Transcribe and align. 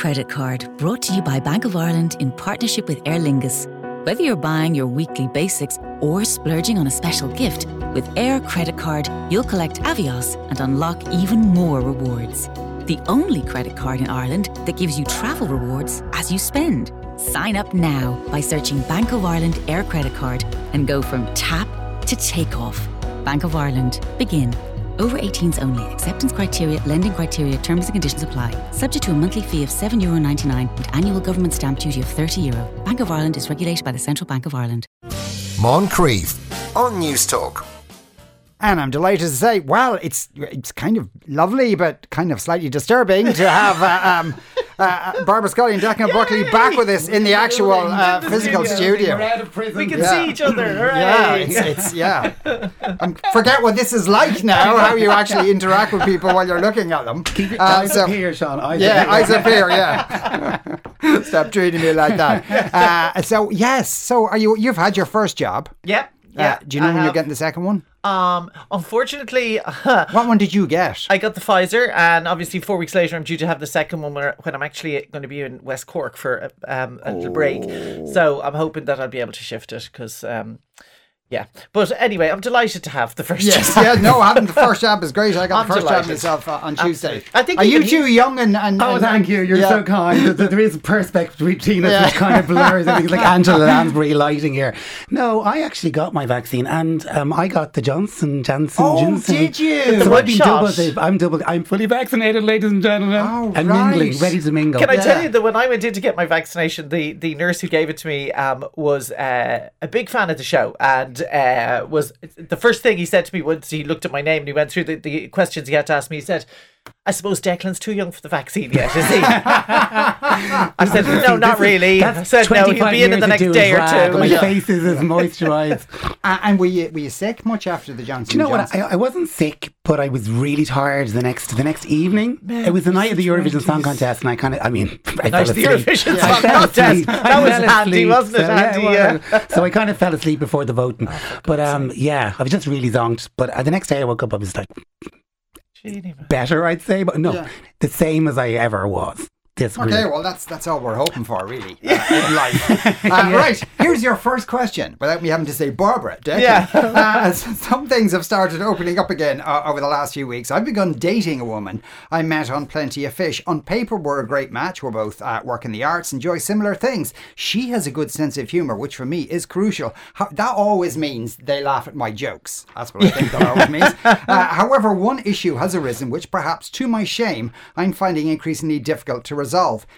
Credit 0.00 0.30
Card, 0.30 0.66
brought 0.78 1.02
to 1.02 1.12
you 1.12 1.20
by 1.20 1.38
Bank 1.38 1.66
of 1.66 1.76
Ireland 1.76 2.16
in 2.20 2.32
partnership 2.32 2.88
with 2.88 3.02
Aer 3.04 3.18
Lingus. 3.18 3.66
Whether 4.06 4.22
you're 4.22 4.34
buying 4.34 4.74
your 4.74 4.86
weekly 4.86 5.28
basics 5.28 5.78
or 6.00 6.24
splurging 6.24 6.78
on 6.78 6.86
a 6.86 6.90
special 6.90 7.28
gift, 7.28 7.66
with 7.92 8.08
Aer 8.16 8.40
Credit 8.40 8.78
Card, 8.78 9.10
you'll 9.30 9.44
collect 9.44 9.82
Avios 9.82 10.42
and 10.48 10.58
unlock 10.58 11.06
even 11.12 11.40
more 11.40 11.82
rewards. 11.82 12.48
The 12.86 12.98
only 13.08 13.42
credit 13.42 13.76
card 13.76 14.00
in 14.00 14.08
Ireland 14.08 14.48
that 14.64 14.78
gives 14.78 14.98
you 14.98 15.04
travel 15.04 15.46
rewards 15.46 16.02
as 16.14 16.32
you 16.32 16.38
spend. 16.38 16.92
Sign 17.18 17.54
up 17.54 17.74
now 17.74 18.18
by 18.28 18.40
searching 18.40 18.80
Bank 18.88 19.12
of 19.12 19.26
Ireland 19.26 19.60
Aer 19.68 19.84
Credit 19.84 20.14
Card 20.14 20.44
and 20.72 20.88
go 20.88 21.02
from 21.02 21.26
tap 21.34 21.68
to 22.06 22.16
takeoff. 22.16 22.88
Bank 23.26 23.44
of 23.44 23.54
Ireland. 23.54 24.00
Begin. 24.16 24.56
Over 25.00 25.18
18s 25.18 25.62
only. 25.62 25.82
Acceptance 25.94 26.30
criteria, 26.30 26.78
lending 26.84 27.14
criteria, 27.14 27.56
terms 27.58 27.86
and 27.86 27.94
conditions 27.94 28.22
apply. 28.22 28.52
Subject 28.70 29.02
to 29.06 29.12
a 29.12 29.14
monthly 29.14 29.40
fee 29.40 29.62
of 29.62 29.70
€7.99 29.70 30.68
and 30.76 30.94
annual 30.94 31.20
government 31.20 31.54
stamp 31.54 31.78
duty 31.78 32.00
of 32.00 32.06
€30. 32.06 32.44
Euro. 32.52 32.84
Bank 32.84 33.00
of 33.00 33.10
Ireland 33.10 33.38
is 33.38 33.48
regulated 33.48 33.82
by 33.82 33.92
the 33.92 33.98
Central 33.98 34.26
Bank 34.26 34.44
of 34.44 34.54
Ireland. 34.54 34.86
Moncrieff 35.58 36.36
on 36.76 37.00
Newstalk. 37.00 37.64
And 38.60 38.78
I'm 38.78 38.90
delighted 38.90 39.20
to 39.20 39.28
say, 39.28 39.60
well, 39.60 39.98
it's 40.02 40.28
it's 40.36 40.70
kind 40.70 40.98
of 40.98 41.08
lovely, 41.26 41.74
but 41.74 42.06
kind 42.10 42.30
of 42.30 42.42
slightly 42.42 42.68
disturbing 42.68 43.32
to 43.32 43.48
have 43.48 43.82
uh, 43.82 44.20
um, 44.20 44.34
uh, 44.80 45.24
Barbara 45.24 45.50
Scully 45.50 45.74
and 45.74 45.82
Declan 45.82 46.12
Buckley 46.12 46.44
back 46.44 46.76
with 46.76 46.88
us 46.88 47.08
in 47.08 47.22
the 47.24 47.34
actual 47.34 47.72
uh, 47.72 48.20
physical 48.22 48.64
studio. 48.64 49.16
We 49.74 49.86
can 49.86 50.00
Yeah. 50.00 50.10
see 50.10 50.30
each 50.30 50.40
other. 50.40 50.90
Yeah, 51.00 51.34
it's, 51.34 51.56
it's 51.56 51.94
yeah. 51.94 52.32
Um, 53.00 53.16
forget 53.32 53.62
what 53.62 53.76
this 53.76 53.92
is 53.92 54.08
like 54.08 54.42
now. 54.44 54.76
How 54.76 54.94
you 54.94 55.10
actually 55.10 55.50
interact 55.50 55.92
with 55.92 56.02
people 56.04 56.34
while 56.34 56.46
you're 56.46 56.60
looking 56.60 56.92
at 56.92 57.04
them. 57.04 57.22
Keep 57.24 57.52
your 57.52 57.62
Uh, 57.62 57.80
eyes 57.82 57.92
so- 57.92 58.02
up 58.04 58.08
here, 58.10 58.34
Sean. 58.34 58.58
Eyes 58.60 58.80
yeah, 58.80 58.88
up 58.88 59.06
here. 59.06 59.10
eyes 59.14 59.30
up 59.30 59.46
here. 59.46 59.68
Yeah. 59.70 61.22
Stop 61.22 61.52
treating 61.52 61.80
me 61.80 61.92
like 61.92 62.16
that. 62.16 62.44
Uh, 62.74 63.22
so 63.22 63.50
yes. 63.50 63.90
So 63.90 64.26
are 64.26 64.36
you? 64.38 64.56
You've 64.56 64.76
had 64.76 64.96
your 64.96 65.06
first 65.06 65.36
job. 65.36 65.68
Yep. 65.84 66.12
Uh, 66.36 66.42
Yeah. 66.42 66.58
do 66.66 66.76
you 66.76 66.80
know 66.80 66.90
I 66.90 66.94
when 66.94 67.04
you're 67.04 67.12
getting 67.12 67.28
the 67.28 67.36
second 67.36 67.64
one? 67.64 67.82
Um, 68.02 68.50
unfortunately, 68.70 69.58
What 69.84 70.26
one 70.26 70.38
did 70.38 70.54
you 70.54 70.66
get? 70.66 71.06
I 71.10 71.18
got 71.18 71.34
the 71.34 71.40
Pfizer, 71.40 71.92
and 71.94 72.26
obviously 72.26 72.60
four 72.60 72.76
weeks 72.78 72.94
later, 72.94 73.16
I'm 73.16 73.24
due 73.24 73.36
to 73.36 73.46
have 73.46 73.60
the 73.60 73.66
second 73.66 74.00
one 74.00 74.14
where, 74.14 74.36
when 74.42 74.54
I'm 74.54 74.62
actually 74.62 75.06
going 75.12 75.22
to 75.22 75.28
be 75.28 75.42
in 75.42 75.62
West 75.62 75.86
Cork 75.86 76.16
for 76.16 76.50
um, 76.66 77.00
a 77.04 77.12
little 77.14 77.30
break. 77.32 77.62
So 78.06 78.40
I'm 78.42 78.54
hoping 78.54 78.86
that 78.86 78.98
I'll 79.00 79.08
be 79.08 79.18
able 79.20 79.32
to 79.32 79.42
shift 79.42 79.72
it 79.72 79.90
because, 79.92 80.24
um, 80.24 80.60
yeah. 81.30 81.46
But 81.72 81.92
anyway, 81.98 82.28
I'm 82.28 82.40
delighted 82.40 82.82
to 82.84 82.90
have 82.90 83.14
the 83.14 83.24
first. 83.24 83.42
Yes, 83.44 83.74
job. 83.74 83.84
yeah, 83.84 83.94
no, 83.94 84.20
having 84.20 84.46
the 84.46 84.52
first 84.52 84.80
job 84.80 85.02
is 85.02 85.12
great. 85.12 85.36
I 85.36 85.46
got 85.46 85.62
I'm 85.62 85.68
the 85.68 85.74
first 85.74 85.86
job 85.86 85.92
delighted. 86.02 86.10
myself 86.10 86.48
uh, 86.48 86.60
on 86.62 86.76
Tuesday. 86.76 87.16
Absolutely. 87.16 87.30
I 87.40 87.42
think 87.44 87.58
Are 87.60 87.64
you 87.64 87.84
too 87.84 88.06
young 88.06 88.38
and, 88.38 88.56
and 88.56 88.82
Oh, 88.82 88.92
and- 88.94 89.00
thank 89.00 89.28
you. 89.28 89.40
You're 89.42 89.58
yeah. 89.58 89.68
so 89.68 89.82
kind. 89.82 90.26
There- 90.26 90.48
There 90.48 90.58
is 90.60 90.74
a 90.74 90.78
perspective 90.78 91.46
between 91.46 91.84
us 91.84 91.90
Yeah. 91.92 92.04
which 92.06 92.14
kind 92.14 92.36
of 92.36 92.46
blurs. 92.46 92.86
I 92.88 92.94
think 92.96 93.04
it's 93.04 93.12
like 93.12 93.24
Angela 93.26 93.64
Lansbury 93.64 94.12
lighting 94.14 94.52
here. 94.54 94.74
No, 95.10 95.40
I 95.42 95.60
actually 95.60 95.92
got 95.92 96.12
my 96.12 96.26
vaccine 96.26 96.66
and 96.66 97.06
um, 97.08 97.32
I 97.32 97.46
got 97.48 97.74
the 97.74 97.82
Johnson 97.82 98.42
Johnson. 98.42 98.84
Oh, 98.84 99.00
Johnson. 99.00 99.34
did 99.36 99.58
you? 99.58 100.02
So 100.02 100.12
I've 100.14 100.26
been 100.26 100.38
double. 100.38 100.72
I'm 100.98 101.16
double. 101.18 101.40
I'm 101.46 101.64
fully 101.64 101.86
vaccinated, 101.86 102.42
ladies 102.42 102.70
and 102.72 102.82
gentlemen. 102.82 103.16
Oh, 103.24 103.52
and 103.54 103.68
right. 103.68 103.90
mingling, 103.96 104.18
ready 104.18 104.40
to 104.40 104.50
mingle. 104.52 104.80
Can 104.80 104.90
I 104.90 104.96
tell 104.96 105.22
you 105.22 105.28
that 105.28 105.42
when 105.42 105.54
I 105.56 105.68
went 105.68 105.84
in 105.84 105.92
to 105.94 106.00
get 106.00 106.16
my 106.16 106.26
vaccination, 106.26 106.88
the, 106.88 107.12
the 107.12 107.34
nurse 107.36 107.60
who 107.60 107.68
gave 107.68 107.88
it 107.88 107.96
to 107.98 108.08
me 108.08 108.32
um, 108.32 108.64
was 108.76 109.10
uh, 109.12 109.68
a 109.80 109.88
big 109.88 110.08
fan 110.08 110.28
of 110.30 110.36
the 110.38 110.44
show 110.44 110.74
and 110.80 111.19
uh, 111.22 111.86
was 111.88 112.12
the 112.36 112.56
first 112.56 112.82
thing 112.82 112.98
he 112.98 113.06
said 113.06 113.24
to 113.24 113.34
me 113.34 113.42
once 113.42 113.70
he 113.70 113.84
looked 113.84 114.04
at 114.04 114.12
my 114.12 114.22
name 114.22 114.40
and 114.42 114.48
he 114.48 114.52
went 114.52 114.70
through 114.70 114.84
the, 114.84 114.94
the 114.96 115.28
questions 115.28 115.68
he 115.68 115.74
had 115.74 115.86
to 115.86 115.94
ask 115.94 116.10
me. 116.10 116.18
He 116.18 116.22
said, 116.22 116.44
"I 117.06 117.10
suppose 117.12 117.40
Declan's 117.40 117.78
too 117.78 117.92
young 117.92 118.10
for 118.12 118.20
the 118.20 118.28
vaccine 118.28 118.72
yet, 118.72 118.94
is 118.96 119.06
he?" 119.08 119.20
I 119.24 120.88
said, 120.90 121.04
"No, 121.04 121.36
not 121.36 121.58
really." 121.58 122.02
I 122.02 122.22
said, 122.22 122.50
"No, 122.50 122.70
he'll 122.70 122.90
be 122.90 123.02
in 123.02 123.12
in 123.12 123.20
the 123.20 123.26
next 123.26 123.42
day 123.52 123.72
or 123.72 123.76
two. 124.10 124.18
My 124.18 124.26
Yeah. 124.26 124.40
face 124.40 124.68
is 124.68 124.84
as 124.84 124.98
moisturised. 124.98 125.86
Uh, 126.22 126.38
and 126.42 126.58
were 126.58 126.66
you, 126.66 126.90
were 126.92 126.98
you 126.98 127.08
sick 127.08 127.46
much 127.46 127.66
after 127.66 127.94
the 127.94 128.02
Johnson? 128.02 128.32
Do 128.32 128.36
you 128.36 128.44
know 128.44 128.50
what? 128.50 128.58
Johnson? 128.58 128.82
I, 128.82 128.88
I 128.92 128.96
wasn't 128.96 129.26
sick, 129.30 129.72
but 129.84 129.98
I 130.00 130.08
was 130.08 130.30
really 130.30 130.66
tired 130.66 131.08
the 131.08 131.22
next 131.22 131.56
the 131.56 131.64
next 131.64 131.86
evening. 131.86 132.38
it 132.46 132.74
was 132.74 132.84
the 132.84 132.92
night 132.92 133.10
of 133.10 133.16
the 133.16 133.26
Eurovision 133.26 133.62
Song 133.62 133.82
Contest, 133.82 134.20
and 134.20 134.28
I 134.28 134.36
kind 134.36 134.54
of, 134.54 134.60
I 134.62 134.68
mean, 134.68 135.00
I 135.22 135.30
Nice, 135.30 135.46
fell 135.46 135.54
the. 135.54 135.62
Eurovision 135.64 136.16
I 136.18 136.40
Song 136.40 136.42
Contest. 136.42 137.06
That 137.06 137.24
I 137.26 137.40
was 137.42 137.52
fell 137.52 137.68
handy, 137.68 137.90
asleep. 138.02 138.08
wasn't 138.10 138.36
it, 138.36 138.46
So, 138.46 138.52
yeah, 138.52 138.78
well, 138.84 139.20
Yeah. 139.32 139.46
So 139.48 139.64
I 139.64 139.70
kind 139.70 139.88
of 139.88 139.96
fell 139.96 140.14
asleep 140.14 140.40
before 140.40 140.66
the 140.66 140.74
voting. 140.74 141.08
but 141.44 141.58
um, 141.58 141.90
yeah, 141.94 142.34
I 142.38 142.42
was 142.42 142.52
just 142.52 142.66
really 142.66 142.90
zonked. 142.90 143.30
But 143.38 143.48
uh, 143.50 143.62
the 143.62 143.70
next 143.70 143.88
day 143.88 144.02
I 144.02 144.04
woke 144.04 144.22
up, 144.22 144.34
I 144.34 144.36
was 144.36 144.54
like 144.54 144.66
Genie, 144.68 144.82
man. 145.14 145.29
Better, 146.28 146.66
I'd 146.66 146.82
say, 146.82 147.02
but 147.02 147.18
no, 147.18 147.32
Yeah. 147.32 147.48
the 147.80 147.88
same 147.88 148.28
as 148.28 148.38
I 148.38 148.50
ever 148.50 148.86
was. 148.86 149.28
Okay, 149.92 150.04
well, 150.06 150.22
that's 150.22 150.44
that's 150.44 150.66
all 150.66 150.80
we're 150.80 150.94
hoping 150.94 151.24
for, 151.24 151.46
really, 151.46 151.76
uh, 151.84 152.04
in 152.10 152.34
life. 152.34 153.04
Uh, 153.10 153.30
Right, 153.40 153.62
here's 153.78 154.02
your 154.02 154.16
first 154.16 154.46
question, 154.46 154.96
without 155.00 155.22
me 155.22 155.28
having 155.28 155.46
to 155.46 155.52
say 155.52 155.70
Barbara. 155.70 156.18
Declan. 156.24 156.40
Yeah. 156.40 156.66
uh, 156.74 157.32
some 157.32 157.86
things 157.88 158.12
have 158.12 158.24
started 158.24 158.60
opening 158.60 158.98
up 158.98 159.10
again 159.10 159.40
uh, 159.40 159.62
over 159.64 159.80
the 159.80 159.86
last 159.88 160.14
few 160.14 160.26
weeks. 160.26 160.50
I've 160.50 160.64
begun 160.64 160.92
dating 160.92 161.40
a 161.40 161.44
woman 161.44 161.82
I 162.10 162.22
met 162.22 162.50
on 162.50 162.66
Plenty 162.66 163.04
of 163.04 163.14
Fish. 163.14 163.42
On 163.46 163.60
paper, 163.62 163.96
we're 163.96 164.20
a 164.20 164.26
great 164.26 164.50
match. 164.52 164.82
We're 164.82 164.90
both 164.90 165.20
uh, 165.22 165.40
work 165.44 165.64
in 165.64 165.72
the 165.72 165.84
arts, 165.84 166.12
enjoy 166.12 166.38
similar 166.38 166.74
things. 166.74 167.12
She 167.34 167.70
has 167.70 167.86
a 167.86 167.90
good 167.90 168.10
sense 168.10 168.36
of 168.38 168.50
humour, 168.50 168.76
which 168.76 168.96
for 168.96 169.06
me 169.06 169.22
is 169.22 169.46
crucial. 169.46 169.94
Ho- 170.16 170.28
that 170.32 170.54
always 170.54 170.96
means 170.96 171.36
they 171.36 171.62
laugh 171.62 171.88
at 171.88 171.94
my 171.94 172.10
jokes. 172.10 172.66
That's 172.76 172.92
what 172.94 173.04
I 173.04 173.10
think 173.10 173.32
that 173.32 173.46
always 173.46 173.68
means. 173.68 173.94
Uh, 174.30 174.44
however, 174.48 174.92
one 174.92 175.20
issue 175.24 175.56
has 175.56 175.74
arisen, 175.74 176.10
which 176.10 176.30
perhaps 176.30 176.68
to 176.70 176.86
my 176.86 177.04
shame, 177.04 177.52
I'm 177.76 177.92
finding 177.92 178.28
increasingly 178.28 178.78
difficult 178.78 179.24
to 179.24 179.34
resolve. 179.34 179.49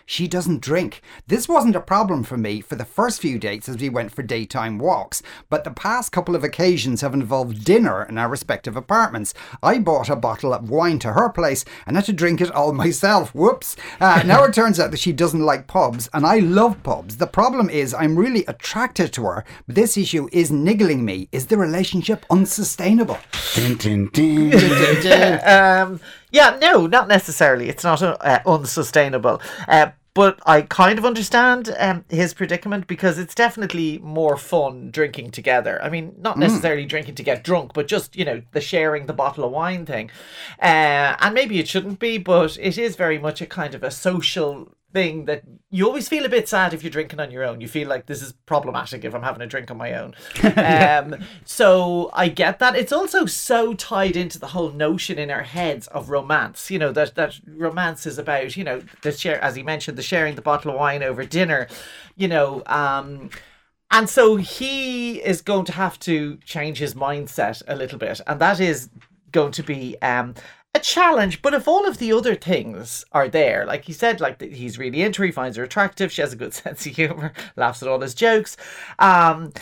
She 0.07 0.29
doesn't 0.29 0.61
drink. 0.61 1.03
This 1.27 1.49
wasn't 1.49 1.77
a 1.77 1.81
problem 1.81 2.25
for 2.25 2.37
me 2.37 2.61
for 2.61 2.77
the 2.77 2.85
first 2.85 3.21
few 3.21 3.39
dates 3.39 3.69
as 3.69 3.77
we 3.77 3.89
went 3.89 4.13
for 4.13 4.23
daytime 4.23 4.79
walks, 4.79 5.23
but 5.51 5.65
the 5.65 5.71
past 5.71 6.13
couple 6.13 6.35
of 6.35 6.45
occasions 6.45 7.01
have 7.01 7.15
involved 7.15 7.65
dinner 7.65 8.03
in 8.05 8.19
our 8.19 8.29
respective 8.29 8.77
apartments. 8.77 9.35
I 9.63 9.79
bought 9.79 10.09
a 10.09 10.17
bottle 10.17 10.55
of 10.55 10.71
wine 10.71 10.99
to 11.01 11.13
her 11.13 11.29
place 11.29 11.65
and 11.87 11.97
had 11.97 12.07
to 12.07 12.13
drink 12.13 12.41
it 12.41 12.51
all 12.51 12.73
myself. 12.85 13.35
Whoops. 13.35 13.77
Uh, 14.01 14.23
now 14.25 14.45
it 14.45 14.55
turns 14.55 14.81
out 14.81 14.91
that 14.91 15.01
she 15.01 15.13
doesn't 15.13 15.41
like 15.41 15.67
pubs, 15.67 16.09
and 16.13 16.27
I 16.27 16.39
love 16.39 16.83
pubs. 16.83 17.19
The 17.19 17.27
problem 17.27 17.69
is 17.69 17.95
I'm 17.95 18.19
really 18.19 18.45
attracted 18.47 19.13
to 19.15 19.25
her, 19.25 19.45
but 19.67 19.75
this 19.75 19.97
issue 19.97 20.29
is 20.33 20.51
niggling 20.51 21.05
me. 21.05 21.29
Is 21.33 21.47
the 21.47 21.59
relationship 21.59 22.25
unsustainable? 22.31 23.19
Dun, 23.55 23.77
dun, 23.77 24.11
dun. 24.13 25.41
um, 25.93 26.01
yeah, 26.33 26.59
no, 26.61 26.87
not 26.87 27.07
necessarily. 27.07 27.69
It's 27.69 27.85
not 27.85 28.03
uh, 28.03 28.41
unsustainable. 28.45 29.41
Uh, 29.69 29.93
but 30.15 30.41
I 30.45 30.63
kind 30.63 30.99
of 30.99 31.07
understand 31.07 31.75
um, 31.79 32.05
his 32.11 32.35
predicament 32.35 32.87
because 32.87 33.19
it's 33.19 33.35
definitely 33.35 33.99
more 33.99 34.37
fun 34.37 34.91
drinking 34.91 35.31
together. 35.31 35.83
I 35.83 35.89
mean, 35.89 36.15
not 36.19 36.39
necessarily 36.39 36.85
drinking 36.85 37.15
to 37.15 37.23
get 37.23 37.45
drunk, 37.45 37.73
but 37.73 37.89
just, 37.89 38.15
you 38.15 38.25
know, 38.25 38.43
the 38.53 38.61
sharing 38.61 39.07
the 39.07 39.15
bottle 39.15 39.45
of 39.45 39.53
wine 39.53 39.87
thing. 39.87 40.11
Uh, 40.61 41.17
and 41.19 41.35
maybe 41.35 41.59
it 41.59 41.69
shouldn't 41.69 41.99
be, 41.99 42.19
but 42.19 42.59
it 42.61 42.77
is 42.77 42.95
very 42.97 43.19
much 43.19 43.41
a 43.41 43.47
kind 43.47 43.75
of 43.75 43.83
a 43.83 43.91
social 43.91 44.75
thing 44.93 45.25
that 45.25 45.43
you 45.71 45.87
always 45.87 46.09
feel 46.09 46.25
a 46.25 46.29
bit 46.29 46.49
sad 46.49 46.75
if 46.75 46.83
you're 46.83 46.91
drinking 46.91 47.21
on 47.21 47.31
your 47.31 47.45
own. 47.45 47.61
You 47.61 47.69
feel 47.69 47.89
like 47.89 48.07
this 48.07 48.23
is 48.23 48.33
problematic 48.47 49.05
if 49.05 49.15
I'm 49.15 49.23
having 49.23 49.43
a 49.43 49.47
drink 49.47 49.71
on 49.71 49.77
my 49.77 49.95
own. 49.95 50.15
um, 50.57 51.25
so 51.45 52.11
I 52.13 52.29
get 52.29 52.59
that. 52.59 52.77
It's 52.77 52.93
also 52.93 53.27
so 53.27 53.75
tied 53.75 54.17
into 54.17 54.39
the 54.39 54.49
whole 54.49 54.71
notion 54.71 55.19
in 55.19 55.31
our 55.31 55.43
heads 55.43 55.87
of 55.89 56.11
romance. 56.11 56.71
You 56.71 56.79
know 56.79 56.93
that 56.93 57.15
that 57.15 57.41
romance 57.47 58.07
is 58.07 58.19
about 58.19 58.57
you 58.57 58.65
know 58.65 58.83
the 59.03 59.13
share 59.13 59.43
as 59.43 59.57
he 59.57 59.63
mentioned 59.63 59.97
the 59.97 60.03
sharing 60.03 60.35
the 60.35 60.43
bottle 60.43 60.71
of 60.71 60.79
wine 60.79 61.03
over 61.03 61.25
dinner. 61.25 61.69
You 62.17 62.29
know. 62.29 62.63
Um, 62.67 63.31
and 63.93 64.09
so 64.09 64.37
he 64.37 65.23
is 65.23 65.43
going 65.43 65.67
to 65.67 65.73
have 65.73 65.99
to 66.01 66.39
change 66.39 66.79
his 66.79 66.95
mindset 66.95 67.63
a 67.69 67.77
little 67.77 67.99
bit. 67.99 68.23
And 68.27 68.41
that 68.41 68.59
is 68.59 68.89
going 69.33 69.53
to 69.53 69.63
be 69.63 70.01
um, 70.01 70.35
a 70.75 70.81
challenge. 70.81 71.43
But 71.43 71.55
if 71.55 71.69
all 71.69 71.87
of 71.87 71.99
the 71.99 72.13
other 72.13 72.35
things 72.35 73.05
are 73.13 73.29
there, 73.29 73.67
like 73.67 73.85
he 73.85 73.93
said, 73.93 74.21
like 74.21 74.41
he's 74.41 74.79
really 74.79 75.03
into 75.03 75.23
her, 75.23 75.27
he 75.27 75.33
finds 75.33 75.57
her 75.57 75.65
attractive, 75.65 76.13
she 76.13 76.23
has 76.23 76.33
a 76.33 76.37
good 76.37 76.55
sense 76.55 76.87
of 76.87 76.95
humor, 76.95 77.33
laughs 77.57 77.83
at 77.83 77.89
all 77.89 78.01
his 78.01 78.15
jokes. 78.15 78.57
Um, 78.99 79.53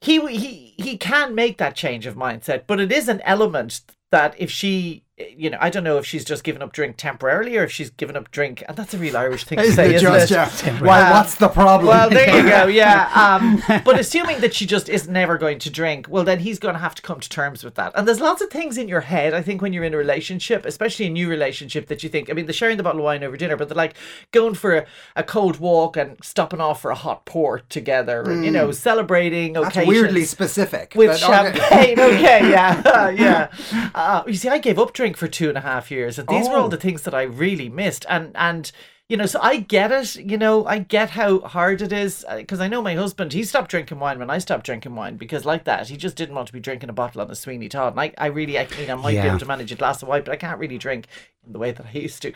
he 0.00 0.20
he 0.36 0.74
he 0.76 0.96
can 0.98 1.34
make 1.34 1.58
that 1.58 1.74
change 1.74 2.06
of 2.06 2.16
mindset, 2.16 2.64
but 2.66 2.80
it 2.80 2.92
is 2.92 3.08
an 3.08 3.20
element 3.22 3.80
that 4.12 4.34
if 4.38 4.50
she 4.50 5.02
you 5.18 5.48
know, 5.48 5.56
I 5.62 5.70
don't 5.70 5.82
know 5.84 5.96
if 5.96 6.04
she's 6.04 6.26
just 6.26 6.44
given 6.44 6.60
up 6.60 6.72
drink 6.72 6.96
temporarily 6.98 7.56
or 7.56 7.64
if 7.64 7.72
she's 7.72 7.88
given 7.88 8.16
up 8.16 8.30
drink, 8.30 8.62
and 8.68 8.76
that's 8.76 8.92
a 8.92 8.98
real 8.98 9.16
Irish 9.16 9.44
thing 9.44 9.56
to 9.58 9.72
say, 9.72 9.94
isn't 9.94 10.12
it? 10.14 10.30
yeah. 10.30 10.80
Well, 10.82 11.06
Uh, 11.06 11.16
what's 11.18 11.36
the 11.36 11.48
problem? 11.48 11.88
Well, 11.88 12.10
there 12.10 12.36
you 12.36 12.48
go. 12.48 12.66
Yeah. 12.66 13.04
Um, 13.26 13.62
but 13.84 13.98
assuming 13.98 14.40
that 14.40 14.54
she 14.54 14.66
just 14.66 14.88
is 14.88 15.08
never 15.08 15.38
going 15.38 15.58
to 15.60 15.70
drink, 15.70 16.06
well, 16.08 16.22
then 16.22 16.40
he's 16.40 16.58
going 16.58 16.74
to 16.74 16.78
have 16.80 16.94
to 16.96 17.02
come 17.02 17.18
to 17.18 17.28
terms 17.28 17.64
with 17.64 17.74
that. 17.76 17.92
And 17.94 18.06
there's 18.06 18.20
lots 18.20 18.42
of 18.42 18.50
things 18.50 18.76
in 18.78 18.88
your 18.88 19.00
head, 19.00 19.32
I 19.32 19.40
think, 19.42 19.62
when 19.62 19.72
you're 19.72 19.84
in 19.84 19.94
a 19.94 19.96
relationship, 19.96 20.66
especially 20.66 21.06
a 21.06 21.10
new 21.10 21.28
relationship, 21.28 21.86
that 21.88 22.02
you 22.02 22.08
think, 22.10 22.28
I 22.30 22.34
mean, 22.34 22.46
the 22.46 22.52
sharing 22.52 22.76
the 22.76 22.82
bottle 22.82 23.00
of 23.00 23.04
wine 23.04 23.24
over 23.24 23.36
dinner, 23.36 23.56
but 23.56 23.68
they're 23.68 23.76
like 23.76 23.94
going 24.32 24.54
for 24.54 24.76
a, 24.76 24.86
a 25.16 25.22
cold 25.22 25.58
walk 25.58 25.96
and 25.96 26.22
stopping 26.22 26.60
off 26.60 26.82
for 26.82 26.90
a 26.90 26.94
hot 26.94 27.24
port 27.24 27.68
together 27.70 28.22
and, 28.22 28.44
you 28.44 28.50
know, 28.50 28.70
celebrating 28.70 29.54
That's 29.54 29.68
occasions. 29.68 29.88
weirdly 29.88 30.24
specific. 30.24 30.92
With 30.94 31.20
but 31.20 31.22
okay. 31.22 31.58
champagne, 31.58 31.98
okay, 32.00 32.50
yeah, 32.50 33.10
yeah. 33.10 33.48
Uh, 33.94 34.22
you 34.26 34.34
see, 34.34 34.48
I 34.48 34.58
gave 34.58 34.78
up 34.78 34.92
drink 35.06 35.16
for 35.16 35.28
two 35.28 35.48
and 35.48 35.56
a 35.58 35.60
half 35.60 35.90
years, 35.90 36.18
and 36.18 36.28
these 36.28 36.48
were 36.48 36.56
Oh. 36.56 36.62
all 36.62 36.68
the 36.68 36.76
things 36.76 37.02
that 37.02 37.14
I 37.14 37.22
really 37.22 37.68
missed. 37.68 38.04
And 38.08 38.32
and 38.34 38.70
you 39.08 39.16
know, 39.16 39.26
so 39.26 39.38
I 39.40 39.58
get 39.58 39.92
it. 39.92 40.16
You 40.16 40.36
know, 40.36 40.66
I 40.66 40.80
get 40.80 41.10
how 41.10 41.38
hard 41.38 41.80
it 41.80 41.92
is 41.92 42.24
because 42.36 42.58
I 42.60 42.66
know 42.66 42.82
my 42.82 42.96
husband. 42.96 43.32
He 43.32 43.44
stopped 43.44 43.70
drinking 43.70 44.00
wine 44.00 44.18
when 44.18 44.30
I 44.30 44.38
stopped 44.38 44.66
drinking 44.66 44.96
wine 44.96 45.16
because, 45.16 45.44
like 45.44 45.62
that, 45.62 45.88
he 45.88 45.96
just 45.96 46.16
didn't 46.16 46.34
want 46.34 46.48
to 46.48 46.52
be 46.52 46.58
drinking 46.58 46.88
a 46.90 46.92
bottle 46.92 47.20
on 47.20 47.30
a 47.30 47.36
Sweeney 47.36 47.68
Todd. 47.68 47.92
And 47.92 48.00
I, 48.00 48.12
I 48.18 48.26
really, 48.26 48.58
I 48.58 48.66
mean, 48.76 48.90
I 48.90 48.94
might 48.96 49.12
be 49.12 49.18
able 49.18 49.38
to 49.38 49.46
manage 49.46 49.70
a 49.70 49.76
glass 49.76 50.02
of 50.02 50.08
wine, 50.08 50.22
but 50.24 50.32
I 50.32 50.36
can't 50.36 50.58
really 50.58 50.76
drink 50.78 51.06
in 51.46 51.52
the 51.52 51.60
way 51.60 51.70
that 51.70 51.86
I 51.86 51.96
used 51.96 52.20
to. 52.22 52.32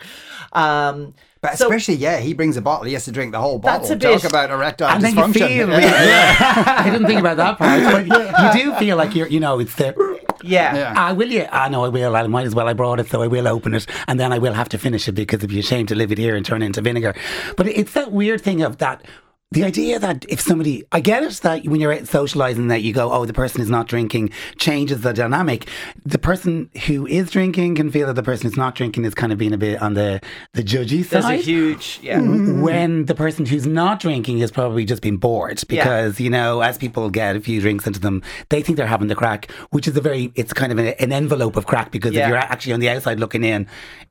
Um, 0.53 1.13
But 1.41 1.57
so- 1.57 1.65
especially, 1.65 1.95
yeah, 1.95 2.19
he 2.19 2.33
brings 2.33 2.55
a 2.55 2.61
bottle. 2.61 2.85
He 2.85 2.93
has 2.93 3.03
to 3.03 3.11
drink 3.11 3.33
the 3.33 3.41
whole 3.41 3.59
bottle. 3.59 3.79
That's 3.79 3.91
a 3.91 3.97
bit- 3.97 4.21
Talk 4.21 4.29
about 4.29 4.49
erectile 4.49 4.87
and 4.87 5.03
then 5.03 5.13
you 5.17 5.21
dysfunction. 5.23 5.47
feel, 5.49 5.69
Yeah. 5.81 6.35
I 6.85 6.89
didn't 6.89 7.07
think 7.07 7.19
about 7.19 7.35
that 7.35 7.57
part, 7.57 8.07
but 8.07 8.55
you 8.55 8.63
do 8.63 8.73
feel 8.75 8.95
like 8.95 9.13
you're, 9.13 9.27
you 9.27 9.41
know, 9.41 9.59
it's 9.59 9.75
the. 9.75 9.91
Yeah. 10.43 10.75
Yeah. 10.75 10.93
Ah, 10.95 11.13
will 11.13 11.31
you? 11.31 11.47
I 11.51 11.69
know 11.69 11.85
I 11.85 11.89
will. 11.89 12.15
I 12.15 12.25
might 12.27 12.45
as 12.45 12.55
well. 12.55 12.67
I 12.67 12.73
brought 12.73 12.99
it, 12.99 13.09
so 13.09 13.21
I 13.21 13.27
will 13.27 13.47
open 13.47 13.73
it, 13.73 13.87
and 14.07 14.19
then 14.19 14.31
I 14.33 14.39
will 14.39 14.53
have 14.53 14.69
to 14.69 14.77
finish 14.77 15.07
it 15.07 15.13
because 15.13 15.37
it'd 15.39 15.49
be 15.49 15.59
a 15.59 15.63
shame 15.63 15.85
to 15.87 15.95
leave 15.95 16.11
it 16.11 16.17
here 16.17 16.35
and 16.35 16.45
turn 16.45 16.61
it 16.61 16.67
into 16.67 16.81
vinegar. 16.81 17.13
But 17.57 17.67
it's 17.67 17.93
that 17.93 18.11
weird 18.11 18.41
thing 18.41 18.61
of 18.61 18.77
that. 18.77 19.05
The 19.53 19.65
idea 19.65 19.99
that 19.99 20.23
if 20.29 20.39
somebody, 20.39 20.85
I 20.93 21.01
get 21.01 21.23
it 21.23 21.33
that 21.41 21.65
when 21.65 21.81
you're 21.81 21.91
out 21.91 22.07
socializing, 22.07 22.69
that 22.69 22.83
you 22.83 22.93
go, 22.93 23.11
oh, 23.11 23.25
the 23.25 23.33
person 23.33 23.59
is 23.59 23.69
not 23.69 23.85
drinking 23.89 24.29
changes 24.57 25.01
the 25.01 25.11
dynamic. 25.11 25.67
The 26.05 26.17
person 26.17 26.69
who 26.87 27.05
is 27.05 27.29
drinking 27.31 27.75
can 27.75 27.91
feel 27.91 28.07
that 28.07 28.13
the 28.13 28.23
person 28.23 28.47
who's 28.49 28.55
not 28.55 28.75
drinking 28.75 29.03
is 29.03 29.13
kind 29.13 29.33
of 29.33 29.37
being 29.37 29.51
a 29.51 29.57
bit 29.57 29.81
on 29.81 29.93
the 29.93 30.21
the 30.53 30.63
judgy 30.63 31.05
There's 31.05 31.25
side 31.25 31.39
a 31.39 31.43
huge, 31.43 31.99
yeah. 32.01 32.19
Mm. 32.19 32.27
Mm-hmm. 32.27 32.61
when 32.61 33.05
the 33.07 33.15
person 33.15 33.45
who's 33.45 33.67
not 33.67 33.99
drinking 33.99 34.39
is 34.39 34.51
probably 34.51 34.85
just 34.85 35.01
been 35.01 35.17
bored 35.17 35.61
because 35.67 36.17
you 36.21 36.29
know 36.29 36.61
as 36.61 36.77
people 36.77 37.09
get 37.09 37.35
a 37.35 37.41
few 37.41 37.59
drinks 37.59 37.85
into 37.85 37.99
them 37.99 38.21
they 38.49 38.61
think 38.61 38.77
they're 38.77 38.87
having 38.87 39.07
the 39.09 39.15
crack 39.15 39.51
which 39.71 39.85
is 39.87 39.97
a 39.97 40.01
very 40.01 40.31
it's 40.35 40.53
kind 40.53 40.71
of 40.71 40.77
an, 40.79 40.87
an 40.99 41.11
envelope 41.11 41.57
of 41.57 41.65
crack 41.65 41.91
because 41.91 42.13
Yeah. 42.13 42.23
if 42.23 42.27
you're 42.29 42.37
actually 42.37 42.73
on 42.73 42.79
the 42.79 42.89
outside 42.89 43.19
looking 43.19 43.43
in 43.43 43.67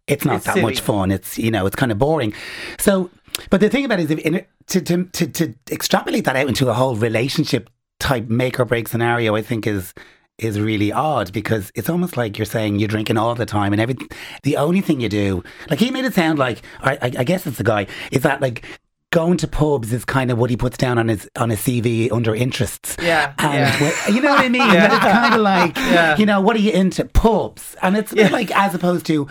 it's 0.06 0.24
not 0.24 0.36
It's 0.36 0.44
that 0.46 0.54
silly. 0.54 0.64
much 0.66 0.80
fun 0.80 1.10
it's 1.10 1.38
you 1.38 1.50
know 1.50 1.64
it's 1.66 1.76
kind 1.76 1.92
of 1.92 1.98
boring 1.98 2.32
so 2.78 3.10
but 3.48 3.60
the 3.60 3.70
thing 3.70 3.84
about 3.84 4.00
it 4.00 4.10
is 4.10 4.18
if 4.18 4.46
to, 4.66 4.80
to, 4.80 5.04
to, 5.04 5.26
to 5.26 5.54
extrapolate 5.70 6.24
that 6.24 6.36
out 6.36 6.48
into 6.48 6.68
a 6.68 6.74
whole 6.74 6.96
relationship 6.96 7.70
type 7.98 8.28
make 8.28 8.58
or 8.60 8.64
break 8.64 8.88
scenario 8.88 9.34
I 9.34 9.42
think 9.42 9.66
is 9.66 9.94
is 10.38 10.58
really 10.58 10.90
odd 10.90 11.32
because 11.32 11.70
it's 11.74 11.90
almost 11.90 12.16
like 12.16 12.38
you're 12.38 12.46
saying 12.46 12.78
you're 12.78 12.88
drinking 12.88 13.18
all 13.18 13.34
the 13.34 13.46
time 13.46 13.72
and 13.72 13.80
every 13.80 13.96
the 14.42 14.56
only 14.56 14.80
thing 14.80 15.00
you 15.00 15.08
do 15.08 15.44
like 15.68 15.78
he 15.78 15.90
made 15.90 16.04
it 16.04 16.14
sound 16.14 16.38
like 16.38 16.62
I, 16.80 16.98
I 17.18 17.24
guess 17.24 17.46
it's 17.46 17.58
the 17.58 17.64
guy 17.64 17.86
is 18.10 18.22
that 18.22 18.40
like 18.40 18.64
going 19.12 19.36
to 19.36 19.48
pubs 19.48 19.92
is 19.92 20.04
kind 20.04 20.30
of 20.30 20.38
what 20.38 20.50
he 20.50 20.56
puts 20.56 20.76
down 20.78 20.96
on 20.96 21.08
his 21.08 21.28
on 21.36 21.50
his 21.50 21.58
CV 21.58 22.12
under 22.12 22.32
interests 22.32 22.96
Yeah, 23.02 23.34
and 23.38 23.80
yeah. 23.80 24.08
you 24.08 24.20
know 24.22 24.30
what 24.30 24.44
I 24.44 24.48
mean 24.48 24.68
That 24.72 24.92
it's 24.92 25.00
kind 25.00 25.34
of 25.34 25.40
like 25.40 25.76
Yeah. 25.76 26.16
you 26.16 26.26
know 26.26 26.40
what 26.40 26.54
are 26.54 26.60
you 26.60 26.70
into 26.70 27.04
pubs 27.06 27.74
and 27.82 27.96
it's 27.96 28.14
bit 28.14 28.30
like 28.30 28.56
as 28.56 28.72
opposed 28.72 29.06
to 29.06 29.26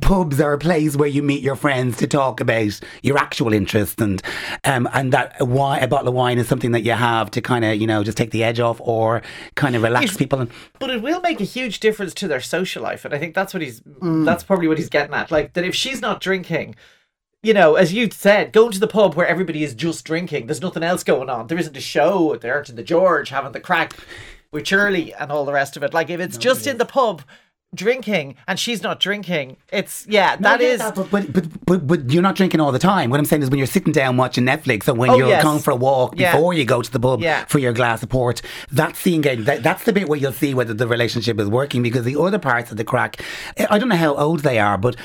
pubs 0.00 0.40
are 0.40 0.54
a 0.54 0.58
place 0.58 0.96
where 0.96 1.08
you 1.08 1.22
meet 1.22 1.42
your 1.42 1.54
friends 1.56 1.98
to 1.98 2.06
talk 2.06 2.40
about 2.40 2.80
your 3.02 3.18
actual 3.18 3.52
interests 3.52 4.00
and 4.00 4.22
um 4.64 4.88
and 4.94 5.12
that 5.12 5.36
a, 5.38 5.44
wine, 5.44 5.82
a 5.82 5.86
bottle 5.88 6.08
of 6.08 6.14
wine 6.14 6.38
is 6.38 6.48
something 6.48 6.72
that 6.72 6.80
you 6.82 6.92
have 6.92 7.30
to 7.32 7.42
kind 7.42 7.64
of 7.64 7.76
you 7.76 7.86
know 7.86 8.02
just 8.02 8.16
take 8.16 8.30
the 8.30 8.42
edge 8.42 8.58
off 8.58 8.80
or 8.80 9.20
kind 9.54 9.76
of 9.76 9.82
relax 9.82 10.16
people 10.16 10.40
and 10.40 10.50
But 10.78 10.88
it 10.90 11.02
will 11.02 11.20
make 11.20 11.40
a 11.40 11.44
huge 11.44 11.80
difference 11.80 12.14
to 12.14 12.28
their 12.28 12.40
social 12.40 12.82
life, 12.82 13.04
and 13.04 13.12
I 13.14 13.18
think 13.18 13.34
that's 13.34 13.52
what 13.52 13.62
he's. 13.62 13.80
Mm. 13.82 14.24
That's 14.24 14.42
probably 14.42 14.66
what 14.66 14.78
he's 14.78 14.88
getting 14.88 15.14
at. 15.14 15.30
Like 15.30 15.52
that, 15.52 15.64
if 15.64 15.74
she's 15.74 16.00
not 16.00 16.20
drinking, 16.20 16.74
you 17.42 17.54
know, 17.54 17.74
as 17.76 17.92
you 17.92 18.10
said, 18.10 18.52
going 18.52 18.72
to 18.72 18.78
the 18.80 18.86
pub 18.86 19.14
where 19.14 19.26
everybody 19.26 19.64
is 19.64 19.74
just 19.74 20.04
drinking, 20.04 20.46
there's 20.46 20.60
nothing 20.60 20.82
else 20.82 21.02
going 21.02 21.30
on. 21.30 21.46
There 21.46 21.58
isn't 21.58 21.76
a 21.76 21.80
show. 21.80 22.36
They 22.36 22.50
aren't 22.50 22.68
in 22.68 22.76
the 22.76 22.82
George 22.82 23.30
having 23.30 23.52
the 23.52 23.60
crack 23.60 23.94
with 24.52 24.66
Shirley 24.66 25.14
and 25.14 25.30
all 25.32 25.44
the 25.44 25.52
rest 25.52 25.76
of 25.76 25.82
it. 25.82 25.94
Like 25.94 26.10
if 26.10 26.20
it's 26.20 26.36
just 26.36 26.66
in 26.66 26.76
the 26.78 26.84
pub 26.84 27.22
drinking 27.72 28.34
and 28.48 28.58
she's 28.58 28.82
not 28.82 28.98
drinking, 29.00 29.56
it's 29.72 30.04
yeah, 30.08 30.36
No, 30.40 30.50
that 30.50 30.60
is. 30.60 30.80
that, 30.80 30.94
but, 30.96 31.08
but, 31.10 31.32
but, 31.32 31.44
but, 31.66 31.86
but 31.86 32.10
you're 32.10 32.20
not 32.22 32.34
drinking 32.34 32.60
all 32.60 32.72
the 32.72 32.80
time. 32.80 33.10
What 33.10 33.20
I'm 33.20 33.24
saying 33.26 33.42
is 33.42 33.48
when 33.48 33.58
you're 33.58 33.66
sitting 33.68 33.92
down 33.92 34.16
watching 34.16 34.44
Netflix 34.44 34.88
or 34.88 34.94
when 34.94 35.08
Oh, 35.10 35.16
you're 35.16 35.28
yes. 35.28 35.42
going 35.44 35.60
for 35.60 35.70
a 35.70 35.76
walk 35.76 36.14
Yeah. 36.18 36.32
before 36.32 36.52
you 36.52 36.64
go 36.64 36.82
to 36.82 36.90
the 36.90 36.98
pub 37.00 37.20
Yeah. 37.22 37.44
for 37.44 37.58
your 37.60 37.72
glass 37.72 38.02
of 38.02 38.08
port, 38.08 38.42
that's 38.72 39.02
the 39.04 39.14
engagement. 39.14 39.46
That, 39.46 39.62
that's 39.62 39.84
the 39.84 39.92
bit 39.92 40.08
where 40.08 40.18
you'll 40.18 40.32
see 40.32 40.52
whether 40.52 40.74
the 40.74 40.88
relationship 40.88 41.38
is 41.38 41.48
working 41.48 41.82
because 41.82 42.04
the 42.04 42.20
other 42.20 42.40
parts 42.40 42.70
of 42.72 42.76
the 42.76 42.84
crack, 42.84 43.22
I 43.70 43.78
don't 43.78 43.88
know 43.88 43.94
how 43.96 44.14
old 44.16 44.40
they 44.40 44.58
are, 44.58 44.76
but 44.76 44.96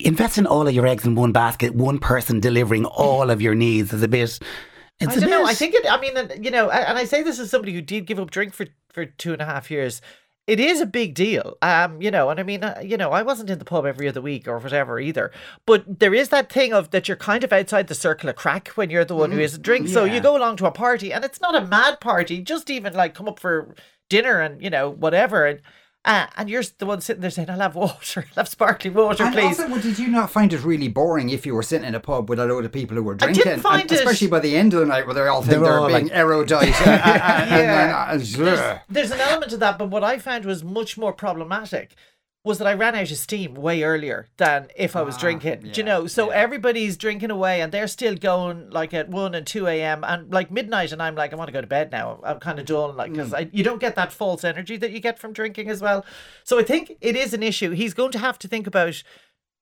investing 0.00 0.46
all 0.46 0.66
of 0.68 0.74
your 0.74 0.86
eggs 0.86 1.04
in 1.04 1.14
one 1.14 1.32
basket, 1.32 1.74
one 1.74 1.98
person 1.98 2.40
delivering 2.40 2.84
all 2.84 3.30
of 3.30 3.42
your 3.42 3.54
needs 3.54 3.92
is 3.92 4.02
a 4.02 4.08
bit. 4.08 4.20
It's 4.20 4.40
I 5.00 5.12
a 5.16 5.20
don't 5.20 5.30
know. 5.30 5.38
bit- 5.42 5.48
I 5.50 5.54
think 5.54 5.74
it. 5.74 5.86
I 5.90 6.00
mean, 6.00 6.16
uh, 6.16 6.28
you 6.40 6.50
know, 6.50 6.70
and 6.70 6.96
I 6.98 7.04
say 7.04 7.22
this 7.22 7.38
as 7.38 7.50
somebody 7.50 7.72
who 7.72 7.80
did 7.82 8.06
give 8.06 8.20
up 8.20 8.30
drink 8.30 8.54
for 8.54 8.66
for 8.92 9.06
two 9.06 9.32
and 9.32 9.42
a 9.42 9.46
half 9.46 9.70
years. 9.70 10.00
It 10.48 10.58
is 10.58 10.80
a 10.80 10.86
big 10.86 11.14
deal, 11.14 11.56
um, 11.62 12.02
you 12.02 12.10
know, 12.10 12.28
and 12.28 12.40
I 12.40 12.42
mean, 12.42 12.64
uh, 12.64 12.80
you 12.84 12.96
know, 12.96 13.12
I 13.12 13.22
wasn't 13.22 13.48
in 13.48 13.60
the 13.60 13.64
pub 13.64 13.86
every 13.86 14.08
other 14.08 14.20
week 14.20 14.48
or 14.48 14.58
whatever 14.58 14.98
either. 14.98 15.30
But 15.68 16.00
there 16.00 16.12
is 16.12 16.30
that 16.30 16.50
thing 16.50 16.72
of 16.72 16.90
that 16.90 17.06
you're 17.06 17.16
kind 17.16 17.44
of 17.44 17.52
outside 17.52 17.86
the 17.86 17.94
circle 17.94 18.28
of 18.28 18.34
crack 18.34 18.66
when 18.70 18.90
you're 18.90 19.04
the 19.04 19.14
one 19.14 19.30
who 19.30 19.38
isn't 19.38 19.62
drink. 19.62 19.86
So 19.86 20.02
you 20.04 20.20
go 20.20 20.36
along 20.36 20.56
to 20.56 20.66
a 20.66 20.72
party, 20.72 21.12
and 21.12 21.24
it's 21.24 21.40
not 21.40 21.54
a 21.54 21.64
mad 21.64 22.00
party. 22.00 22.42
Just 22.42 22.70
even 22.70 22.92
like 22.92 23.14
come 23.14 23.28
up 23.28 23.38
for 23.38 23.72
dinner 24.10 24.40
and 24.40 24.60
you 24.60 24.68
know 24.68 24.90
whatever, 24.90 25.46
and 25.46 25.60
uh, 26.04 26.26
and 26.36 26.50
you're 26.50 26.64
the 26.78 26.86
one 26.86 27.00
sitting 27.00 27.20
there 27.20 27.30
saying, 27.30 27.48
"I'll 27.48 27.60
have 27.60 27.74
water, 27.76 28.24
I'll 28.36 28.42
have 28.42 28.48
sparkling 28.48 28.94
water, 28.94 29.22
And 29.24 29.32
please." 29.34 29.58
also, 29.60 29.68
well, 29.70 29.80
did 29.80 29.98
you 29.98 30.08
not 30.08 30.30
find 30.30 30.52
it 30.52 30.64
really 30.64 30.88
boring 30.88 31.30
if 31.30 31.46
you 31.46 31.54
were 31.54 31.62
sitting 31.62 31.86
in 31.86 31.94
a 31.94 32.00
pub 32.00 32.28
with 32.28 32.38
a 32.40 32.46
load 32.46 32.64
of 32.64 32.72
people 32.72 32.96
who 32.96 33.02
were 33.04 33.14
I 33.14 33.18
drinking? 33.18 33.44
didn't 33.44 33.60
find 33.60 33.82
and 33.82 33.92
it- 33.92 33.98
Especially 33.98 34.26
by 34.28 34.40
the 34.40 34.56
end 34.56 34.74
of 34.74 34.80
the 34.80 34.86
night 34.86 35.06
where 35.06 35.14
they 35.14 35.26
all 35.26 35.42
think 35.42 35.50
They're 35.52 35.60
they're, 35.60 35.78
all 35.78 35.88
being 35.88 36.04
like- 36.08 36.12
erudite. 36.16 36.80
uh, 36.86 36.90
Yeah. 36.90 37.42
and 37.42 37.50
then, 37.50 37.90
uh, 37.90 38.50
ugh. 38.50 38.78
there's 38.88 39.10
an 39.12 39.20
element 39.20 39.50
to 39.52 39.56
that, 39.58 39.78
but 39.78 39.90
what 39.90 40.02
I 40.02 40.18
found 40.18 40.44
was 40.44 40.64
much 40.64 40.98
more 40.98 41.12
problematic 41.12 41.94
was 42.44 42.58
that 42.58 42.66
I 42.66 42.74
ran 42.74 42.96
out 42.96 43.10
of 43.10 43.16
steam 43.16 43.54
way 43.54 43.84
earlier 43.84 44.26
than 44.36 44.68
if 44.76 44.96
I 44.96 45.02
was 45.02 45.14
ah, 45.14 45.20
drinking. 45.20 45.60
Do 45.60 45.80
you 45.80 45.84
know? 45.84 46.08
So 46.08 46.30
everybody's 46.30 46.96
drinking 46.96 47.30
away 47.30 47.60
and 47.60 47.70
they're 47.70 47.86
still 47.86 48.16
going 48.16 48.70
like 48.70 48.92
at 48.92 49.08
1 49.08 49.34
and 49.34 49.46
2 49.46 49.68
a.m. 49.68 50.02
and 50.02 50.32
like 50.32 50.50
midnight, 50.50 50.90
and 50.92 51.00
I'm 51.00 51.14
like, 51.14 51.32
I 51.32 51.36
want 51.36 51.48
to 51.48 51.52
go 51.52 51.60
to 51.60 51.66
bed 51.66 51.92
now. 51.92 52.20
I'm 52.24 52.40
kind 52.40 52.58
of 52.58 52.66
done. 52.66 52.96
Like, 52.96 53.12
mm. 53.12 53.30
because 53.30 53.46
you 53.52 53.62
don't 53.62 53.80
get 53.80 53.94
that 53.94 54.12
false 54.12 54.42
energy 54.42 54.76
that 54.76 54.90
you 54.90 54.98
get 54.98 55.18
from 55.18 55.32
drinking 55.32 55.68
as 55.68 55.80
well. 55.80 56.04
So 56.42 56.58
I 56.58 56.64
think 56.64 56.96
it 57.00 57.14
is 57.14 57.32
an 57.32 57.42
issue. 57.42 57.70
He's 57.70 57.94
going 57.94 58.12
to 58.12 58.18
have 58.18 58.38
to 58.40 58.48
think 58.48 58.66
about. 58.66 59.02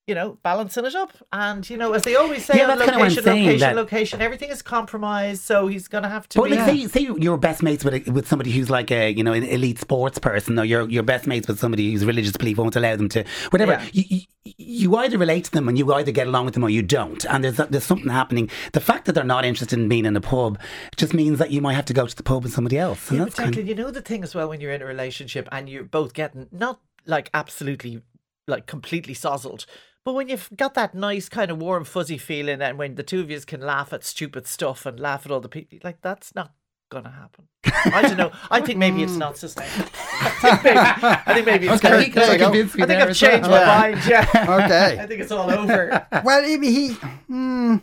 You 0.06 0.14
know, 0.16 0.38
balancing 0.42 0.86
it 0.86 0.94
up, 0.96 1.12
and 1.32 1.68
you 1.70 1.76
know, 1.76 1.92
as 1.92 2.02
they 2.02 2.16
always 2.16 2.44
say, 2.44 2.56
Yeah, 2.56 2.70
on 2.72 2.78
that's 2.78 2.90
kinda 2.90 2.98
what 2.98 3.04
I'm 3.04 3.10
location, 3.10 3.22
saying, 3.22 3.44
location, 3.44 3.60
that- 3.60 3.76
location, 3.76 4.20
everything 4.20 4.50
is 4.50 4.60
compromised. 4.60 5.42
So 5.42 5.68
he's 5.68 5.86
going 5.86 6.02
to 6.02 6.08
have 6.08 6.28
to. 6.30 6.38
But 6.40 6.50
be, 6.50 6.56
like, 6.56 6.66
say, 6.68 6.86
say 6.88 7.00
you're 7.16 7.36
best 7.36 7.62
mates 7.62 7.84
with 7.84 7.94
a, 8.08 8.10
with 8.10 8.26
somebody 8.26 8.50
who's 8.50 8.68
like 8.70 8.90
a 8.90 9.10
you 9.12 9.22
know 9.22 9.32
an 9.34 9.44
elite 9.44 9.78
sports 9.78 10.18
person, 10.18 10.58
or 10.58 10.64
you're 10.64 10.88
you're 10.88 11.04
best 11.04 11.28
mates 11.28 11.46
with 11.46 11.60
somebody 11.60 11.92
whose 11.92 12.04
religious 12.04 12.36
belief 12.36 12.58
won't 12.58 12.74
allow 12.74 12.96
them 12.96 13.08
to 13.10 13.24
whatever. 13.50 13.72
Yeah. 13.72 13.86
You, 13.92 14.04
you, 14.08 14.20
you 14.56 14.96
either 14.96 15.16
relate 15.18 15.44
to 15.44 15.50
them 15.52 15.68
and 15.68 15.78
you 15.78 15.92
either 15.92 16.10
get 16.10 16.26
along 16.26 16.46
with 16.46 16.54
them 16.54 16.64
or 16.64 16.70
you 16.70 16.82
don't, 16.82 17.24
and 17.26 17.44
there's 17.44 17.58
there's 17.68 17.84
something 17.84 18.08
happening. 18.10 18.50
The 18.72 18.80
fact 18.80 19.04
that 19.04 19.12
they're 19.12 19.22
not 19.22 19.44
interested 19.44 19.78
in 19.78 19.88
being 19.88 20.06
in 20.06 20.16
a 20.16 20.20
pub 20.20 20.58
just 20.96 21.14
means 21.14 21.38
that 21.38 21.52
you 21.52 21.60
might 21.60 21.74
have 21.74 21.84
to 21.84 21.92
go 21.94 22.06
to 22.06 22.16
the 22.16 22.24
pub 22.24 22.42
with 22.42 22.52
somebody 22.52 22.78
else. 22.78 23.10
And 23.10 23.18
Yeah, 23.18 23.24
that's 23.26 23.36
but 23.36 23.42
kind 23.44 23.54
Declan, 23.54 23.66
you 23.68 23.74
know 23.76 23.90
the 23.92 24.02
thing 24.02 24.24
as 24.24 24.34
well 24.34 24.48
when 24.48 24.60
you're 24.60 24.72
in 24.72 24.82
a 24.82 24.86
relationship 24.86 25.46
and 25.52 25.68
you're 25.68 25.84
both 25.84 26.14
getting 26.14 26.48
not 26.50 26.80
like 27.06 27.30
absolutely 27.32 28.02
like 28.48 28.66
completely 28.66 29.14
sozzled, 29.14 29.66
but 30.04 30.14
when 30.14 30.28
you've 30.28 30.48
got 30.56 30.74
that 30.74 30.94
nice 30.94 31.28
kind 31.28 31.50
of 31.50 31.58
warm 31.58 31.84
fuzzy 31.84 32.18
feeling 32.18 32.60
and 32.62 32.78
when 32.78 32.94
the 32.94 33.02
two 33.02 33.20
of 33.20 33.30
you 33.30 33.40
can 33.40 33.60
laugh 33.60 33.92
at 33.92 34.04
stupid 34.04 34.46
stuff 34.46 34.86
and 34.86 34.98
laugh 35.00 35.24
at 35.26 35.32
all 35.32 35.40
the 35.40 35.48
people 35.48 35.78
like 35.84 36.00
that's 36.02 36.34
not 36.34 36.52
gonna 36.90 37.10
happen. 37.10 37.46
I 37.64 38.02
don't 38.02 38.16
know. 38.16 38.32
I 38.50 38.60
think 38.60 38.78
maybe 38.78 39.02
it's 39.04 39.14
not 39.16 39.36
sustainable. 39.38 39.90
I 40.42 40.42
think 40.42 40.64
maybe, 40.64 40.78
I 40.80 41.34
think 41.34 41.46
maybe 41.46 41.66
it's 41.68 41.76
Okay, 41.84 41.88
gonna- 41.88 42.02
You 42.04 42.12
can 42.12 42.22
there 42.22 42.32
you 42.32 42.38
go. 42.38 42.44
convince 42.46 42.74
me 42.74 42.82
I 42.82 42.86
think 42.86 43.00
I've 43.02 43.08
as 43.10 43.22
well. 43.22 43.30
changed 43.30 43.50
my 43.50 43.60
Yeah. 43.60 43.78
mind. 43.78 44.00
Yeah. 44.08 44.64
Okay. 44.64 44.98
I 45.00 45.06
think 45.06 45.20
it's 45.20 45.30
all 45.32 45.50
over. 45.50 46.06
Well, 46.24 46.42
he, 46.42 46.56
he 46.58 46.88
hmm, 47.28 47.76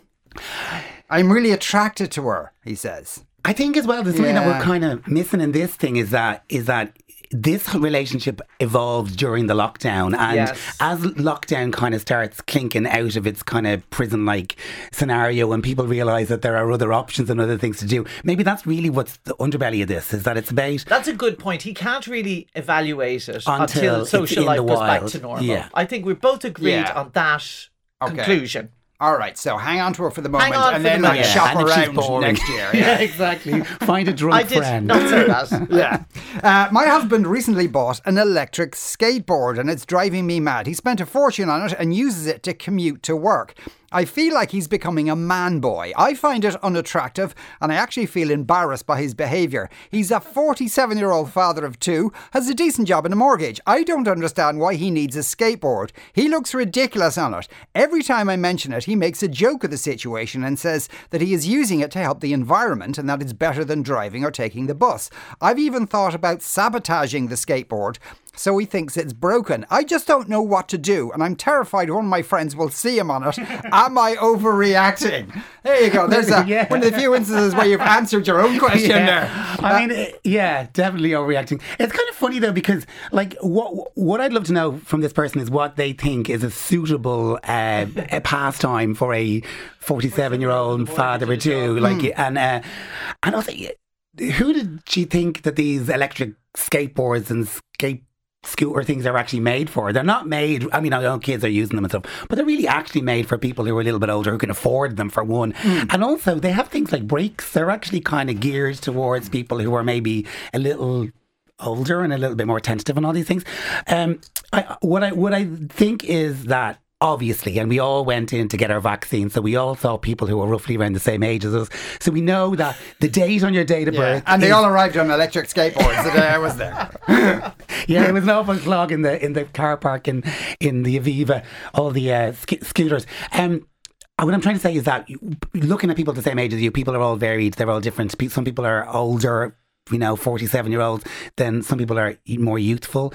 I'm 1.10 1.32
really 1.32 1.52
attracted 1.52 2.10
to 2.12 2.22
her, 2.24 2.52
he 2.64 2.74
says. 2.74 3.24
I 3.44 3.52
think 3.54 3.76
as 3.78 3.86
well, 3.86 4.02
there's 4.02 4.16
something 4.16 4.34
that 4.34 4.46
we're 4.46 4.62
kind 4.62 4.84
of 4.84 5.06
missing 5.08 5.40
in 5.40 5.52
this 5.52 5.74
thing 5.74 5.96
is 5.96 6.10
that 6.10 6.44
is 6.50 6.66
that 6.66 6.94
this 7.30 7.74
relationship 7.74 8.40
evolved 8.60 9.16
during 9.16 9.46
the 9.46 9.54
lockdown, 9.54 10.16
and 10.16 10.34
Yes. 10.36 10.58
as 10.80 11.00
lockdown 11.00 11.72
kind 11.72 11.94
of 11.94 12.00
starts 12.00 12.40
clinking 12.40 12.86
out 12.86 13.16
of 13.16 13.26
its 13.26 13.42
kind 13.42 13.66
of 13.66 13.88
prison-like 13.90 14.56
scenario, 14.92 15.52
and 15.52 15.62
people 15.62 15.86
realise 15.86 16.28
that 16.28 16.42
there 16.42 16.56
are 16.56 16.70
other 16.72 16.92
options 16.92 17.28
and 17.30 17.40
other 17.40 17.58
things 17.58 17.78
to 17.78 17.86
do, 17.86 18.04
maybe 18.24 18.42
that's 18.42 18.66
really 18.66 18.90
what's 18.90 19.16
the 19.24 19.34
underbelly 19.36 19.82
of 19.82 19.88
this 19.88 20.12
is 20.14 20.22
that 20.24 20.36
it's 20.36 20.50
about 20.50 20.84
That's 20.86 21.08
a 21.08 21.12
good 21.14 21.38
point. 21.38 21.62
He 21.62 21.74
can't 21.74 22.06
really 22.06 22.48
evaluate 22.54 23.28
it 23.28 23.44
Until 23.46 23.60
until, 23.96 24.06
social 24.06 24.44
life 24.44 24.56
the 24.58 24.64
goes 24.64 24.78
back 24.80 25.04
to 25.06 25.18
normal. 25.20 25.44
Yeah. 25.44 25.68
I 25.74 25.84
think 25.84 26.06
we 26.06 26.14
both 26.14 26.44
agreed 26.44 26.70
Yeah. 26.72 26.92
on 26.94 27.10
that 27.14 27.44
Okay. 28.02 28.14
conclusion. 28.16 28.70
All 29.00 29.16
right, 29.16 29.38
so 29.38 29.56
hang 29.56 29.80
on 29.80 29.92
to 29.92 30.02
her 30.02 30.10
for 30.10 30.22
the 30.22 30.28
moment 30.28 30.56
and 30.56 30.64
for 30.74 30.78
the 30.78 30.88
then 30.88 31.02
like, 31.02 31.12
moment. 31.12 31.26
shop 31.28 31.54
and 31.54 31.68
around 31.68 32.20
next 32.20 32.48
year. 32.48 32.68
Yeah. 32.74 32.98
exactly. 32.98 33.62
Find 33.62 34.08
a 34.08 34.12
drunk 34.12 34.34
I 34.34 34.42
did 34.42 34.58
friend. 34.58 34.86
not 34.88 35.08
say 35.08 35.24
that. 35.24 35.68
yeah. 35.70 36.04
Uh, 36.42 36.68
my 36.72 36.84
husband 36.86 37.28
recently 37.28 37.68
bought 37.68 38.00
an 38.04 38.18
electric 38.18 38.72
skateboard 38.72 39.56
and 39.56 39.70
it's 39.70 39.86
driving 39.86 40.26
me 40.26 40.40
mad. 40.40 40.66
He 40.66 40.74
spent 40.74 41.00
a 41.00 41.06
fortune 41.06 41.48
on 41.48 41.66
it 41.66 41.74
and 41.78 41.94
uses 41.94 42.26
it 42.26 42.42
to 42.42 42.54
commute 42.54 43.04
to 43.04 43.14
work. 43.14 43.54
I 43.90 44.04
feel 44.04 44.34
like 44.34 44.50
he's 44.50 44.68
becoming 44.68 45.08
a 45.08 45.16
man 45.16 45.60
boy. 45.60 45.92
I 45.96 46.12
find 46.12 46.44
it 46.44 46.62
unattractive 46.62 47.34
and 47.58 47.72
I 47.72 47.76
actually 47.76 48.04
feel 48.04 48.30
embarrassed 48.30 48.86
by 48.86 49.00
his 49.00 49.14
behaviour. 49.14 49.70
He's 49.90 50.10
a 50.10 50.20
47 50.20 50.98
year 50.98 51.10
old 51.10 51.32
father 51.32 51.64
of 51.64 51.80
two, 51.80 52.12
has 52.32 52.50
a 52.50 52.54
decent 52.54 52.86
job 52.86 53.06
and 53.06 53.14
a 53.14 53.16
mortgage. 53.16 53.62
I 53.66 53.82
don't 53.84 54.06
understand 54.06 54.60
why 54.60 54.74
he 54.74 54.90
needs 54.90 55.16
a 55.16 55.20
skateboard. 55.20 55.90
He 56.12 56.28
looks 56.28 56.52
ridiculous 56.52 57.16
on 57.16 57.32
it. 57.32 57.48
Every 57.74 58.02
time 58.02 58.28
I 58.28 58.36
mention 58.36 58.74
it, 58.74 58.84
he 58.84 58.94
makes 58.94 59.22
a 59.22 59.28
joke 59.28 59.64
of 59.64 59.70
the 59.70 59.78
situation 59.78 60.44
and 60.44 60.58
says 60.58 60.90
that 61.08 61.22
he 61.22 61.32
is 61.32 61.48
using 61.48 61.80
it 61.80 61.90
to 61.92 61.98
help 61.98 62.20
the 62.20 62.34
environment 62.34 62.98
and 62.98 63.08
that 63.08 63.22
it's 63.22 63.32
better 63.32 63.64
than 63.64 63.80
driving 63.80 64.22
or 64.22 64.30
taking 64.30 64.66
the 64.66 64.74
bus. 64.74 65.08
I've 65.40 65.58
even 65.58 65.86
thought 65.86 66.14
about 66.14 66.42
sabotaging 66.42 67.28
the 67.28 67.36
skateboard 67.36 67.96
so 68.38 68.56
he 68.58 68.66
thinks 68.66 68.96
it's 68.96 69.12
broken. 69.12 69.66
I 69.70 69.82
just 69.84 70.06
don't 70.06 70.28
know 70.28 70.40
what 70.40 70.68
to 70.68 70.78
do, 70.78 71.10
and 71.12 71.22
I'm 71.22 71.34
terrified 71.36 71.90
one 71.90 72.04
of 72.04 72.10
my 72.10 72.22
friends 72.22 72.54
will 72.54 72.68
see 72.70 72.98
him 72.98 73.10
on 73.10 73.26
it. 73.26 73.38
Am 73.72 73.98
I 73.98 74.14
overreacting? 74.16 75.42
There 75.64 75.82
you 75.84 75.90
go. 75.90 76.06
There's 76.08 76.30
a, 76.30 76.44
Yeah. 76.46 76.68
one 76.68 76.82
of 76.82 76.92
the 76.92 76.98
few 76.98 77.14
instances 77.14 77.54
where 77.54 77.66
you've 77.66 77.80
answered 77.80 78.26
your 78.26 78.40
own 78.40 78.58
question 78.58 78.90
yeah. 78.90 79.06
there. 79.06 79.64
I 79.70 79.86
mean, 79.86 79.98
uh, 79.98 80.06
yeah, 80.24 80.68
definitely 80.72 81.10
overreacting. 81.10 81.60
It's 81.78 81.92
kind 81.92 82.08
of 82.08 82.14
funny 82.14 82.38
though 82.38 82.52
because, 82.52 82.86
like, 83.12 83.36
what 83.40 83.96
what 83.96 84.20
I'd 84.20 84.32
love 84.32 84.44
to 84.44 84.52
know 84.52 84.78
from 84.78 85.00
this 85.00 85.12
person 85.12 85.40
is 85.40 85.50
what 85.50 85.76
they 85.76 85.92
think 85.92 86.30
is 86.30 86.44
a 86.44 86.50
suitable 86.50 87.38
uh, 87.44 87.86
a 88.10 88.20
pastime 88.20 88.94
for 88.94 89.12
a 89.14 89.42
forty-seven-year-old 89.80 90.88
father 90.88 91.30
or 91.30 91.36
two. 91.36 91.78
Like, 91.78 92.12
and 92.16 92.38
uh, 92.38 92.62
and 93.22 93.34
also, 93.34 93.52
who 94.18 94.52
did 94.52 94.80
she 94.86 95.04
think 95.04 95.42
that 95.42 95.56
these 95.56 95.88
electric 95.88 96.34
skateboards 96.56 97.30
and 97.30 97.48
skate 97.74 98.04
scooter 98.48 98.82
things 98.82 99.06
are 99.06 99.16
actually 99.16 99.40
made 99.40 99.70
for. 99.70 99.92
They're 99.92 100.02
not 100.02 100.26
made, 100.26 100.66
I 100.72 100.80
mean, 100.80 100.92
I 100.92 101.02
know 101.02 101.18
kids 101.18 101.44
are 101.44 101.48
using 101.48 101.76
them 101.76 101.84
and 101.84 101.90
stuff, 101.90 102.26
but 102.28 102.36
they're 102.36 102.44
really 102.44 102.68
actually 102.68 103.02
made 103.02 103.28
for 103.28 103.38
people 103.38 103.64
who 103.64 103.76
are 103.76 103.80
a 103.80 103.84
little 103.84 104.00
bit 104.00 104.10
older 104.10 104.30
who 104.30 104.38
can 104.38 104.50
afford 104.50 104.96
them 104.96 105.10
for 105.10 105.22
one. 105.22 105.52
And 105.90 106.02
also, 106.02 106.36
they 106.36 106.52
have 106.52 106.68
things 106.68 106.92
like 106.92 107.06
brakes. 107.06 107.52
They're 107.52 107.70
actually 107.70 108.00
kind 108.00 108.30
of 108.30 108.40
geared 108.40 108.76
towards 108.76 109.28
people 109.28 109.58
who 109.58 109.74
are 109.74 109.84
maybe 109.84 110.26
a 110.52 110.58
little 110.58 111.08
older 111.60 112.02
and 112.02 112.12
a 112.12 112.18
little 112.18 112.36
bit 112.36 112.46
more 112.46 112.60
tentative 112.60 112.96
and 112.96 113.04
all 113.04 113.12
these 113.12 113.26
things. 113.26 113.44
Um, 113.86 114.20
I, 114.52 114.76
what 114.80 115.02
I 115.02 115.12
what 115.12 115.34
I 115.34 115.44
think 115.68 116.04
is 116.04 116.44
that 116.44 116.80
obviously, 117.00 117.58
and 117.58 117.68
we 117.68 117.78
all 117.78 118.04
went 118.04 118.32
in 118.32 118.48
to 118.48 118.56
get 118.56 118.70
our 118.70 118.80
vaccine, 118.80 119.30
so 119.30 119.40
we 119.40 119.56
all 119.56 119.74
saw 119.74 119.96
people 119.96 120.26
who 120.26 120.36
were 120.36 120.46
roughly 120.46 120.76
around 120.76 120.94
the 120.94 121.00
same 121.00 121.22
age 121.22 121.44
as 121.44 121.54
us. 121.54 121.68
So 122.00 122.10
we 122.10 122.20
know 122.20 122.56
that 122.56 122.76
the 123.00 123.08
date 123.08 123.44
on 123.44 123.54
your 123.54 123.64
date 123.64 123.88
of 123.88 123.94
birth, 123.94 124.22
And 124.26 124.42
they 124.42 124.50
all 124.50 124.66
arrived 124.66 124.96
on 124.96 125.10
electric 125.10 125.46
skateboards 125.46 126.04
the 126.04 126.10
day 126.10 126.26
I 126.26 126.38
was 126.38 126.56
there. 126.56 126.90
yeah, 127.86 128.08
it 128.08 128.12
was 128.12 128.24
an 128.24 128.30
awful 128.30 128.56
slog 128.56 128.92
in 128.92 129.02
the 129.02 129.24
in 129.24 129.32
the 129.34 129.44
car 129.44 129.76
park 129.76 130.08
in 130.08 130.24
in 130.60 130.82
the 130.82 130.98
Aviva, 130.98 131.44
all 131.74 131.90
the 131.90 132.12
uh, 132.12 132.32
sc- 132.32 132.64
scooters. 132.64 133.06
Um, 133.32 133.66
what 134.20 134.34
I'm 134.34 134.40
trying 134.40 134.56
to 134.56 134.60
say 134.60 134.74
is 134.74 134.84
that 134.84 135.08
looking 135.54 135.90
at 135.90 135.96
people 135.96 136.12
the 136.12 136.22
same 136.22 136.40
age 136.40 136.52
as 136.52 136.60
you, 136.60 136.72
people 136.72 136.96
are 136.96 137.00
all 137.00 137.14
varied. 137.16 137.54
They're 137.54 137.70
all 137.70 137.80
different. 137.80 138.12
Some 138.32 138.44
people 138.44 138.66
are 138.66 138.88
older, 138.88 139.56
you 139.92 139.98
know, 139.98 140.16
47 140.16 140.72
year 140.72 140.80
olds. 140.80 141.04
Then 141.36 141.62
some 141.62 141.78
people 141.78 141.98
are 141.98 142.16
more 142.26 142.58
youthful. 142.58 143.14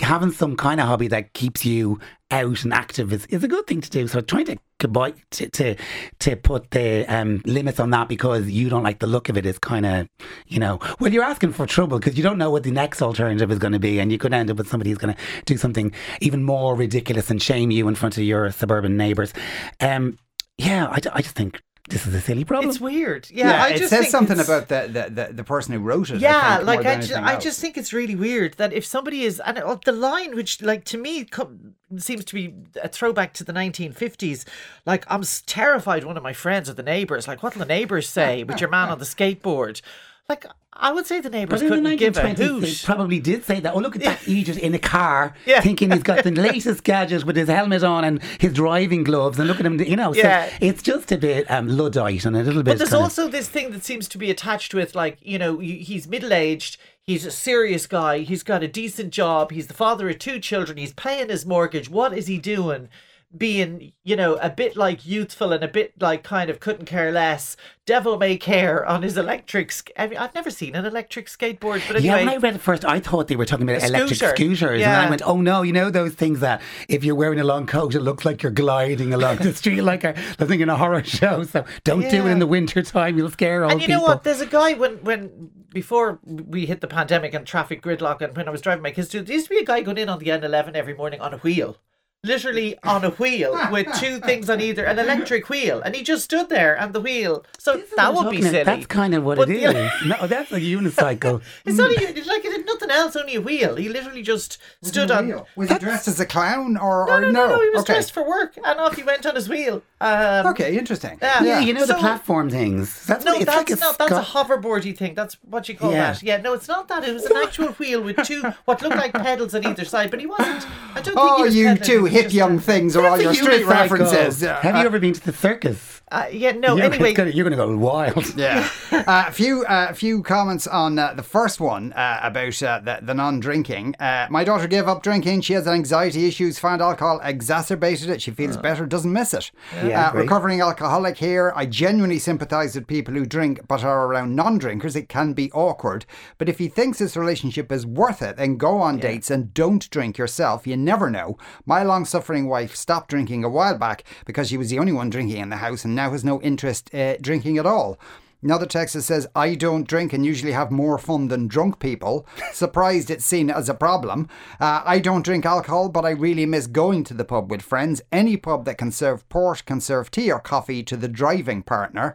Having 0.00 0.32
some 0.32 0.56
kind 0.56 0.80
of 0.80 0.86
hobby 0.86 1.08
that 1.08 1.32
keeps 1.32 1.64
you 1.64 1.98
out 2.30 2.62
and 2.64 2.72
active 2.72 3.12
is, 3.12 3.26
is 3.26 3.42
a 3.42 3.48
good 3.48 3.66
thing 3.66 3.80
to 3.80 3.90
do. 3.90 4.06
So 4.06 4.20
trying 4.20 4.46
to 4.46 4.56
to 4.78 5.48
to, 5.48 5.76
to 6.20 6.36
put 6.36 6.70
the 6.70 7.04
um, 7.06 7.42
limits 7.44 7.80
on 7.80 7.90
that 7.90 8.08
because 8.08 8.48
you 8.48 8.68
don't 8.68 8.84
like 8.84 9.00
the 9.00 9.08
look 9.08 9.28
of 9.28 9.36
it 9.36 9.44
is 9.44 9.58
kind 9.58 9.84
of 9.84 10.08
you 10.46 10.60
know 10.60 10.78
well 11.00 11.12
you're 11.12 11.24
asking 11.24 11.52
for 11.52 11.66
trouble 11.66 11.98
because 11.98 12.16
you 12.16 12.22
don't 12.22 12.38
know 12.38 12.50
what 12.50 12.62
the 12.62 12.70
next 12.70 13.02
alternative 13.02 13.50
is 13.50 13.58
going 13.58 13.72
to 13.72 13.80
be 13.80 13.98
and 13.98 14.12
you 14.12 14.18
could 14.18 14.32
end 14.32 14.50
up 14.50 14.56
with 14.56 14.68
somebody 14.68 14.90
who's 14.90 14.98
going 14.98 15.12
to 15.12 15.20
do 15.46 15.56
something 15.56 15.92
even 16.20 16.44
more 16.44 16.76
ridiculous 16.76 17.28
and 17.28 17.42
shame 17.42 17.72
you 17.72 17.88
in 17.88 17.96
front 17.96 18.16
of 18.16 18.22
your 18.22 18.52
suburban 18.52 18.96
neighbours. 18.96 19.32
Um, 19.80 20.16
yeah, 20.58 20.86
I, 20.86 21.00
I 21.12 21.22
just 21.22 21.34
think 21.34 21.60
this 21.88 22.06
is 22.06 22.14
a 22.14 22.20
silly 22.20 22.44
problem. 22.44 22.70
It's 22.70 22.80
weird. 22.80 23.28
Yeah, 23.30 23.62
I 23.62 23.68
it 23.70 23.78
just 23.78 23.90
says 23.90 24.00
think 24.00 24.10
something 24.10 24.40
about 24.40 24.68
the, 24.68 24.88
the, 24.92 25.10
the, 25.26 25.32
the 25.32 25.44
person 25.44 25.74
who 25.74 25.80
wrote 25.80 26.10
it. 26.10 26.16
I 26.16 26.18
Yeah, 26.18 26.56
think, 26.56 26.66
like 26.66 26.86
I, 26.86 27.00
ju- 27.00 27.14
I 27.16 27.36
just 27.36 27.60
think 27.60 27.76
it's 27.76 27.92
really 27.92 28.14
weird 28.14 28.54
that 28.54 28.72
if 28.72 28.84
somebody 28.84 29.22
is 29.24 29.40
and 29.40 29.58
uh, 29.58 29.78
the 29.84 29.92
line 29.92 30.34
which 30.36 30.60
like 30.62 30.84
to 30.84 30.98
me 30.98 31.24
co- 31.24 31.56
seems 31.96 32.24
to 32.26 32.34
be 32.34 32.54
a 32.82 32.88
throwback 32.88 33.32
to 33.34 33.44
the 33.44 33.52
1950s 33.52 34.44
like 34.86 35.04
I'm 35.08 35.22
terrified 35.46 36.04
one 36.04 36.16
of 36.16 36.22
my 36.22 36.32
friends 36.34 36.68
or 36.68 36.74
the 36.74 36.82
neighbors 36.82 37.26
like 37.26 37.42
what'll 37.42 37.58
the 37.60 37.64
neighbors 37.66 38.08
say 38.08 38.44
with 38.44 38.60
your 38.60 38.70
man 38.70 38.90
on 38.90 38.98
the 38.98 39.04
skateboard 39.06 39.80
like 40.28 40.44
I 40.80 40.92
would 40.92 41.06
say 41.06 41.20
the 41.20 41.30
neighbors 41.30 41.60
But 41.60 41.72
in 41.72 41.82
the 41.82 41.90
couldn't 41.90 41.96
give 41.98 42.16
a 42.16 42.20
1920s, 42.20 42.36
they 42.36 42.44
hoot 42.44 42.82
probably 42.84 43.18
did 43.18 43.44
say 43.44 43.58
that. 43.60 43.74
Oh, 43.74 43.78
look 43.78 43.96
at 43.96 44.02
that 44.02 44.22
idiot 44.28 44.58
in 44.58 44.74
a 44.74 44.78
car, 44.78 45.34
Yeah. 45.46 45.60
thinking 45.60 45.90
he's 45.90 46.02
got 46.04 46.22
the 46.22 46.30
latest 46.30 46.84
gadgets 46.84 47.24
with 47.24 47.34
his 47.36 47.48
helmet 47.48 47.82
on 47.82 48.04
and 48.04 48.22
his 48.38 48.52
driving 48.52 49.02
gloves, 49.02 49.38
and 49.38 49.48
look 49.48 49.58
at 49.58 49.66
him, 49.66 49.80
you 49.80 49.96
know. 49.96 50.14
Yeah. 50.14 50.48
So 50.48 50.54
it's 50.60 50.82
just 50.82 51.10
a 51.10 51.18
bit 51.18 51.50
um, 51.50 51.66
luddite 51.66 52.24
and 52.24 52.36
a 52.36 52.42
little 52.42 52.62
bit. 52.62 52.72
But 52.72 52.78
there's 52.78 52.92
also 52.92 53.26
this 53.28 53.48
thing 53.48 53.72
that 53.72 53.84
seems 53.84 54.06
to 54.08 54.18
be 54.18 54.30
attached 54.30 54.72
with, 54.74 54.94
like, 54.94 55.18
you 55.22 55.38
know, 55.38 55.58
he's 55.58 56.06
middle 56.06 56.32
aged, 56.32 56.76
he's 57.02 57.24
a 57.26 57.30
serious 57.32 57.86
guy, 57.86 58.18
he's 58.18 58.42
got 58.44 58.62
a 58.62 58.68
decent 58.68 59.12
job, 59.12 59.50
he's 59.50 59.66
the 59.66 59.74
father 59.74 60.08
of 60.08 60.18
two 60.20 60.38
children, 60.38 60.78
he's 60.78 60.92
paying 60.92 61.28
his 61.30 61.44
mortgage. 61.44 61.88
What 61.90 62.16
is 62.16 62.28
he 62.28 62.38
doing? 62.38 62.88
Being, 63.36 63.92
you 64.04 64.16
know, 64.16 64.36
a 64.36 64.48
bit 64.48 64.74
like 64.74 65.06
youthful 65.06 65.52
and 65.52 65.62
a 65.62 65.68
bit 65.68 65.92
like 66.00 66.22
kind 66.22 66.48
of 66.48 66.60
couldn't 66.60 66.86
care 66.86 67.12
less, 67.12 67.58
devil 67.84 68.16
may 68.16 68.38
care 68.38 68.86
on 68.86 69.02
his 69.02 69.18
electric. 69.18 69.70
Sk- 69.70 69.90
I 69.98 70.06
mean, 70.06 70.16
I've 70.18 70.34
never 70.34 70.50
seen 70.50 70.74
an 70.74 70.86
electric 70.86 71.26
skateboard, 71.26 71.82
but 71.92 72.00
Yeah, 72.00 72.14
when 72.16 72.28
I 72.30 72.36
read 72.36 72.54
it 72.54 72.60
first, 72.62 72.86
I 72.86 73.00
thought 73.00 73.28
they 73.28 73.36
were 73.36 73.44
talking 73.44 73.68
about 73.68 73.82
electric 73.86 74.16
scooter. 74.16 74.34
scooters. 74.34 74.70
And 74.70 74.80
Yeah. 74.80 75.02
I 75.02 75.10
went, 75.10 75.20
oh 75.26 75.42
no, 75.42 75.60
you 75.60 75.74
know 75.74 75.90
those 75.90 76.14
things 76.14 76.40
that 76.40 76.62
if 76.88 77.04
you're 77.04 77.14
wearing 77.14 77.38
a 77.38 77.44
long 77.44 77.66
coat, 77.66 77.94
it 77.94 78.00
looks 78.00 78.24
like 78.24 78.42
you're 78.42 78.50
gliding 78.50 79.12
along 79.12 79.36
the 79.36 79.52
street 79.60 79.82
like 79.82 80.04
a, 80.04 80.16
I 80.38 80.46
think 80.46 80.62
in 80.62 80.70
a 80.70 80.76
horror 80.78 81.04
show. 81.04 81.42
So 81.42 81.66
don't 81.84 82.08
do 82.10 82.26
it 82.26 82.30
in 82.30 82.38
the 82.38 82.46
winter 82.46 82.80
time, 82.82 83.18
you'll 83.18 83.30
scare 83.30 83.62
old 83.62 83.72
and 83.72 83.82
you 83.82 83.88
people. 83.88 84.00
know 84.00 84.06
what? 84.08 84.24
There's 84.24 84.40
a 84.40 84.46
guy 84.46 84.72
when 84.72 84.92
when 85.04 85.50
before 85.74 86.18
we 86.24 86.64
hit 86.64 86.80
the 86.80 86.88
pandemic 86.88 87.34
and 87.34 87.46
traffic 87.46 87.82
gridlock, 87.82 88.22
and 88.22 88.34
when 88.34 88.48
I 88.48 88.50
was 88.50 88.62
driving 88.62 88.82
my 88.82 88.90
kids 88.90 89.08
to, 89.10 89.20
there 89.20 89.34
used 89.34 89.48
to 89.48 89.54
be 89.54 89.58
a 89.60 89.66
guy 89.66 89.82
going 89.82 89.98
in 89.98 90.08
on 90.08 90.18
the 90.18 90.28
N11 90.28 90.72
every 90.74 90.94
morning 90.94 91.20
on 91.20 91.34
a 91.34 91.36
wheel. 91.36 91.76
Literally 92.24 92.76
on 92.82 93.04
a 93.04 93.10
wheel 93.10 93.56
with 93.70 93.86
two 94.00 94.18
things 94.18 94.50
on 94.50 94.60
either, 94.60 94.84
an 94.84 94.98
electric 94.98 95.48
wheel, 95.48 95.80
and 95.80 95.94
he 95.94 96.02
just 96.02 96.24
stood 96.24 96.48
there 96.48 96.76
and 96.76 96.92
the 96.92 97.00
wheel. 97.00 97.44
So 97.58 97.74
is 97.78 97.90
that 97.96 98.12
would 98.12 98.30
be 98.30 98.42
silly. 98.42 98.64
That's 98.64 98.86
kind 98.86 99.14
of 99.14 99.22
what 99.22 99.38
But 99.38 99.48
it 99.48 99.60
the 99.60 99.90
no, 100.08 100.26
that's 100.26 100.50
a 100.50 100.58
unicycle. 100.58 101.40
It's 101.64 101.78
not 101.78 101.92
a, 101.92 102.18
it's 102.18 102.26
like 102.26 102.44
it 102.44 102.66
nothing 102.66 102.90
else, 102.90 103.14
only 103.14 103.36
a 103.36 103.40
wheel. 103.40 103.76
He 103.76 103.88
literally 103.88 104.22
just 104.22 104.58
stood 104.82 105.12
on. 105.12 105.42
Was 105.54 105.68
he 105.68 105.78
dressed 105.78 106.08
as 106.08 106.18
a 106.18 106.26
clown 106.26 106.76
or, 106.76 107.06
No, 107.06 107.12
or 107.12 107.20
no, 107.20 107.30
no, 107.30 107.48
no, 107.50 107.62
he 107.62 107.70
was 107.70 107.82
okay. 107.82 107.92
dressed 107.94 108.12
for 108.12 108.26
work, 108.28 108.56
and 108.56 108.80
off 108.80 108.96
he 108.96 109.04
went 109.04 109.24
on 109.24 109.36
his 109.36 109.48
wheel. 109.48 109.82
Um, 110.00 110.46
Okay, 110.48 110.78
interesting. 110.78 111.18
Yeah. 111.20 111.42
yeah, 111.42 111.58
you 111.60 111.72
know 111.74 111.84
the 111.84 111.94
platform 111.94 112.50
things. 112.50 113.04
That's 113.06 113.24
No, 113.24 113.32
what, 113.32 113.42
it's 113.42 113.46
that's 113.52 113.70
like 113.70 113.78
a 113.78 113.80
not. 113.80 113.98
That's 113.98 114.12
a 114.12 114.24
sco- 114.24 114.44
hoverboardy 114.44 114.96
thing. 114.96 115.14
That's 115.14 115.36
what 115.42 115.68
you 115.68 115.76
call 115.76 115.90
Yeah. 115.90 116.12
that. 116.12 116.22
Yeah, 116.22 116.36
no, 116.36 116.52
it's 116.52 116.68
not 116.68 116.86
that. 116.88 117.02
It 117.02 117.12
was 117.14 117.24
an 117.26 117.36
actual 117.36 117.68
wheel 117.72 118.00
with 118.02 118.16
two 118.24 118.42
what 118.64 118.80
looked 118.80 118.96
like 118.96 119.12
pedals 119.12 119.54
on 119.56 119.66
either 119.66 119.84
side, 119.84 120.10
but 120.10 120.20
he 120.20 120.26
wasn't. 120.26 120.66
I 120.94 121.00
don't 121.00 121.04
think 121.04 121.16
Oh, 121.18 121.36
he 121.38 121.42
was 121.42 121.56
you 121.56 121.66
pedaling, 121.66 121.84
two 121.86 122.04
hip 122.04 122.32
young 122.32 122.58
things 122.60 122.96
are 122.96 123.06
all 123.08 123.20
your 123.20 123.34
street 123.34 123.62
unicycle. 123.64 123.68
references. 123.68 124.42
Yeah. 124.42 124.60
Have 124.60 124.76
you 124.76 124.82
ever 124.86 124.98
been 125.00 125.14
to 125.14 125.24
the 125.24 125.32
circus? 125.32 125.97
Uh, 126.10 126.26
yeah, 126.32 126.52
no. 126.52 126.76
You're, 126.76 126.86
anyway, 126.86 127.12
gonna, 127.12 127.30
you're 127.30 127.44
gonna 127.44 127.56
go 127.56 127.76
wild. 127.76 128.24
Yeah. 128.38 128.68
Uh, 128.90 129.24
a 129.28 129.32
few 129.32 129.64
uh, 129.64 129.92
few 129.92 130.22
comments 130.22 130.66
on 130.66 130.98
uh, 130.98 131.14
the 131.14 131.22
first 131.22 131.60
one 131.60 131.92
uh, 131.92 132.20
about 132.22 132.62
uh, 132.62 132.78
the, 132.80 132.98
the 133.02 133.14
non-drinking. 133.14 133.94
Uh, 133.96 134.26
my 134.28 134.44
daughter 134.44 134.66
gave 134.66 134.88
up 134.88 135.02
drinking. 135.02 135.40
She 135.40 135.52
has 135.54 135.66
anxiety 135.66 136.26
issues. 136.26 136.58
Found 136.58 136.82
alcohol 136.82 137.20
exacerbated 137.22 138.10
it. 138.10 138.20
She 138.20 138.30
feels 138.32 138.56
better. 138.56 138.86
Doesn't 138.86 139.12
miss 139.12 139.32
it. 139.32 139.50
Yeah, 139.84 140.08
uh, 140.08 140.14
recovering 140.14 140.60
alcoholic 140.60 141.16
here. 141.16 141.52
I 141.54 141.64
genuinely 141.66 142.18
sympathise 142.18 142.74
with 142.74 142.86
people 142.86 143.14
who 143.14 143.24
drink 143.24 143.60
but 143.68 143.84
are 143.84 144.06
around 144.06 144.34
non-drinkers. 144.34 144.96
It 144.96 145.08
can 145.08 145.32
be 145.32 145.50
awkward. 145.52 146.04
But 146.36 146.48
if 146.48 146.58
he 146.58 146.68
thinks 146.68 146.98
this 146.98 147.16
relationship 147.16 147.70
is 147.70 147.86
worth 147.86 148.20
it, 148.20 148.36
then 148.36 148.56
go 148.56 148.78
on 148.78 148.98
dates 148.98 149.30
and 149.30 149.54
don't 149.54 149.88
drink 149.90 150.18
yourself. 150.18 150.66
You 150.66 150.76
never 150.76 151.08
know. 151.08 151.38
My 151.64 151.82
long-suffering 151.82 152.48
wife 152.48 152.74
stopped 152.74 153.10
drinking 153.10 153.44
a 153.44 153.48
while 153.50 153.78
back 153.78 154.04
because 154.26 154.48
she 154.48 154.56
was 154.58 154.70
the 154.70 154.78
only 154.78 154.92
one 154.92 155.08
drinking 155.10 155.38
in 155.38 155.50
the 155.50 155.56
house 155.56 155.84
and 155.84 155.94
now 155.98 156.10
has 156.12 156.24
no 156.24 156.40
interest 156.42 156.94
uh, 156.94 157.16
drinking 157.20 157.58
at 157.58 157.66
all. 157.66 157.98
Another 158.40 158.66
text 158.66 158.94
that 158.94 159.02
says, 159.02 159.26
I 159.34 159.56
don't 159.56 159.88
drink 159.88 160.12
and 160.12 160.24
usually 160.24 160.52
have 160.52 160.70
more 160.70 160.96
fun 160.96 161.26
than 161.26 161.48
drunk 161.48 161.80
people. 161.80 162.24
Surprised 162.52 163.10
it's 163.10 163.24
seen 163.24 163.50
as 163.50 163.68
a 163.68 163.74
problem. 163.74 164.28
Uh, 164.60 164.82
I 164.84 165.00
don't 165.00 165.24
drink 165.24 165.44
alcohol, 165.44 165.88
but 165.88 166.04
I 166.04 166.10
really 166.10 166.46
miss 166.46 166.68
going 166.68 167.02
to 167.04 167.14
the 167.14 167.24
pub 167.24 167.50
with 167.50 167.62
friends. 167.62 168.00
Any 168.12 168.36
pub 168.36 168.64
that 168.66 168.78
can 168.78 168.92
serve 168.92 169.28
port 169.28 169.64
can 169.66 169.80
serve 169.80 170.12
tea 170.12 170.30
or 170.30 170.38
coffee 170.38 170.84
to 170.84 170.96
the 170.96 171.08
driving 171.08 171.64
partner. 171.64 172.14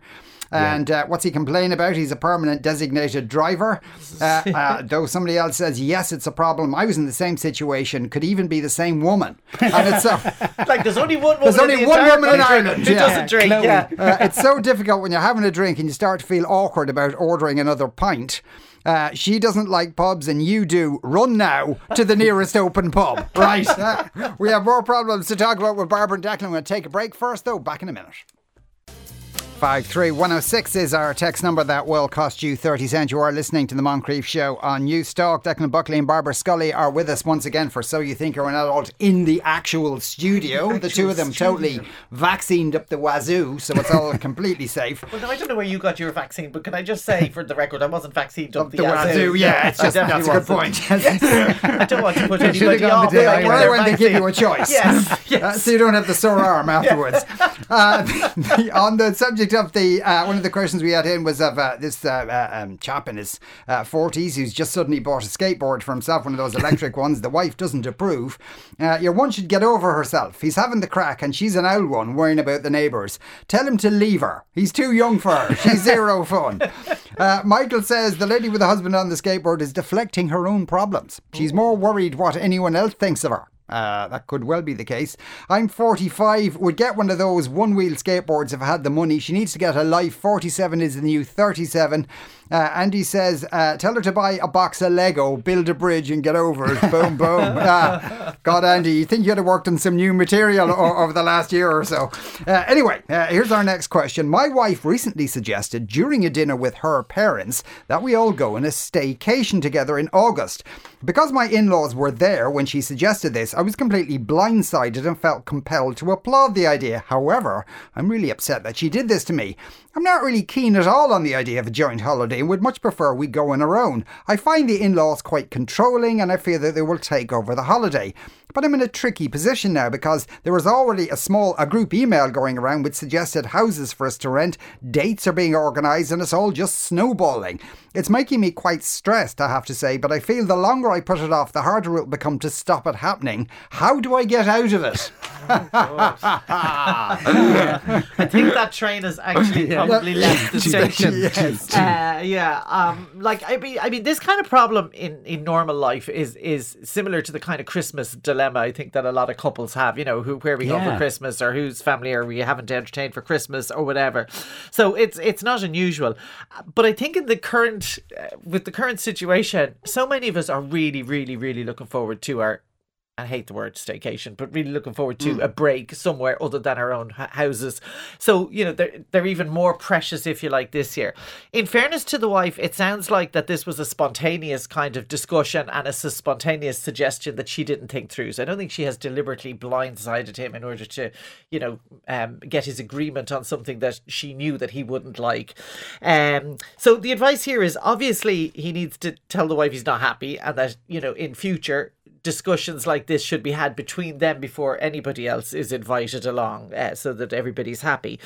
And 0.53 0.91
uh, 0.91 1.05
what's 1.07 1.23
he 1.23 1.31
complaining 1.31 1.71
about? 1.71 1.95
He's 1.95 2.11
a 2.11 2.15
permanent 2.15 2.61
designated 2.61 3.27
driver. 3.27 3.81
Uh, 4.21 4.43
uh, 4.53 4.81
though 4.81 5.05
somebody 5.05 5.37
else 5.37 5.57
says, 5.57 5.81
yes, 5.81 6.11
it's 6.11 6.27
a 6.27 6.31
problem. 6.31 6.75
I 6.75 6.85
was 6.85 6.97
in 6.97 7.05
the 7.05 7.11
same 7.11 7.35
situation, 7.35 8.09
could 8.09 8.23
even 8.23 8.47
be 8.47 8.59
the 8.59 8.69
same 8.69 9.01
woman. 9.01 9.39
And 9.59 9.93
it's 9.93 10.03
so. 10.03 10.19
like 10.67 10.83
there's 10.83 10.97
only 10.97 11.15
one 11.15 11.39
woman. 11.39 11.43
There's 11.43 11.55
in 11.55 11.61
only 11.61 11.83
the 11.83 11.89
one 11.89 12.05
woman 12.05 12.35
in 12.35 12.41
Ireland, 12.41 12.87
who 12.87 12.93
yeah. 12.93 12.99
doesn't 12.99 13.29
drink. 13.29 13.49
Yeah. 13.49 13.89
Uh, 13.97 14.17
it's 14.21 14.39
so 14.39 14.59
difficult 14.59 15.01
when 15.01 15.11
you're 15.11 15.19
having 15.19 15.43
a 15.43 15.51
drink 15.51 15.79
and 15.79 15.89
you 15.89 15.93
start 15.93 16.12
start 16.13 16.19
to 16.19 16.25
feel 16.27 16.45
awkward 16.45 16.91
about 16.91 17.15
ordering 17.17 17.59
another 17.59 17.87
pint. 17.87 18.43
Uh, 18.85 19.09
she 19.15 19.39
doesn't 19.39 19.67
like 19.67 19.95
pubs 19.95 20.27
and 20.27 20.43
you 20.45 20.63
do. 20.63 20.99
Run 21.01 21.37
now 21.37 21.77
to 21.95 22.05
the 22.05 22.15
nearest 22.15 22.55
open 22.55 22.91
pub. 22.91 23.29
Right. 23.35 23.67
Uh, 23.83 24.35
we 24.37 24.49
have 24.49 24.63
more 24.63 24.83
problems 24.83 25.27
to 25.27 25.35
talk 25.35 25.57
about 25.57 25.75
with 25.75 25.89
Barbara 25.89 26.15
and 26.15 26.23
Declan. 26.23 26.43
We're 26.43 26.49
going 26.49 26.63
to 26.63 26.73
take 26.73 26.85
a 26.85 26.89
break 26.89 27.15
first, 27.15 27.43
though. 27.45 27.57
Back 27.57 27.81
in 27.81 27.89
a 27.89 27.91
minute. 27.91 28.13
53106 29.63 30.75
is 30.75 30.93
our 30.93 31.13
text 31.13 31.41
number 31.41 31.63
that 31.63 31.87
will 31.87 32.09
cost 32.09 32.43
you 32.43 32.57
30 32.57 32.85
cents. 32.85 33.11
You 33.13 33.19
are 33.19 33.31
listening 33.31 33.65
to 33.67 33.75
the 33.75 33.81
Moncrieff 33.81 34.25
Show 34.25 34.57
on 34.57 34.85
Newstalk. 34.85 35.45
Declan 35.45 35.71
Buckley 35.71 35.97
and 35.97 36.05
Barbara 36.05 36.33
Scully 36.33 36.73
are 36.73 36.91
with 36.91 37.07
us 37.07 37.23
once 37.23 37.45
again 37.45 37.69
for 37.69 37.81
So 37.81 38.01
You 38.01 38.13
Think 38.13 38.35
You're 38.35 38.49
an 38.49 38.55
Adult 38.55 38.91
in 38.99 39.23
the 39.23 39.41
actual 39.45 40.01
studio. 40.01 40.77
the 40.79 40.89
two 40.89 41.09
of 41.09 41.15
them 41.15 41.31
totally 41.31 41.79
vaccinated 42.11 42.75
up 42.75 42.89
the 42.89 42.97
wazoo, 42.97 43.57
so 43.57 43.73
it's 43.75 43.89
all 43.89 44.17
completely 44.17 44.67
safe. 44.67 45.01
Well, 45.13 45.25
I 45.31 45.37
don't 45.37 45.47
know 45.47 45.55
where 45.55 45.65
you 45.65 45.79
got 45.79 45.97
your 45.97 46.11
vaccine, 46.11 46.51
but 46.51 46.65
can 46.65 46.73
I 46.73 46.81
just 46.81 47.05
say, 47.05 47.29
for 47.29 47.45
the 47.45 47.55
record, 47.55 47.81
I 47.81 47.85
wasn't 47.85 48.13
vaccinated 48.15 48.57
up 48.57 48.65
Up 48.65 48.71
the 48.73 48.83
wazoo, 48.83 49.35
yeah, 49.35 49.69
it's 49.69 49.81
just, 49.81 49.93
that's 49.93 50.27
a 50.27 50.31
good 50.31 50.45
point. 50.45 50.91
I 50.91 51.85
don't 51.85 52.03
want 52.03 52.17
to 52.17 52.27
put 52.27 52.41
anybody 52.41 52.83
off. 52.83 53.11
the 53.11 53.17
day 53.17 53.25
by 53.25 53.31
after. 53.35 53.43
getting 53.43 53.59
their 53.59 53.71
when 53.71 53.85
they 53.85 53.95
give 53.95 54.11
you 54.11 54.25
a 54.25 54.31
choice. 54.33 54.69
Yes, 54.69 55.21
yes. 55.29 55.41
Uh, 55.41 55.53
so 55.57 55.71
you 55.71 55.77
don't 55.77 55.93
have 55.93 56.07
the 56.07 56.13
sore 56.13 56.39
arm 56.41 56.67
afterwards. 56.67 57.23
uh, 57.69 58.01
the- 58.01 58.69
on 58.73 58.97
the 58.97 59.13
subject 59.13 59.52
of 59.53 59.73
the 59.73 60.01
uh, 60.01 60.25
one 60.25 60.37
of 60.37 60.43
the 60.43 60.49
questions 60.49 60.83
we 60.83 60.91
had 60.91 61.05
in 61.05 61.23
was 61.23 61.41
of 61.41 61.57
uh, 61.57 61.77
this 61.79 62.03
uh, 62.05 62.09
uh, 62.09 62.49
um, 62.51 62.77
chap 62.77 63.07
in 63.07 63.17
his 63.17 63.39
uh, 63.67 63.83
forties 63.83 64.35
who's 64.35 64.53
just 64.53 64.71
suddenly 64.71 64.99
bought 64.99 65.23
a 65.23 65.27
skateboard 65.27 65.83
for 65.83 65.91
himself, 65.91 66.25
one 66.25 66.33
of 66.33 66.37
those 66.37 66.55
electric 66.55 66.97
ones. 66.97 67.21
The 67.21 67.29
wife 67.29 67.57
doesn't 67.57 67.85
approve. 67.85 68.37
Uh, 68.79 68.97
your 69.01 69.11
one 69.11 69.31
should 69.31 69.47
get 69.47 69.63
over 69.63 69.93
herself. 69.93 70.41
He's 70.41 70.55
having 70.55 70.79
the 70.79 70.87
crack, 70.87 71.21
and 71.21 71.35
she's 71.35 71.55
an 71.55 71.65
old 71.65 71.89
one, 71.89 72.15
worrying 72.15 72.39
about 72.39 72.63
the 72.63 72.69
neighbours. 72.69 73.19
Tell 73.47 73.67
him 73.67 73.77
to 73.77 73.89
leave 73.89 74.21
her. 74.21 74.43
He's 74.53 74.71
too 74.71 74.91
young 74.91 75.19
for 75.19 75.35
her. 75.35 75.55
She's 75.55 75.83
zero 75.83 76.23
fun. 76.23 76.61
Uh, 77.17 77.41
Michael 77.45 77.81
says 77.81 78.17
the 78.17 78.27
lady 78.27 78.49
with 78.49 78.59
the 78.61 78.67
husband 78.67 78.95
on 78.95 79.09
the 79.09 79.15
skateboard 79.15 79.61
is 79.61 79.73
deflecting 79.73 80.29
her 80.29 80.47
own 80.47 80.65
problems. 80.65 81.21
She's 81.33 81.53
more 81.53 81.75
worried 81.75 82.15
what 82.15 82.35
anyone 82.35 82.75
else 82.75 82.93
thinks 82.93 83.23
of 83.23 83.31
her. 83.31 83.47
Uh, 83.69 84.07
that 84.09 84.27
could 84.27 84.43
well 84.43 84.61
be 84.61 84.73
the 84.73 84.83
case. 84.83 85.15
I'm 85.49 85.67
45, 85.67 86.57
would 86.57 86.77
get 86.77 86.95
one 86.95 87.09
of 87.09 87.17
those 87.17 87.47
one 87.47 87.75
wheel 87.75 87.93
skateboards 87.93 88.53
if 88.53 88.61
I 88.61 88.65
had 88.65 88.83
the 88.83 88.89
money. 88.89 89.19
She 89.19 89.33
needs 89.33 89.53
to 89.53 89.59
get 89.59 89.75
a 89.75 89.83
life. 89.83 90.15
47 90.15 90.81
is 90.81 90.95
the 90.95 91.01
new 91.01 91.23
37. 91.23 92.05
Uh, 92.51 92.69
Andy 92.73 93.03
says, 93.03 93.45
uh, 93.51 93.77
tell 93.77 93.95
her 93.95 94.01
to 94.01 94.11
buy 94.11 94.33
a 94.33 94.47
box 94.47 94.81
of 94.81 94.93
Lego, 94.93 95.37
build 95.37 95.69
a 95.69 95.73
bridge, 95.73 96.11
and 96.11 96.21
get 96.23 96.35
over 96.35 96.71
it. 96.73 96.81
boom, 96.91 97.17
boom. 97.17 97.57
Uh, 97.57 98.33
God, 98.43 98.63
Andy, 98.63 98.91
you 98.91 99.05
think 99.05 99.25
you'd 99.25 99.37
have 99.37 99.45
worked 99.45 99.67
on 99.67 99.77
some 99.77 99.95
new 99.95 100.13
material 100.13 100.69
o- 100.71 100.97
over 100.97 101.13
the 101.13 101.23
last 101.23 101.51
year 101.51 101.71
or 101.71 101.83
so. 101.83 102.11
Uh, 102.45 102.63
anyway, 102.67 103.01
uh, 103.09 103.25
here's 103.27 103.51
our 103.51 103.63
next 103.63 103.87
question. 103.87 104.27
My 104.29 104.47
wife 104.47 104.85
recently 104.85 105.27
suggested 105.27 105.87
during 105.87 106.25
a 106.25 106.29
dinner 106.29 106.55
with 106.55 106.75
her 106.75 107.03
parents 107.03 107.63
that 107.87 108.03
we 108.03 108.13
all 108.15 108.31
go 108.31 108.55
on 108.55 108.65
a 108.65 108.69
staycation 108.69 109.61
together 109.61 109.97
in 109.97 110.09
August. 110.13 110.63
Because 111.03 111.31
my 111.33 111.45
in 111.47 111.69
laws 111.69 111.93
were 111.93 112.11
there 112.11 112.49
when 112.49 112.65
she 112.65 112.79
suggested 112.79 113.33
this, 113.33 113.53
I 113.53 113.61
was 113.61 113.75
completely 113.75 114.17
blindsided 114.17 115.05
and 115.05 115.19
felt 115.19 115.45
compelled 115.45 115.97
to 115.97 116.11
applaud 116.11 116.55
the 116.55 116.67
idea. 116.67 117.03
However, 117.07 117.65
I'm 117.95 118.09
really 118.09 118.29
upset 118.29 118.63
that 118.63 118.77
she 118.77 118.89
did 118.89 119.09
this 119.09 119.23
to 119.25 119.33
me. 119.33 119.57
I'm 119.95 120.03
not 120.03 120.23
really 120.23 120.43
keen 120.43 120.75
at 120.75 120.87
all 120.87 121.11
on 121.13 121.23
the 121.23 121.35
idea 121.35 121.59
of 121.59 121.67
a 121.67 121.71
joint 121.71 122.01
holiday 122.01 122.32
and 122.39 122.49
would 122.49 122.61
much 122.61 122.81
prefer 122.81 123.13
we 123.13 123.27
go 123.27 123.51
on 123.51 123.61
our 123.61 123.77
own. 123.77 124.05
I 124.27 124.35
find 124.35 124.69
the 124.69 124.81
in 124.81 124.95
laws 124.95 125.21
quite 125.21 125.51
controlling 125.51 126.21
and 126.21 126.31
I 126.31 126.37
fear 126.37 126.57
that 126.59 126.75
they 126.75 126.81
will 126.81 126.97
take 126.97 127.31
over 127.31 127.55
the 127.55 127.63
holiday. 127.63 128.13
But 128.53 128.63
I'm 128.63 128.75
in 128.75 128.81
a 128.81 128.87
tricky 128.87 129.27
position 129.27 129.73
now 129.73 129.89
because 129.89 130.27
there 130.43 130.53
was 130.53 130.67
already 130.67 131.09
a 131.09 131.17
small 131.17 131.55
a 131.57 131.65
group 131.65 131.93
email 131.93 132.29
going 132.29 132.57
around 132.57 132.83
which 132.83 132.93
suggested 132.93 133.47
houses 133.47 133.91
for 133.91 134.05
us 134.05 134.17
to 134.19 134.29
rent, 134.29 134.57
dates 134.91 135.25
are 135.25 135.33
being 135.33 135.55
organised, 135.55 136.11
and 136.11 136.21
it's 136.21 136.33
all 136.33 136.51
just 136.51 136.79
snowballing. 136.79 137.59
It's 137.95 138.09
making 138.09 138.41
me 138.41 138.51
quite 138.51 138.83
stressed, 138.83 139.41
I 139.41 139.49
have 139.49 139.65
to 139.65 139.75
say, 139.75 139.97
but 139.97 140.11
I 140.11 140.19
feel 140.19 140.45
the 140.45 140.55
longer 140.55 140.91
I 140.91 140.99
put 140.99 141.19
it 141.19 141.31
off, 141.31 141.51
the 141.51 141.63
harder 141.63 141.97
it 141.97 142.01
will 142.01 142.07
become 142.07 142.37
to 142.39 142.49
stop 142.49 142.85
it 142.85 142.95
happening. 142.95 143.49
How 143.71 143.99
do 143.99 144.15
I 144.15 144.23
get 144.23 144.47
out 144.47 144.73
of 144.73 144.83
it? 144.83 145.11
I 145.49 146.15
think 148.29 148.53
that 148.53 148.71
train 148.71 149.03
has 149.03 149.19
actually 149.19 149.67
probably 149.75 150.15
left 150.15 150.53
the 150.53 150.61
station. 150.61 151.19
Yes. 151.19 151.73
Uh, 151.73 152.21
yeah, 152.23 152.63
um, 152.65 153.07
like 153.15 153.43
I 153.45 153.57
mean, 153.57 153.77
I 153.81 153.89
mean, 153.89 154.03
this 154.03 154.19
kind 154.19 154.39
of 154.39 154.49
problem 154.49 154.89
in, 154.93 155.23
in 155.25 155.43
normal 155.43 155.75
life 155.75 156.09
is 156.09 156.35
is 156.37 156.77
similar 156.83 157.21
to 157.21 157.31
the 157.31 157.39
kind 157.39 157.59
of 157.59 157.65
Christmas 157.65 158.13
dilemma 158.13 158.59
I 158.59 158.71
think 158.71 158.93
that 158.93 159.05
a 159.05 159.11
lot 159.11 159.29
of 159.29 159.37
couples 159.37 159.73
have. 159.73 159.97
You 159.97 160.05
know, 160.05 160.21
who 160.21 160.37
where 160.37 160.57
we 160.57 160.67
go 160.67 160.79
for 160.83 160.97
Christmas 160.97 161.41
or 161.41 161.53
whose 161.53 161.81
family 161.81 162.13
are 162.13 162.25
we 162.25 162.39
having 162.39 162.65
to 162.67 162.75
entertain 162.75 163.11
for 163.11 163.21
Christmas 163.21 163.71
or 163.71 163.83
whatever. 163.83 164.27
So 164.71 164.95
it's 164.95 165.19
it's 165.19 165.43
not 165.43 165.63
unusual, 165.63 166.15
but 166.73 166.85
I 166.85 166.93
think 166.93 167.15
in 167.15 167.25
the 167.27 167.37
current 167.37 167.99
uh, 168.19 168.27
with 168.43 168.65
the 168.65 168.71
current 168.71 168.99
situation, 168.99 169.75
so 169.85 170.07
many 170.07 170.27
of 170.27 170.37
us 170.37 170.49
are 170.49 170.61
really, 170.61 171.03
really, 171.03 171.35
really 171.35 171.63
looking 171.63 171.87
forward 171.87 172.21
to 172.23 172.41
our 172.41 172.61
I 173.15 173.27
hate 173.27 173.45
the 173.45 173.53
word 173.53 173.75
staycation, 173.75 174.35
but 174.35 174.51
really 174.55 174.71
looking 174.71 174.95
forward 174.95 175.19
to 175.19 175.39
a 175.39 175.47
break 175.47 175.93
somewhere 175.93 176.41
other 176.41 176.57
than 176.57 176.79
our 176.79 176.91
own 176.91 177.11
houses. 177.11 177.79
So, 178.17 178.49
you 178.49 178.65
know, 178.65 178.71
they're, 178.71 179.05
they're 179.11 179.27
even 179.27 179.49
more 179.49 179.75
precious, 179.75 180.25
if 180.25 180.41
you 180.41 180.49
like, 180.49 180.71
this 180.71 180.97
year. 180.97 181.13
In 181.51 181.67
fairness 181.67 182.03
to 182.05 182.17
the 182.17 182.27
wife, 182.27 182.57
it 182.57 182.73
sounds 182.73 183.11
like 183.11 183.33
that 183.33 183.45
this 183.45 183.67
was 183.67 183.79
a 183.79 183.85
spontaneous 183.85 184.65
kind 184.65 184.97
of 184.97 185.07
discussion 185.07 185.69
and 185.69 185.87
a 185.87 185.93
spontaneous 185.93 186.79
suggestion 186.79 187.35
that 187.35 187.47
she 187.47 187.63
didn't 187.63 187.89
think 187.89 188.09
through. 188.09 188.31
So 188.31 188.41
I 188.41 188.45
don't 188.45 188.57
think 188.57 188.71
she 188.71 188.83
has 188.83 188.97
deliberately 188.97 189.53
blindsided 189.53 190.37
him 190.37 190.55
in 190.55 190.63
order 190.63 190.85
to, 190.85 191.11
you 191.51 191.59
know, 191.59 191.79
um, 192.07 192.39
get 192.39 192.65
his 192.65 192.79
agreement 192.79 193.31
on 193.31 193.43
something 193.43 193.77
that 193.77 194.01
she 194.07 194.33
knew 194.33 194.57
that 194.57 194.71
he 194.71 194.83
wouldn't 194.83 195.19
like. 195.19 195.53
Um, 196.01 196.57
so 196.77 196.95
the 196.95 197.11
advice 197.11 197.43
here 197.43 197.61
is 197.61 197.77
obviously 197.79 198.47
he 198.55 198.71
needs 198.71 198.97
to 198.97 199.11
tell 199.29 199.47
the 199.47 199.53
wife 199.53 199.71
he's 199.71 199.85
not 199.85 200.01
happy 200.01 200.39
and 200.39 200.57
that, 200.57 200.77
you 200.87 200.99
know, 200.99 201.13
in 201.13 201.35
future, 201.35 201.93
discussions 202.23 202.87
like 202.87 203.07
this 203.07 203.21
should 203.21 203.43
be 203.43 203.51
had 203.51 203.75
between 203.75 204.17
them 204.17 204.39
before 204.39 204.81
anybody 204.81 205.27
else 205.27 205.53
is 205.53 205.71
invited 205.71 206.25
along 206.25 206.73
uh, 206.73 206.95
so 206.95 207.13
that 207.13 207.33
everybody's 207.33 207.81
happy. 207.81 208.19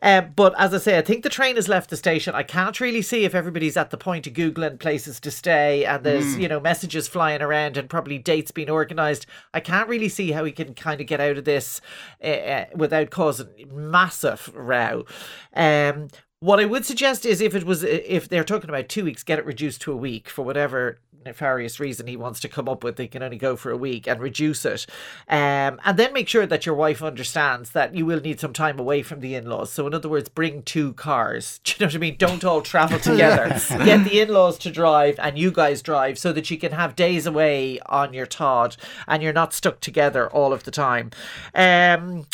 Uh, 0.00 0.22
but 0.22 0.54
as 0.58 0.72
I 0.72 0.78
say, 0.78 0.98
I 0.98 1.02
think 1.02 1.22
the 1.22 1.28
train 1.28 1.56
has 1.56 1.68
left 1.68 1.90
the 1.90 1.96
station. 1.96 2.34
I 2.34 2.42
can't 2.42 2.80
really 2.80 3.02
see 3.02 3.24
if 3.24 3.34
everybody's 3.34 3.76
at 3.76 3.90
the 3.90 3.98
point 3.98 4.26
of 4.26 4.32
Googling 4.32 4.78
places 4.78 5.20
to 5.20 5.30
stay 5.30 5.84
and 5.84 6.02
there's, 6.02 6.36
you 6.38 6.48
know, 6.48 6.60
messages 6.60 7.08
flying 7.08 7.42
around 7.42 7.76
and 7.76 7.90
probably 7.90 8.18
dates 8.18 8.50
being 8.50 8.70
organised. 8.70 9.26
I 9.52 9.60
can't 9.60 9.88
really 9.88 10.08
see 10.08 10.32
how 10.32 10.44
we 10.44 10.52
can 10.52 10.74
kind 10.74 11.00
of 11.00 11.06
get 11.06 11.20
out 11.20 11.36
of 11.36 11.44
this 11.44 11.80
uh, 12.24 12.26
uh, 12.26 12.64
without 12.74 13.10
causing 13.10 13.48
massive 13.70 14.50
row. 14.54 15.04
Um, 15.54 16.08
what 16.40 16.58
I 16.58 16.64
would 16.64 16.84
suggest 16.84 17.24
is 17.24 17.40
if 17.40 17.54
it 17.54 17.62
was 17.62 17.84
if 17.84 18.28
they're 18.28 18.42
talking 18.42 18.68
about 18.68 18.88
two 18.88 19.04
weeks, 19.04 19.22
get 19.22 19.38
it 19.38 19.46
reduced 19.46 19.80
to 19.82 19.92
a 19.92 19.96
week 19.96 20.28
for 20.28 20.42
whatever 20.42 20.98
nefarious 21.24 21.80
reason 21.80 22.06
he 22.06 22.16
wants 22.16 22.40
to 22.40 22.48
come 22.48 22.68
up 22.68 22.84
with. 22.84 22.96
They 22.96 23.08
can 23.08 23.22
only 23.22 23.38
go 23.38 23.56
for 23.56 23.70
a 23.70 23.76
week 23.76 24.06
and 24.06 24.20
reduce 24.20 24.64
it, 24.64 24.86
um, 25.28 25.80
and 25.84 25.96
then 25.96 26.12
make 26.12 26.28
sure 26.28 26.46
that 26.46 26.66
your 26.66 26.74
wife 26.74 27.02
understands 27.02 27.70
that 27.70 27.94
you 27.94 28.06
will 28.06 28.20
need 28.20 28.40
some 28.40 28.52
time 28.52 28.78
away 28.78 29.02
from 29.02 29.20
the 29.20 29.34
in-laws. 29.34 29.72
So 29.72 29.86
in 29.86 29.94
other 29.94 30.08
words, 30.08 30.28
bring 30.28 30.62
two 30.62 30.92
cars. 30.94 31.60
Do 31.64 31.72
you 31.72 31.76
know 31.80 31.86
what 31.86 31.94
I 31.94 31.98
mean? 31.98 32.16
Don't 32.16 32.44
all 32.44 32.62
travel 32.62 32.98
together. 33.00 33.48
Get 33.84 34.04
the 34.04 34.20
in-laws 34.20 34.58
to 34.58 34.70
drive 34.70 35.18
and 35.18 35.38
you 35.38 35.50
guys 35.50 35.82
drive 35.82 36.18
so 36.18 36.32
that 36.32 36.50
you 36.50 36.58
can 36.58 36.72
have 36.72 36.96
days 36.96 37.26
away 37.26 37.80
on 37.86 38.12
your 38.12 38.26
Todd 38.26 38.76
and 39.06 39.22
you're 39.22 39.32
not 39.32 39.52
stuck 39.52 39.80
together 39.80 40.28
all 40.30 40.52
of 40.52 40.64
the 40.64 40.70
time. 40.70 41.10
Um, 41.54 42.26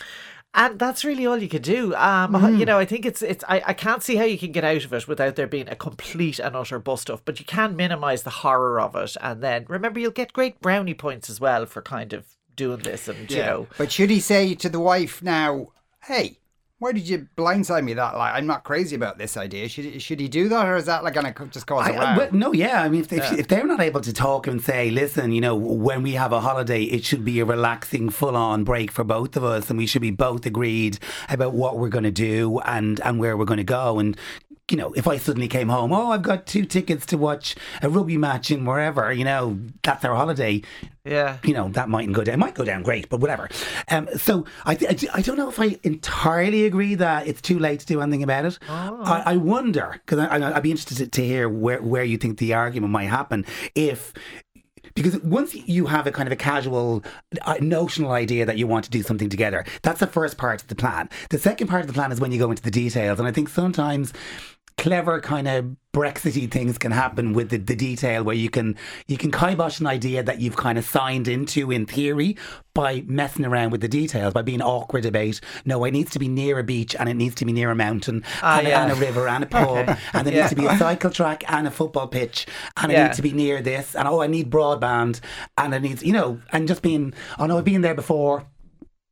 and 0.55 0.79
that's 0.79 1.05
really 1.05 1.27
all 1.27 1.37
you 1.37 1.49
can 1.49 1.63
do. 1.63 1.95
Um, 1.95 2.59
You 2.59 2.65
know, 2.65 2.79
I 2.79 2.85
think 2.85 3.07
it's 3.07 3.23
it's. 3.23 3.45
I, 3.49 3.63
I 3.67 3.73
can't 3.75 4.03
see 4.03 4.17
how 4.17 4.25
you 4.25 4.39
can 4.39 4.53
get 4.53 4.65
out 4.65 4.85
of 4.85 4.93
it 4.93 5.07
without 5.09 5.37
there 5.37 5.47
being 5.47 5.69
a 5.69 5.77
complete 5.77 6.39
and 6.39 6.57
utter 6.57 6.79
bust 6.79 7.11
off. 7.11 7.25
But 7.25 7.39
you 7.39 7.47
can 7.47 7.77
minimise 7.77 8.23
the 8.23 8.31
horror 8.31 8.81
of 8.81 8.97
it, 8.97 9.17
and 9.21 9.43
then 9.43 9.67
remember 9.69 10.01
you'll 10.01 10.11
get 10.11 10.33
great 10.33 10.61
brownie 10.61 10.95
points 10.95 11.29
as 11.31 11.41
well 11.41 11.67
for 11.67 11.83
kind 11.83 12.13
of 12.13 12.27
doing 12.57 12.81
this. 12.81 13.09
And 13.09 13.31
you 13.31 13.37
know, 13.43 13.67
But 13.77 13.93
should 13.93 14.11
he 14.11 14.21
say 14.21 14.55
to 14.55 14.69
the 14.69 14.81
wife 14.81 15.23
now, 15.23 15.69
hey, 16.05 16.39
why 16.81 16.93
did 16.93 17.09
you 17.09 17.27
blindside 17.37 17.83
me 17.83 17.93
that? 17.95 18.17
Like, 18.17 18.35
I'm 18.35 18.47
not 18.47 18.63
crazy 18.63 18.95
about 18.95 19.19
this 19.19 19.37
idea. 19.37 19.69
Should 19.69 19.85
he, 19.85 19.99
should 19.99 20.21
he 20.21 20.29
do 20.29 20.49
that, 20.49 20.65
or 20.65 20.77
is 20.77 20.87
that 20.87 21.03
like 21.03 21.15
going 21.15 21.33
to 21.33 21.47
just 21.47 21.67
cause 21.67 21.89
a 21.89 21.93
row? 21.93 21.99
Well, 21.99 22.29
no, 22.31 22.53
yeah. 22.53 22.83
I 22.83 22.89
mean, 22.89 23.01
if, 23.01 23.13
if, 23.13 23.33
if 23.33 23.49
they're 23.49 23.67
not 23.67 23.81
able 23.81 24.01
to 24.01 24.13
talk 24.13 24.47
and 24.47 24.63
say, 24.63 24.89
listen, 24.91 25.33
you 25.33 25.41
know, 25.41 25.57
when 25.57 26.03
we 26.03 26.13
have 26.13 26.33
a 26.33 26.41
holiday, 26.41 26.85
it 26.85 27.05
should 27.05 27.25
be 27.25 27.41
a 27.41 27.45
relaxing, 27.45 28.11
full 28.11 28.37
on 28.37 28.63
break 28.63 28.93
for 28.93 29.03
both 29.03 29.37
of 29.37 29.43
us, 29.43 29.71
and 29.71 29.79
we 29.79 29.87
should 29.87 30.03
be 30.03 30.13
both 30.13 30.47
agreed 30.47 31.01
about 31.29 31.53
what 31.53 31.79
we're 31.79 31.89
going 31.89 32.05
to 32.05 32.13
do 32.13 32.61
and, 32.61 33.01
and 33.01 33.19
where 33.19 33.37
we're 33.37 33.45
going 33.45 33.59
to 33.59 33.65
go. 33.65 33.99
And, 33.99 34.17
you 34.71 34.77
know, 34.77 34.93
if 34.93 35.07
I 35.07 35.17
suddenly 35.17 35.49
came 35.49 35.69
home, 35.69 35.93
oh, 35.93 36.11
I've 36.11 36.23
got 36.23 36.47
two 36.47 36.65
tickets 36.65 37.07
to 37.07 37.19
watch 37.19 37.57
a 37.83 37.89
rugby 37.89 38.19
match 38.19 38.51
in 38.51 38.65
wherever, 38.65 39.13
you 39.13 39.25
know, 39.25 39.59
that's 39.83 40.05
our 40.05 40.15
holiday. 40.15 40.63
yeah. 41.05 41.39
You 41.43 41.55
know, 41.55 41.69
that 41.71 41.89
mightn't 41.89 42.15
go 42.15 42.23
down. 42.23 42.35
It 42.35 42.39
might 42.39 42.55
go 42.55 42.65
down 42.65 42.83
great, 42.83 43.09
but 43.09 43.21
whatever. 43.21 43.49
Um, 43.91 44.09
so 44.17 44.45
I, 44.65 44.75
th- 44.75 45.07
I 45.15 45.23
don't 45.23 45.37
know 45.39 45.49
if 45.49 45.59
I 45.59 45.79
entirely 45.83 46.67
agree 46.67 46.95
that 46.97 47.27
it's 47.27 47.41
too 47.41 47.59
late 47.59 47.81
to 47.81 47.87
do 47.87 48.01
anything 48.01 48.23
about 48.23 48.45
it. 48.45 48.59
I, 48.69 49.23
I 49.27 49.37
wonder, 49.37 50.01
because 50.05 50.19
I'd 50.19 50.63
be 50.63 50.71
interested 50.71 50.99
to, 50.99 51.07
to 51.07 51.25
hear 51.25 51.49
where, 51.49 51.81
where 51.81 52.05
you 52.05 52.19
think 52.19 52.39
the 52.39 52.55
argument 52.55 52.93
might 52.93 53.07
happen 53.07 53.47
if 53.75 54.13
because 54.95 55.19
once 55.23 55.55
you 55.55 55.87
have 55.87 56.07
a 56.07 56.11
kind 56.13 56.27
of 56.27 56.33
a 56.33 56.37
casual 56.37 57.05
uh, 57.43 57.57
notional 57.61 58.11
idea 58.11 58.45
that 58.45 58.59
you 58.59 58.67
want 58.67 58.85
to 58.85 58.91
do 58.91 59.03
something 59.03 59.29
together 59.29 59.65
that's 59.83 60.01
the 60.01 60.07
first 60.07 60.37
part 60.37 60.61
of 60.63 60.69
the 60.69 60.75
plan 60.75 61.09
the 61.31 61.39
second 61.39 61.69
part 61.69 61.83
of 61.83 61.87
the 61.87 61.93
plan 61.93 62.11
is 62.11 62.21
when 62.21 62.33
you 62.33 62.39
go 62.39 62.51
into 62.51 62.63
the 62.63 62.71
details 62.71 63.19
and 63.19 63.29
i 63.29 63.33
think 63.33 63.49
sometimes 63.49 64.13
clever 64.79 65.21
kind 65.21 65.49
of 65.49 65.77
Brexity 65.93 66.47
things 66.47 66.79
can 66.79 66.93
happen 66.93 67.33
with 67.33 67.49
the, 67.51 67.57
the 67.57 67.75
detail 67.75 68.23
where 68.23 68.37
you 68.37 68.49
can 68.51 68.77
you 69.09 69.17
can 69.17 69.33
kibosh 69.33 69.81
an 69.81 69.87
idea 69.89 70.23
that 70.23 70.39
you've 70.41 70.55
kind 70.57 70.79
of 70.79 70.85
signed 70.85 71.27
into 71.27 71.73
in 71.73 71.87
theory 71.87 72.37
by 72.75 73.03
messing 73.09 73.45
around 73.45 73.71
with 73.71 73.81
the 73.81 73.89
details, 73.89 74.33
by 74.33 74.43
being 74.43 74.63
awkward 74.63 75.05
about 75.05 75.41
no, 75.65 75.83
it 75.85 75.91
needs 75.91 76.13
to 76.13 76.21
be 76.21 76.29
near 76.29 76.59
a 76.61 76.63
beach 76.63 76.95
and 76.95 77.09
it 77.09 77.15
needs 77.15 77.35
to 77.37 77.45
be 77.45 77.53
near 77.53 77.71
a 77.71 77.75
mountain 77.75 78.23
Ah, 78.43 78.59
and, 78.59 78.69
yeah. 78.69 78.83
and 78.85 78.93
a 78.93 78.95
river 78.95 79.27
and 79.27 79.43
a 79.43 79.47
pub 79.59 79.97
and 80.13 80.27
there 80.27 80.35
Yeah. 80.35 80.43
needs 80.43 80.51
to 80.51 80.57
be 80.57 80.67
a 80.67 80.79
cycle 80.79 81.11
track 81.11 81.43
and 81.51 81.67
a 81.67 81.71
football 81.73 82.07
pitch 82.07 82.47
and 82.77 82.93
it 82.93 82.95
Yeah. 82.95 83.05
needs 83.07 83.17
to 83.17 83.23
be 83.23 83.33
near 83.33 83.61
this 83.61 83.97
and 83.97 84.07
oh 84.07 84.21
I 84.23 84.29
need 84.29 84.51
broadband 84.51 85.21
and 85.57 85.75
it 85.75 85.81
needs 85.83 86.05
you 86.05 86.13
know 86.13 86.41
and 86.53 86.69
just 86.69 86.83
being 86.83 87.13
oh 87.41 87.47
no 87.47 87.59
I've 87.59 87.65
been 87.65 87.81
there 87.83 87.95
before 87.95 88.47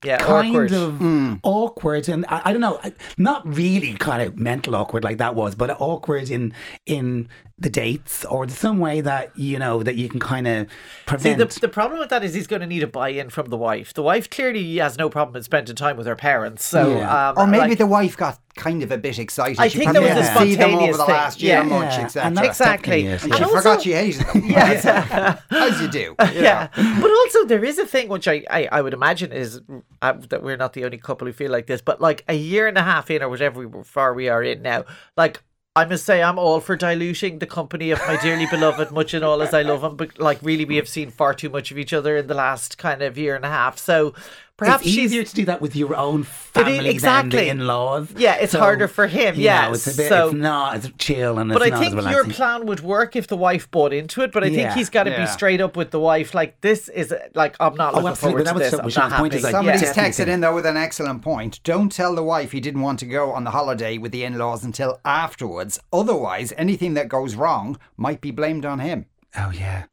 Yeah, 0.07 0.19
kind 0.19 0.49
awkward. 0.51 0.73
of 0.73 1.41
awkward 1.43 2.09
and 2.09 2.25
I, 2.29 2.43
I 2.47 2.53
don't 2.53 2.61
know, 2.61 2.81
not 3.19 3.43
really 3.47 3.93
kind 3.95 4.23
of 4.23 4.39
mental 4.39 4.75
awkward 4.77 5.03
like 5.05 5.19
that 5.19 5.35
was 5.35 5.55
but 5.55 5.71
awkward 5.81 6.31
in 6.31 6.53
in 6.87 7.29
the 7.59 7.71
dates 7.71 8.25
or 8.27 8.47
some 8.49 8.79
way 8.79 9.01
that 9.01 9.37
you 9.39 9.59
know 9.59 9.83
that 9.83 9.97
you 9.97 10.09
can 10.09 10.21
kind 10.21 10.47
of 10.47 10.67
See, 10.69 10.75
prevent 11.07 11.39
the, 11.51 11.61
the 11.61 11.69
problem 11.69 11.99
with 11.99 12.11
that 12.11 12.23
is 12.23 12.35
he's 12.35 12.47
going 12.47 12.61
to 12.61 12.67
need 12.67 12.83
a 12.83 12.87
buy-in 12.87 13.31
from 13.31 13.47
the 13.47 13.57
wife. 13.57 13.95
The 13.95 14.03
wife 14.03 14.29
clearly 14.29 14.77
has 14.77 14.99
no 14.99 15.09
problem 15.09 15.35
in 15.37 15.43
spending 15.43 15.75
time 15.75 15.97
with 15.97 16.07
her 16.07 16.17
parents. 16.17 16.65
So, 16.65 16.99
Yeah. 16.99 17.29
um, 17.31 17.35
Or 17.39 17.47
maybe 17.47 17.69
like- 17.71 17.79
the 17.79 17.87
wife 17.87 18.15
got 18.17 18.39
kind 18.57 18.83
of 18.83 18.91
a 18.91 18.99
bit 18.99 19.19
excited. 19.19 19.59
I 19.61 19.69
she 19.69 19.79
think 19.79 19.93
probably 19.93 20.09
there 20.09 20.19
was 20.19 20.29
a 20.29 20.33
didn't 20.35 20.49
see 20.49 20.55
them 20.57 20.71
over 20.75 20.93
spontaneous 20.95 20.97
the 20.97 21.05
thing. 21.05 21.15
last 21.15 21.43
year 21.43 21.55
Yeah. 21.55 21.63
much, 21.63 21.95
Yeah, 21.99 22.05
etc. 22.05 22.27
and 22.27 22.37
that's 22.37 22.49
Exactly. 22.49 23.03
definitely 23.03 23.11
And 23.13 23.21
yeah. 23.31 23.37
she 23.37 23.43
And 23.43 23.51
forgot 23.51 23.67
also- 23.67 23.83
she 23.83 23.93
hated 23.93 24.27
them. 24.27 24.45
Yes. 24.51 25.41
As 25.51 25.81
you 25.81 25.89
do. 25.89 26.15
yeah. 26.35 26.69
But 26.75 27.11
also, 27.11 27.45
there 27.45 27.65
is 27.65 27.79
a 27.79 27.87
thing 27.87 28.09
which 28.09 28.27
I, 28.29 28.45
I, 28.51 28.69
I 28.73 28.81
would 28.83 28.95
imagine 28.95 29.33
is 29.33 29.61
uh, 30.03 30.13
that 30.31 30.43
we're 30.43 30.57
not 30.57 30.73
the 30.73 30.85
only 30.85 30.99
couple 30.99 31.27
who 31.27 31.33
feel 31.33 31.51
like 31.53 31.67
this, 31.67 31.81
but 31.83 32.01
like 32.01 32.25
a 32.29 32.35
year 32.35 32.67
and 32.67 32.77
a 32.79 32.83
half 32.83 33.11
in, 33.11 33.23
or 33.23 33.29
whatever 33.29 33.67
we- 33.67 33.85
far 33.85 34.15
we 34.15 34.29
are 34.29 34.43
in 34.43 34.63
now, 34.63 34.85
like. 35.17 35.43
I 35.79 35.85
must 35.85 36.07
say, 36.07 36.23
I'm 36.23 36.39
all 36.39 36.61
for 36.61 36.75
diluting 36.75 37.39
the 37.39 37.45
company 37.47 37.91
of 37.91 37.99
my 38.09 38.17
dearly 38.23 38.47
beloved, 38.47 38.91
much 38.93 39.13
and 39.13 39.23
all 39.23 39.43
as 39.43 39.53
I 39.53 39.61
love 39.61 39.85
him. 39.85 39.95
But 39.95 40.19
like, 40.19 40.39
really, 40.41 40.65
we 40.65 40.77
have 40.77 40.89
seen 40.89 41.11
far 41.11 41.35
too 41.35 41.51
much 41.51 41.71
of 41.71 41.77
each 41.77 41.93
other 41.93 42.17
in 42.17 42.29
the 42.29 42.35
last 42.35 42.79
kind 42.79 43.03
of 43.03 43.19
year 43.19 43.37
and 43.37 43.45
a 43.45 43.51
half. 43.51 43.77
So 43.77 44.15
perhaps 44.57 44.83
it's 44.85 44.91
she's 44.95 45.05
easier 45.13 45.25
to 45.25 45.35
do 45.35 45.45
that 45.47 45.61
with 45.61 45.77
your 45.77 45.95
own 45.97 46.23
family 46.23 46.77
than 46.79 46.87
exactly. 46.87 47.31
the 47.45 47.49
in-laws. 47.49 48.09
Yeah, 48.17 48.37
it's 48.37 48.55
harder 48.55 48.89
for 48.89 49.07
him, 49.07 49.35
Yeah, 49.37 49.69
know, 49.69 49.75
it's 49.75 49.87
a 49.87 49.97
bit. 49.97 50.09
So- 50.09 50.27
it's 50.29 50.35
not. 50.35 50.77
It's 50.77 50.91
chill 50.99 51.39
and 51.39 51.53
But 51.53 51.63
it's 51.63 51.67
I 51.67 51.75
not 51.75 51.81
think 51.81 51.99
as 51.99 52.11
your 52.15 52.25
plan 52.25 52.67
would 52.67 52.81
work 52.81 53.17
if 53.17 53.27
the 53.27 53.37
wife 53.37 53.71
bought 53.71 53.93
into 53.93 54.23
it. 54.23 54.33
But 54.33 54.45
I 54.45 54.51
think 54.51 54.73
he's 54.73 54.89
got 54.91 55.05
to 55.05 55.11
Yeah. 55.11 55.25
be 55.25 55.31
straight 55.31 55.61
up 55.61 55.77
with 55.77 55.91
the 55.91 56.01
wife. 56.01 56.35
Like 56.35 56.61
this 56.63 56.89
is 56.89 57.13
like 57.35 57.57
I'm 57.61 57.75
not 57.77 57.93
Oh, 57.93 57.97
looking 57.97 58.09
absolutely. 58.11 58.45
forward 58.45 58.47
That 58.47 58.51
to 58.79 58.85
was 58.85 58.95
this. 58.95 58.95
so- 58.95 59.03
I'm 59.03 59.11
not 59.11 59.17
happy. 59.19 59.37
is 59.37 59.43
like- 59.45 59.53
Somebody's 59.53 59.83
Yeah. 59.83 59.93
texted 59.95 60.27
in 60.29 60.41
though 60.41 60.55
with 60.55 60.67
an 60.67 60.77
excellent 60.77 61.23
point. 61.23 61.61
Don't 61.65 61.91
tell 61.93 62.15
the 62.15 62.23
wife 62.23 62.53
he 62.53 62.61
didn't 62.61 62.81
want 62.83 62.99
to 63.01 63.07
go 63.07 63.33
on 63.33 63.45
the 63.45 63.51
holiday 63.51 63.99
with 63.99 64.13
the 64.13 64.25
in-laws 64.25 64.65
until 64.65 65.01
afterwards. 65.05 65.79
Otherwise, 65.93 66.53
anything 66.57 66.95
that 66.95 67.09
goes 67.09 67.35
wrong 67.35 67.79
might 67.97 68.21
be 68.21 68.31
blamed 68.31 68.65
on 68.65 68.79
him. 68.81 69.07
oh 69.39 69.51
yeah, 69.51 69.85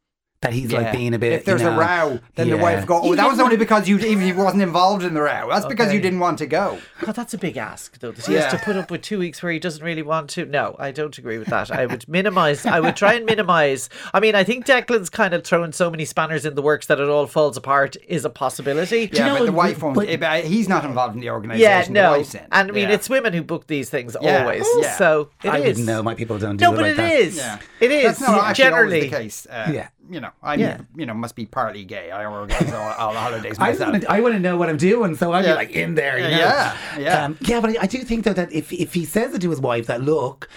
that 0.44 0.52
he's 0.52 0.70
Yeah. 0.70 0.80
like 0.82 0.92
being 0.92 1.14
a 1.14 1.18
bit. 1.18 1.32
If 1.32 1.44
there's 1.46 1.62
you 1.62 1.68
know, 1.70 1.76
a 1.80 1.80
row, 2.10 2.20
then 2.34 2.50
the 2.50 2.56
wife 2.58 2.84
go, 2.86 3.00
"Oh, 3.02 3.14
that 3.14 3.28
was 3.28 3.40
only 3.40 3.56
because 3.56 3.88
you 3.88 3.98
even 3.98 4.20
he 4.22 4.32
wasn't 4.32 4.62
involved 4.62 5.02
in 5.02 5.14
the 5.14 5.22
row. 5.22 5.48
That's 5.50 5.64
because 5.66 5.92
you 5.92 6.00
didn't 6.00 6.20
want 6.20 6.38
to 6.38 6.46
go." 6.46 6.78
God, 7.00 7.14
that's 7.16 7.32
a 7.34 7.38
big 7.38 7.56
ask, 7.56 7.98
though. 7.98 8.12
That 8.12 8.26
he 8.26 8.34
has 8.34 8.52
to 8.52 8.58
put 8.58 8.76
up 8.76 8.90
with 8.90 9.00
two 9.02 9.18
weeks 9.18 9.42
where 9.42 9.50
he 9.52 9.58
doesn't 9.58 9.82
really 9.82 10.02
want 10.02 10.28
to. 10.30 10.44
No, 10.44 10.76
I 10.78 10.90
don't 10.90 11.16
agree 11.18 11.38
with 11.38 11.48
that. 11.48 11.70
I 11.70 11.86
would 11.86 12.06
minimize. 12.08 12.66
I 12.66 12.78
would 12.78 12.94
try 12.96 13.14
and 13.14 13.24
minimize. 13.24 13.88
I 14.12 14.20
mean, 14.20 14.34
I 14.34 14.44
think 14.44 14.66
Declan's 14.66 15.08
kind 15.10 15.32
of 15.32 15.44
throwing 15.44 15.72
so 15.72 15.90
many 15.90 16.04
spanners 16.04 16.44
in 16.44 16.54
the 16.56 16.62
works 16.62 16.86
that 16.88 17.00
it 17.00 17.08
all 17.08 17.26
falls 17.26 17.56
apart 17.56 17.96
is 18.06 18.24
a 18.26 18.30
possibility. 18.30 19.08
Yeah, 19.12 19.28
know, 19.28 19.38
but 19.38 19.46
the 19.46 19.52
wife 19.52 19.82
won't. 19.82 19.96
but- 19.96 20.08
eh, 20.08 20.42
he's 20.42 20.68
not 20.68 20.84
involved 20.84 21.14
in 21.14 21.20
the 21.22 21.30
organisation. 21.30 21.94
the 21.94 22.02
no, 22.02 22.10
wife's 22.12 22.34
and 22.34 22.46
I 22.52 22.64
mean 22.64 22.88
Yeah. 22.88 22.94
it's 22.94 23.08
women 23.08 23.32
who 23.32 23.42
book 23.42 23.66
these 23.66 23.88
things 23.88 24.14
Yeah. 24.20 24.42
always. 24.42 24.66
Yeah. 24.80 24.96
So 24.96 25.30
it 25.42 25.48
I 25.48 25.58
is. 25.58 25.64
wouldn't 25.78 25.86
know. 25.86 26.02
My 26.02 26.14
people 26.14 26.36
don't 26.38 26.58
do 26.58 26.64
No, 26.66 26.72
it 26.72 26.76
but 26.76 26.82
like 26.82 26.90
it 26.92 26.96
that. 26.98 27.12
is. 27.12 27.36
Yeah, 27.38 27.58
It 27.80 27.90
is 27.90 28.04
That's 28.04 28.20
not 28.20 28.44
actually 28.50 28.64
generally. 28.64 29.00
the 29.00 29.08
case. 29.08 29.46
Uh, 29.50 29.70
Yeah. 29.72 29.86
You 30.10 30.20
know, 30.20 30.30
I'm 30.42 30.60
Yeah. 30.60 30.80
you 30.96 31.06
know 31.06 31.14
must 31.14 31.34
be 31.36 31.46
partly 31.46 31.84
gay. 31.84 32.10
I 32.10 32.24
organise 32.26 32.72
all, 32.72 32.92
all 32.92 33.12
the 33.12 33.18
holidays 33.18 33.56
I 33.60 33.70
myself. 33.70 33.90
want 33.92 34.02
to. 34.02 34.10
I 34.10 34.20
want 34.20 34.34
to 34.34 34.40
know 34.40 34.56
what 34.56 34.68
I'm 34.68 34.76
doing, 34.76 35.14
so 35.16 35.32
I'd 35.32 35.44
Yeah. 35.44 35.52
be 35.52 35.56
like 35.56 35.70
in 35.70 35.94
there. 35.94 36.16
You 36.18 36.24
know? 36.24 36.30
Yeah, 36.38 36.76
yeah. 36.98 37.24
um, 37.24 37.38
yeah. 37.42 37.60
But 37.60 37.70
I, 37.78 37.82
I 37.82 37.86
do 37.86 37.98
think 37.98 38.24
though 38.24 38.32
that 38.34 38.52
if 38.52 38.72
if 38.72 38.94
he 38.94 39.04
says 39.04 39.34
it 39.34 39.40
to 39.42 39.50
his 39.50 39.60
wife, 39.60 39.86
that 39.86 40.02
look, 40.02 40.48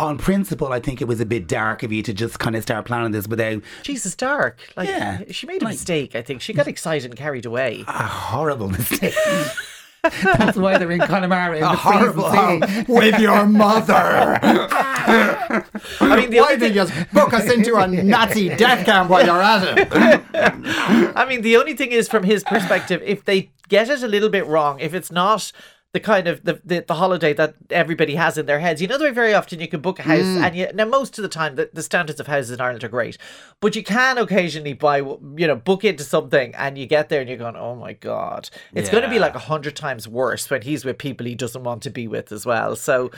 on 0.00 0.18
principle, 0.18 0.72
I 0.72 0.80
think 0.80 1.00
it 1.00 1.06
was 1.06 1.20
a 1.20 1.26
bit 1.26 1.46
dark 1.46 1.82
of 1.84 1.92
you 1.92 2.02
to 2.02 2.12
just 2.12 2.38
kind 2.40 2.56
of 2.56 2.62
start 2.62 2.84
planning 2.84 3.12
this 3.12 3.28
without 3.28 3.62
Jesus, 3.82 4.14
dark. 4.16 4.58
Like 4.76 4.88
Yeah. 4.88 5.22
she 5.30 5.46
made 5.46 5.62
a 5.62 5.66
Like- 5.66 5.74
mistake. 5.74 6.16
I 6.16 6.22
think 6.22 6.40
she 6.40 6.52
got 6.52 6.66
excited 6.66 7.10
and 7.10 7.16
carried 7.18 7.46
away. 7.46 7.84
a 7.86 8.06
horrible 8.06 8.68
mistake. 8.78 9.14
That's 10.22 10.56
why 10.56 10.78
they're 10.78 10.90
in 10.90 11.00
Connemara. 11.00 11.56
In 11.56 11.64
a 11.64 11.68
the 11.68 11.76
horrible 11.76 12.28
freezing 12.30 12.62
home 12.62 12.84
with 12.88 13.18
your 13.18 13.46
mother. 13.46 14.38
I 14.42 15.62
mean, 16.16 16.30
the 16.30 16.40
Why 16.40 16.44
only 16.44 16.56
did 16.56 16.60
thing, 16.60 16.68
you 16.70 16.74
just 16.84 17.12
book 17.12 17.32
us 17.32 17.50
into 17.50 17.76
a 17.76 17.86
Nazi 18.04 18.48
death 18.50 18.84
camp 18.84 19.10
while 19.10 19.24
you're 19.24 19.42
at 19.42 19.78
it? 19.78 19.88
I 21.16 21.24
mean, 21.26 21.42
the 21.42 21.56
only 21.56 21.74
thing 21.74 21.92
is 21.92 22.08
from 22.08 22.24
his 22.24 22.44
perspective, 22.44 23.02
if 23.04 23.24
they 23.24 23.50
get 23.68 23.88
it 23.88 24.02
a 24.02 24.08
little 24.08 24.28
bit 24.28 24.46
wrong, 24.46 24.78
if 24.80 24.92
it's 24.94 25.10
not 25.10 25.52
the 25.94 26.00
kind 26.00 26.26
of 26.26 26.42
the, 26.42 26.60
the, 26.64 26.80
the 26.80 26.94
holiday 26.94 27.32
that 27.32 27.54
everybody 27.70 28.16
has 28.16 28.36
in 28.36 28.46
their 28.46 28.58
heads. 28.58 28.82
You 28.82 28.88
know 28.88 28.98
the 28.98 29.04
way 29.04 29.12
very 29.12 29.32
often 29.32 29.60
you 29.60 29.68
can 29.68 29.80
book 29.80 30.00
a 30.00 30.02
house 30.02 30.24
mm. 30.24 30.42
and 30.42 30.56
you 30.56 30.68
now 30.74 30.86
most 30.86 31.16
of 31.18 31.22
the 31.22 31.28
time 31.28 31.54
the, 31.54 31.70
the 31.72 31.84
standards 31.84 32.18
of 32.18 32.26
houses 32.26 32.50
in 32.50 32.60
Ireland 32.60 32.82
are 32.82 32.88
great. 32.88 33.16
But 33.60 33.76
you 33.76 33.84
can 33.84 34.18
occasionally 34.18 34.72
buy 34.72 34.98
you 34.98 35.46
know, 35.46 35.54
book 35.54 35.84
into 35.84 36.02
something 36.02 36.52
and 36.56 36.76
you 36.76 36.86
get 36.86 37.10
there 37.10 37.20
and 37.20 37.28
you're 37.28 37.38
going, 37.38 37.54
Oh 37.54 37.76
my 37.76 37.92
God. 37.92 38.50
It's 38.72 38.90
gonna 38.90 39.08
be 39.08 39.20
like 39.20 39.36
a 39.36 39.38
hundred 39.38 39.76
times 39.76 40.08
worse 40.08 40.50
when 40.50 40.62
he's 40.62 40.84
with 40.84 40.98
people 40.98 41.26
he 41.26 41.36
doesn't 41.36 41.62
want 41.62 41.84
to 41.84 41.90
be 41.90 42.08
with 42.08 42.32
as 42.32 42.44
well. 42.44 42.74
So 42.74 43.12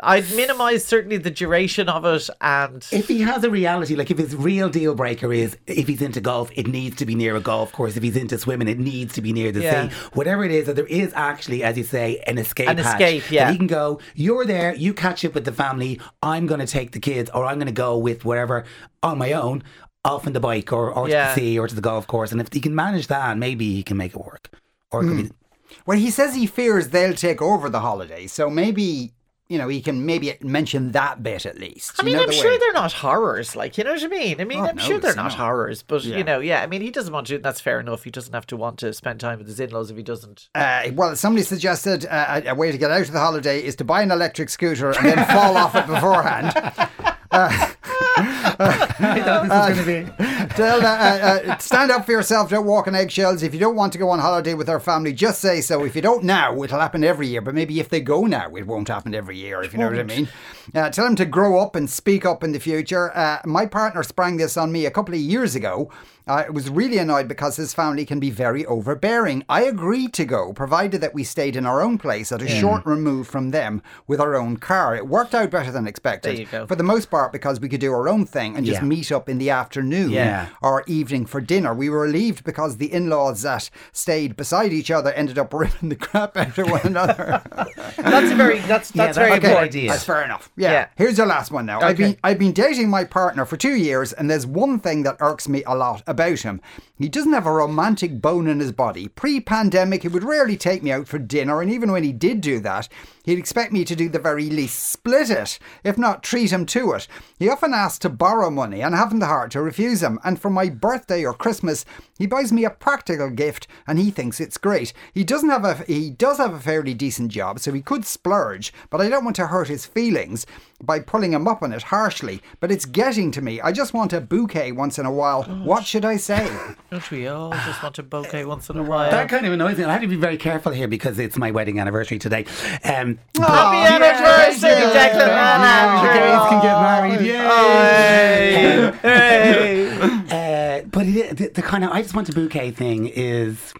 I'd 0.00 0.28
minimise 0.34 0.84
certainly 0.84 1.18
the 1.18 1.30
duration 1.30 1.88
of 1.88 2.04
it 2.04 2.28
and 2.40 2.84
If 2.90 3.06
he 3.06 3.20
has 3.20 3.44
a 3.44 3.50
reality, 3.50 3.94
like 3.94 4.10
if 4.10 4.18
his 4.18 4.34
real 4.34 4.68
deal 4.68 4.94
breaker 4.96 5.32
is 5.32 5.56
if 5.68 5.86
he's 5.86 6.02
into 6.02 6.20
golf, 6.20 6.50
it 6.56 6.66
needs 6.66 6.96
to 6.96 7.06
be 7.06 7.14
near 7.14 7.36
a 7.36 7.40
golf 7.40 7.70
course. 7.70 7.96
If 7.96 8.02
he's 8.02 8.16
into 8.16 8.36
swimming, 8.36 8.66
it 8.66 8.80
needs 8.80 9.14
to 9.14 9.22
be 9.22 9.32
near 9.32 9.52
the 9.52 9.60
Yeah. 9.62 9.88
sea. 9.88 9.94
Whatever 10.12 10.44
it 10.44 10.50
is, 10.50 10.66
that 10.66 10.74
there 10.74 10.86
is 10.86 11.12
actually, 11.14 11.62
as 11.62 11.78
you 11.78 11.84
say, 11.84 12.22
an 12.26 12.38
escape 12.38 12.68
An 12.68 12.78
hatch 12.78 13.00
escape, 13.00 13.30
yeah. 13.30 13.52
He 13.52 13.56
can 13.56 13.68
go, 13.68 14.00
you're 14.16 14.44
there, 14.44 14.74
you 14.74 14.94
catch 14.94 15.24
up 15.24 15.32
with 15.32 15.44
the 15.44 15.52
family, 15.52 16.00
I'm 16.22 16.46
going 16.48 16.60
to 16.60 16.66
take 16.66 16.90
the 16.90 17.00
kids, 17.00 17.30
or 17.32 17.44
I'm 17.46 17.56
going 17.58 17.66
to 17.66 17.72
go 17.72 17.96
with 17.96 18.24
wherever 18.24 18.64
on 19.02 19.16
my 19.18 19.32
own, 19.32 19.62
off 20.04 20.26
on 20.26 20.32
the 20.32 20.40
bike 20.40 20.72
or, 20.72 20.90
or 20.90 21.08
Yeah. 21.08 21.32
to 21.34 21.40
the 21.40 21.46
sea 21.46 21.58
or 21.58 21.68
to 21.68 21.74
the 21.74 21.80
golf 21.80 22.08
course. 22.08 22.32
And 22.32 22.40
if 22.40 22.52
he 22.52 22.60
can 22.60 22.74
manage 22.74 23.06
that, 23.06 23.38
maybe 23.38 23.72
he 23.74 23.84
can 23.84 23.96
make 23.96 24.16
it 24.16 24.18
work. 24.24 24.50
Or 24.90 25.04
it 25.04 25.08
could 25.08 25.16
be 25.16 25.22
hmm. 25.24 25.28
Well, 25.86 25.98
he 25.98 26.10
says 26.10 26.34
he 26.34 26.46
fears 26.46 26.88
they'll 26.88 27.14
take 27.14 27.40
over 27.40 27.68
the 27.70 27.80
holiday, 27.80 28.26
so 28.26 28.50
maybe 28.50 29.12
you 29.48 29.58
know 29.58 29.68
he 29.68 29.80
can 29.82 30.06
maybe 30.06 30.34
mention 30.42 30.92
that 30.92 31.22
bit 31.22 31.44
at 31.46 31.58
least. 31.58 31.92
I 31.98 32.02
mean, 32.02 32.18
I'm 32.18 32.26
the 32.26 32.32
sure 32.32 32.50
way- 32.52 32.58
they're 32.58 32.72
not 32.72 32.92
horrors. 32.92 33.54
Like, 33.54 33.76
you 33.78 33.84
know 33.84 33.92
what 33.92 34.02
I 34.02 34.08
mean? 34.08 34.40
I 34.40 34.44
mean, 34.44 34.60
Oh, 34.60 34.66
I'm 34.66 34.76
no, 34.76 34.82
sure 34.82 34.98
they're 34.98 35.14
not 35.14 35.24
not. 35.32 35.34
horrors. 35.34 35.82
But, 35.82 36.02
Yeah. 36.04 36.16
you 36.16 36.24
know, 36.24 36.40
yeah, 36.40 36.62
I 36.62 36.66
mean, 36.66 36.80
he 36.80 36.90
doesn't 36.90 37.12
want 37.12 37.26
to, 37.28 37.36
and 37.36 37.44
that's 37.44 37.60
fair 37.60 37.78
enough. 37.80 38.04
He 38.04 38.10
doesn't 38.10 38.32
have 38.32 38.46
to 38.48 38.56
want 38.56 38.78
to 38.78 38.92
spend 38.94 39.20
time 39.20 39.38
with 39.38 39.46
his 39.46 39.60
in 39.60 39.70
laws 39.70 39.90
if 39.90 39.96
he 39.96 40.02
doesn't. 40.02 40.48
Uh, 40.54 40.84
well, 40.94 41.14
somebody 41.16 41.42
suggested 41.44 42.06
uh, 42.06 42.40
a, 42.46 42.50
a 42.50 42.54
way 42.54 42.72
to 42.72 42.78
get 42.78 42.90
out 42.90 43.02
of 43.02 43.12
the 43.12 43.18
holiday 43.20 43.62
is 43.62 43.76
to 43.76 43.84
buy 43.84 44.02
an 44.02 44.10
electric 44.10 44.48
scooter 44.48 44.90
and 44.92 45.06
then 45.06 45.26
fall 45.26 45.56
off 45.56 45.74
it 45.74 45.86
beforehand. 45.86 46.52
I 47.34 49.20
thought 49.24 49.42
this 49.42 49.50
was 49.50 49.86
going 49.86 50.04
to 50.06 50.16
be. 50.18 50.24
Tell, 50.54 50.80
uh, 50.80 50.84
uh, 50.84 51.40
uh, 51.52 51.58
stand 51.58 51.90
up 51.90 52.06
for 52.06 52.12
yourself. 52.12 52.50
Don't 52.50 52.66
walk 52.66 52.86
on 52.86 52.94
eggshells. 52.94 53.42
If 53.42 53.52
you 53.54 53.60
don't 53.60 53.74
want 53.74 53.92
to 53.94 53.98
go 53.98 54.10
on 54.10 54.20
holiday 54.20 54.54
with 54.54 54.68
our 54.68 54.80
family, 54.80 55.12
just 55.12 55.40
say 55.40 55.60
so. 55.60 55.84
If 55.84 55.96
you 55.96 56.02
don't 56.02 56.24
now, 56.24 56.62
it'll 56.62 56.78
happen 56.78 57.02
every 57.02 57.26
year. 57.26 57.40
But 57.40 57.54
maybe 57.54 57.80
if 57.80 57.88
they 57.88 58.00
go 58.00 58.22
now, 58.24 58.54
it 58.54 58.66
won't 58.66 58.88
happen 58.88 59.14
every 59.14 59.36
year. 59.36 59.62
If 59.62 59.72
you 59.72 59.80
know 59.80 59.90
what 59.90 59.98
I 59.98 60.04
mean. 60.04 60.28
Uh, 60.74 60.90
tell 60.90 61.04
them 61.04 61.16
to 61.16 61.24
grow 61.24 61.58
up 61.58 61.74
and 61.74 61.90
speak 61.90 62.24
up 62.24 62.44
in 62.44 62.52
the 62.52 62.60
future. 62.60 63.16
Uh, 63.16 63.40
my 63.44 63.66
partner 63.66 64.02
sprang 64.02 64.36
this 64.36 64.56
on 64.56 64.70
me 64.70 64.86
a 64.86 64.90
couple 64.90 65.14
of 65.14 65.20
years 65.20 65.54
ago. 65.54 65.90
Uh, 66.26 66.44
I 66.46 66.50
was 66.50 66.70
really 66.70 66.98
annoyed 66.98 67.28
because 67.28 67.56
his 67.56 67.74
family 67.74 68.06
can 68.06 68.18
be 68.18 68.30
very 68.30 68.64
overbearing. 68.66 69.44
I 69.48 69.64
agreed 69.64 70.12
to 70.14 70.24
go, 70.24 70.52
provided 70.52 71.00
that 71.00 71.14
we 71.14 71.24
stayed 71.24 71.56
in 71.56 71.66
our 71.66 71.82
own 71.82 71.98
place 71.98 72.32
at 72.32 72.40
a 72.40 72.46
hmm. 72.46 72.60
short 72.60 72.86
remove 72.86 73.28
from 73.28 73.50
them 73.50 73.82
with 74.06 74.20
our 74.20 74.34
own 74.34 74.56
car. 74.56 74.96
It 74.96 75.06
worked 75.06 75.34
out 75.34 75.50
better 75.50 75.70
than 75.70 75.86
expected. 75.86 76.36
There 76.36 76.40
you 76.40 76.46
go. 76.46 76.66
For 76.66 76.76
the 76.76 76.82
most 76.82 77.10
part, 77.10 77.32
because 77.32 77.60
we 77.60 77.68
could 77.68 77.80
do 77.80 77.92
our 77.92 78.08
own 78.08 78.24
thing 78.24 78.56
and 78.56 78.64
just 78.64 78.80
Yeah. 78.80 78.86
meet 78.86 79.12
up 79.12 79.28
in 79.28 79.38
the 79.38 79.50
afternoon 79.50 80.10
Yeah. 80.10 80.48
or 80.62 80.82
evening 80.86 81.26
for 81.26 81.40
dinner. 81.40 81.74
We 81.74 81.90
were 81.90 82.00
relieved 82.00 82.44
because 82.44 82.76
the 82.76 82.92
in 82.92 83.10
laws 83.10 83.42
that 83.42 83.68
stayed 83.92 84.36
beside 84.36 84.72
each 84.72 84.90
other 84.90 85.12
ended 85.12 85.38
up 85.38 85.52
ripping 85.54 85.90
the 85.90 85.96
crap 85.96 86.36
out 86.36 86.56
of 86.56 86.70
one 86.70 86.80
another. 86.84 87.42
That's 87.96 88.32
a 88.32 88.34
very, 88.34 88.60
that's, 88.60 88.90
that's 88.90 88.94
Yeah, 88.94 89.06
that's 89.06 89.18
very 89.18 89.32
a 89.32 89.40
good 89.40 89.56
idea. 89.56 89.90
That's 89.90 90.04
fair 90.04 90.24
enough. 90.24 90.50
Yeah. 90.56 90.72
Yeah. 90.72 90.86
Here's 90.96 91.18
your 91.18 91.26
last 91.26 91.50
one 91.50 91.66
now. 91.66 91.80
I've 91.80 91.96
been 91.96 92.16
I've 92.24 92.38
been 92.38 92.52
dating 92.52 92.88
my 92.88 93.04
partner 93.04 93.44
for 93.44 93.56
two 93.56 93.74
years, 93.74 94.12
and 94.12 94.30
there's 94.30 94.46
one 94.46 94.78
thing 94.78 95.02
that 95.02 95.16
irks 95.20 95.48
me 95.48 95.62
a 95.66 95.74
lot 95.76 96.02
about 96.14 96.40
him. 96.40 96.60
He 96.96 97.08
doesn't 97.08 97.32
have 97.32 97.46
a 97.46 97.52
romantic 97.52 98.22
bone 98.22 98.46
in 98.46 98.60
his 98.60 98.72
body. 98.72 99.08
Pre-pandemic, 99.08 100.02
he 100.02 100.08
would 100.08 100.24
rarely 100.24 100.56
take 100.56 100.82
me 100.82 100.92
out 100.92 101.08
for 101.08 101.18
dinner, 101.18 101.60
and 101.60 101.70
even 101.70 101.90
when 101.92 102.04
he 102.04 102.12
did 102.12 102.40
do 102.40 102.60
that, 102.60 102.88
he'd 103.24 103.38
expect 103.38 103.72
me 103.72 103.84
to 103.84 103.96
do 103.96 104.08
the 104.08 104.18
very 104.18 104.48
least 104.48 104.90
split 104.92 105.30
it, 105.30 105.58
if 105.82 105.98
not 105.98 106.22
treat 106.22 106.52
him 106.52 106.66
to 106.66 106.92
it. 106.92 107.08
He 107.38 107.48
often 107.48 107.74
asks 107.74 107.98
to 108.00 108.08
borrow 108.08 108.50
money, 108.50 108.80
and 108.82 108.94
I 108.94 108.98
haven't 108.98 109.18
the 109.18 109.26
heart 109.26 109.50
to 109.52 109.60
refuse 109.62 110.02
him. 110.02 110.18
And 110.24 110.40
for 110.40 110.50
my 110.50 110.68
birthday 110.68 111.24
or 111.24 111.34
Christmas, 111.34 111.84
He 112.18 112.26
buys 112.26 112.52
me 112.52 112.64
a 112.64 112.70
practical 112.70 113.28
gift 113.30 113.66
and 113.86 113.98
he 113.98 114.10
thinks 114.10 114.38
it's 114.38 114.56
great. 114.56 114.92
He 115.12 115.24
doesn't 115.24 115.48
have 115.48 115.64
a 115.64 115.74
he 115.84 116.10
does 116.10 116.38
have 116.38 116.54
a 116.54 116.60
fairly 116.60 116.94
decent 116.94 117.32
job, 117.32 117.58
so 117.58 117.72
he 117.72 117.80
could 117.82 118.04
splurge, 118.04 118.72
but 118.88 119.00
I 119.00 119.08
don't 119.08 119.24
want 119.24 119.36
to 119.36 119.48
hurt 119.48 119.68
his 119.68 119.84
feelings 119.84 120.46
by 120.82 121.00
pulling 121.00 121.32
him 121.32 121.48
up 121.48 121.62
on 121.62 121.72
it 121.72 121.84
harshly. 121.84 122.40
But 122.60 122.70
it's 122.70 122.84
getting 122.84 123.30
to 123.32 123.42
me. 123.42 123.60
I 123.60 123.72
just 123.72 123.94
want 123.94 124.12
a 124.12 124.20
bouquet 124.20 124.70
once 124.70 124.98
in 124.98 125.06
a 125.06 125.12
while. 125.12 125.42
What 125.42 125.86
should 125.86 126.04
I 126.04 126.16
say? 126.16 126.48
Don't 126.90 127.10
we 127.10 127.26
all 127.26 127.50
just 127.50 127.82
want 127.82 127.98
a 127.98 128.02
bouquet 128.02 128.44
once 128.44 128.70
in 128.70 128.76
a 128.76 128.82
while? 128.82 129.10
That 129.10 129.28
kind 129.28 129.44
of 129.46 129.52
annoys 129.52 129.78
me. 129.78 129.84
I 129.84 129.92
have 129.92 130.02
to 130.02 130.06
be 130.06 130.16
very 130.16 130.36
careful 130.36 130.72
here 130.72 130.88
because 130.88 131.18
it's 131.18 131.36
my 131.36 131.50
wedding 131.50 131.80
anniversary 131.80 132.18
today. 132.18 132.44
Um, 132.84 133.13
Happy 133.36 133.94
anniversary, 133.94 134.70
Declan! 134.70 136.02
the 136.02 136.08
gays 136.12 136.44
can 136.48 136.60
get 136.62 136.76
married. 136.80 137.20
Yay! 137.26 138.92
Hey! 139.02 139.60
Uh, 140.34 140.82
but 140.90 141.06
it, 141.06 141.36
the, 141.36 141.48
the 141.48 141.62
kind 141.62 141.84
of 141.84 141.90
I 141.90 142.02
just 142.02 142.14
want 142.14 142.28
a 142.28 142.32
bouquet 142.32 142.70
thing 142.70 143.06
is 143.06 143.72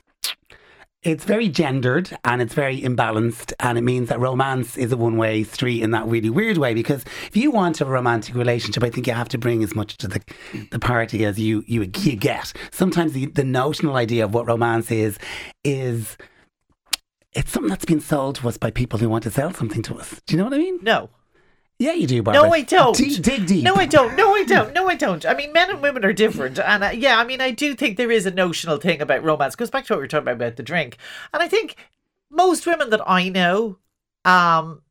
it's 1.04 1.24
very 1.24 1.48
gendered 1.48 2.16
and 2.24 2.40
it's 2.40 2.54
very 2.54 2.80
imbalanced 2.80 3.52
and 3.60 3.76
it 3.76 3.82
means 3.82 4.08
that 4.08 4.18
romance 4.18 4.76
is 4.76 4.90
a 4.90 4.96
one 4.96 5.16
way 5.16 5.44
street 5.44 5.82
in 5.82 5.90
that 5.90 6.06
really 6.06 6.30
weird 6.30 6.56
way 6.56 6.72
because 6.72 7.04
if 7.26 7.36
you 7.36 7.50
want 7.50 7.80
a 7.80 7.84
romantic 7.84 8.34
relationship 8.34 8.82
I 8.82 8.90
think 8.90 9.06
you 9.06 9.12
have 9.12 9.28
to 9.30 9.38
bring 9.38 9.62
as 9.62 9.74
much 9.74 9.96
to 9.98 10.08
the 10.08 10.20
the 10.70 10.78
party 10.78 11.24
as 11.24 11.38
you 11.38 11.62
you, 11.66 11.82
you 11.82 12.16
get 12.16 12.52
sometimes 12.70 13.12
the, 13.12 13.26
the 13.26 13.44
notional 13.44 13.96
idea 13.96 14.24
of 14.24 14.32
what 14.32 14.46
romance 14.46 14.90
is 14.90 15.18
is 15.62 16.16
it's 17.34 17.50
something 17.52 17.68
that's 17.70 17.84
been 17.84 18.00
sold 18.00 18.36
to 18.36 18.48
us 18.48 18.56
by 18.56 18.70
people 18.70 18.98
who 18.98 19.08
want 19.08 19.24
to 19.24 19.30
sell 19.30 19.52
something 19.52 19.82
to 19.82 19.96
us 19.98 20.20
do 20.26 20.34
you 20.34 20.38
know 20.38 20.44
what 20.44 20.54
I 20.54 20.58
mean 20.58 20.78
No. 20.82 21.10
yeah 21.78 21.92
you 21.92 22.06
do 22.06 22.22
Barbara 22.22 22.42
No, 22.44 22.52
I 22.54 22.62
don't. 22.62 22.96
dig, 22.96 23.22
dig 23.22 23.46
deep 23.46 23.64
No, 23.64 23.74
I 23.74 23.86
don't. 23.86 24.14
No, 24.16 24.34
I 24.34 24.44
don't. 24.44 24.72
No, 24.72 24.88
I 24.88 24.94
don't. 24.94 25.26
I 25.26 25.34
mean, 25.34 25.52
men 25.52 25.70
and 25.70 25.82
women 25.82 26.04
are 26.04 26.12
different, 26.12 26.58
and 26.58 26.84
uh, 26.84 26.90
yeah, 26.94 27.18
I 27.18 27.24
mean, 27.24 27.40
I 27.40 27.50
do 27.50 27.74
think 27.74 27.96
there 27.96 28.10
is 28.12 28.26
a 28.26 28.30
notional 28.30 28.76
thing 28.78 29.00
about 29.00 29.24
romance. 29.24 29.56
Goes 29.56 29.70
back 29.70 29.84
to 29.86 29.92
what 29.92 29.98
we 29.98 30.04
were 30.04 30.08
talking 30.08 30.22
about 30.28 30.36
about 30.36 30.56
the 30.56 30.62
drink, 30.62 30.96
and 31.32 31.42
I 31.42 31.48
think 31.48 31.76
most 32.30 32.66
women 32.66 32.90
that 32.90 33.02
I 33.08 33.28
know, 33.28 33.78
um, 34.24 34.82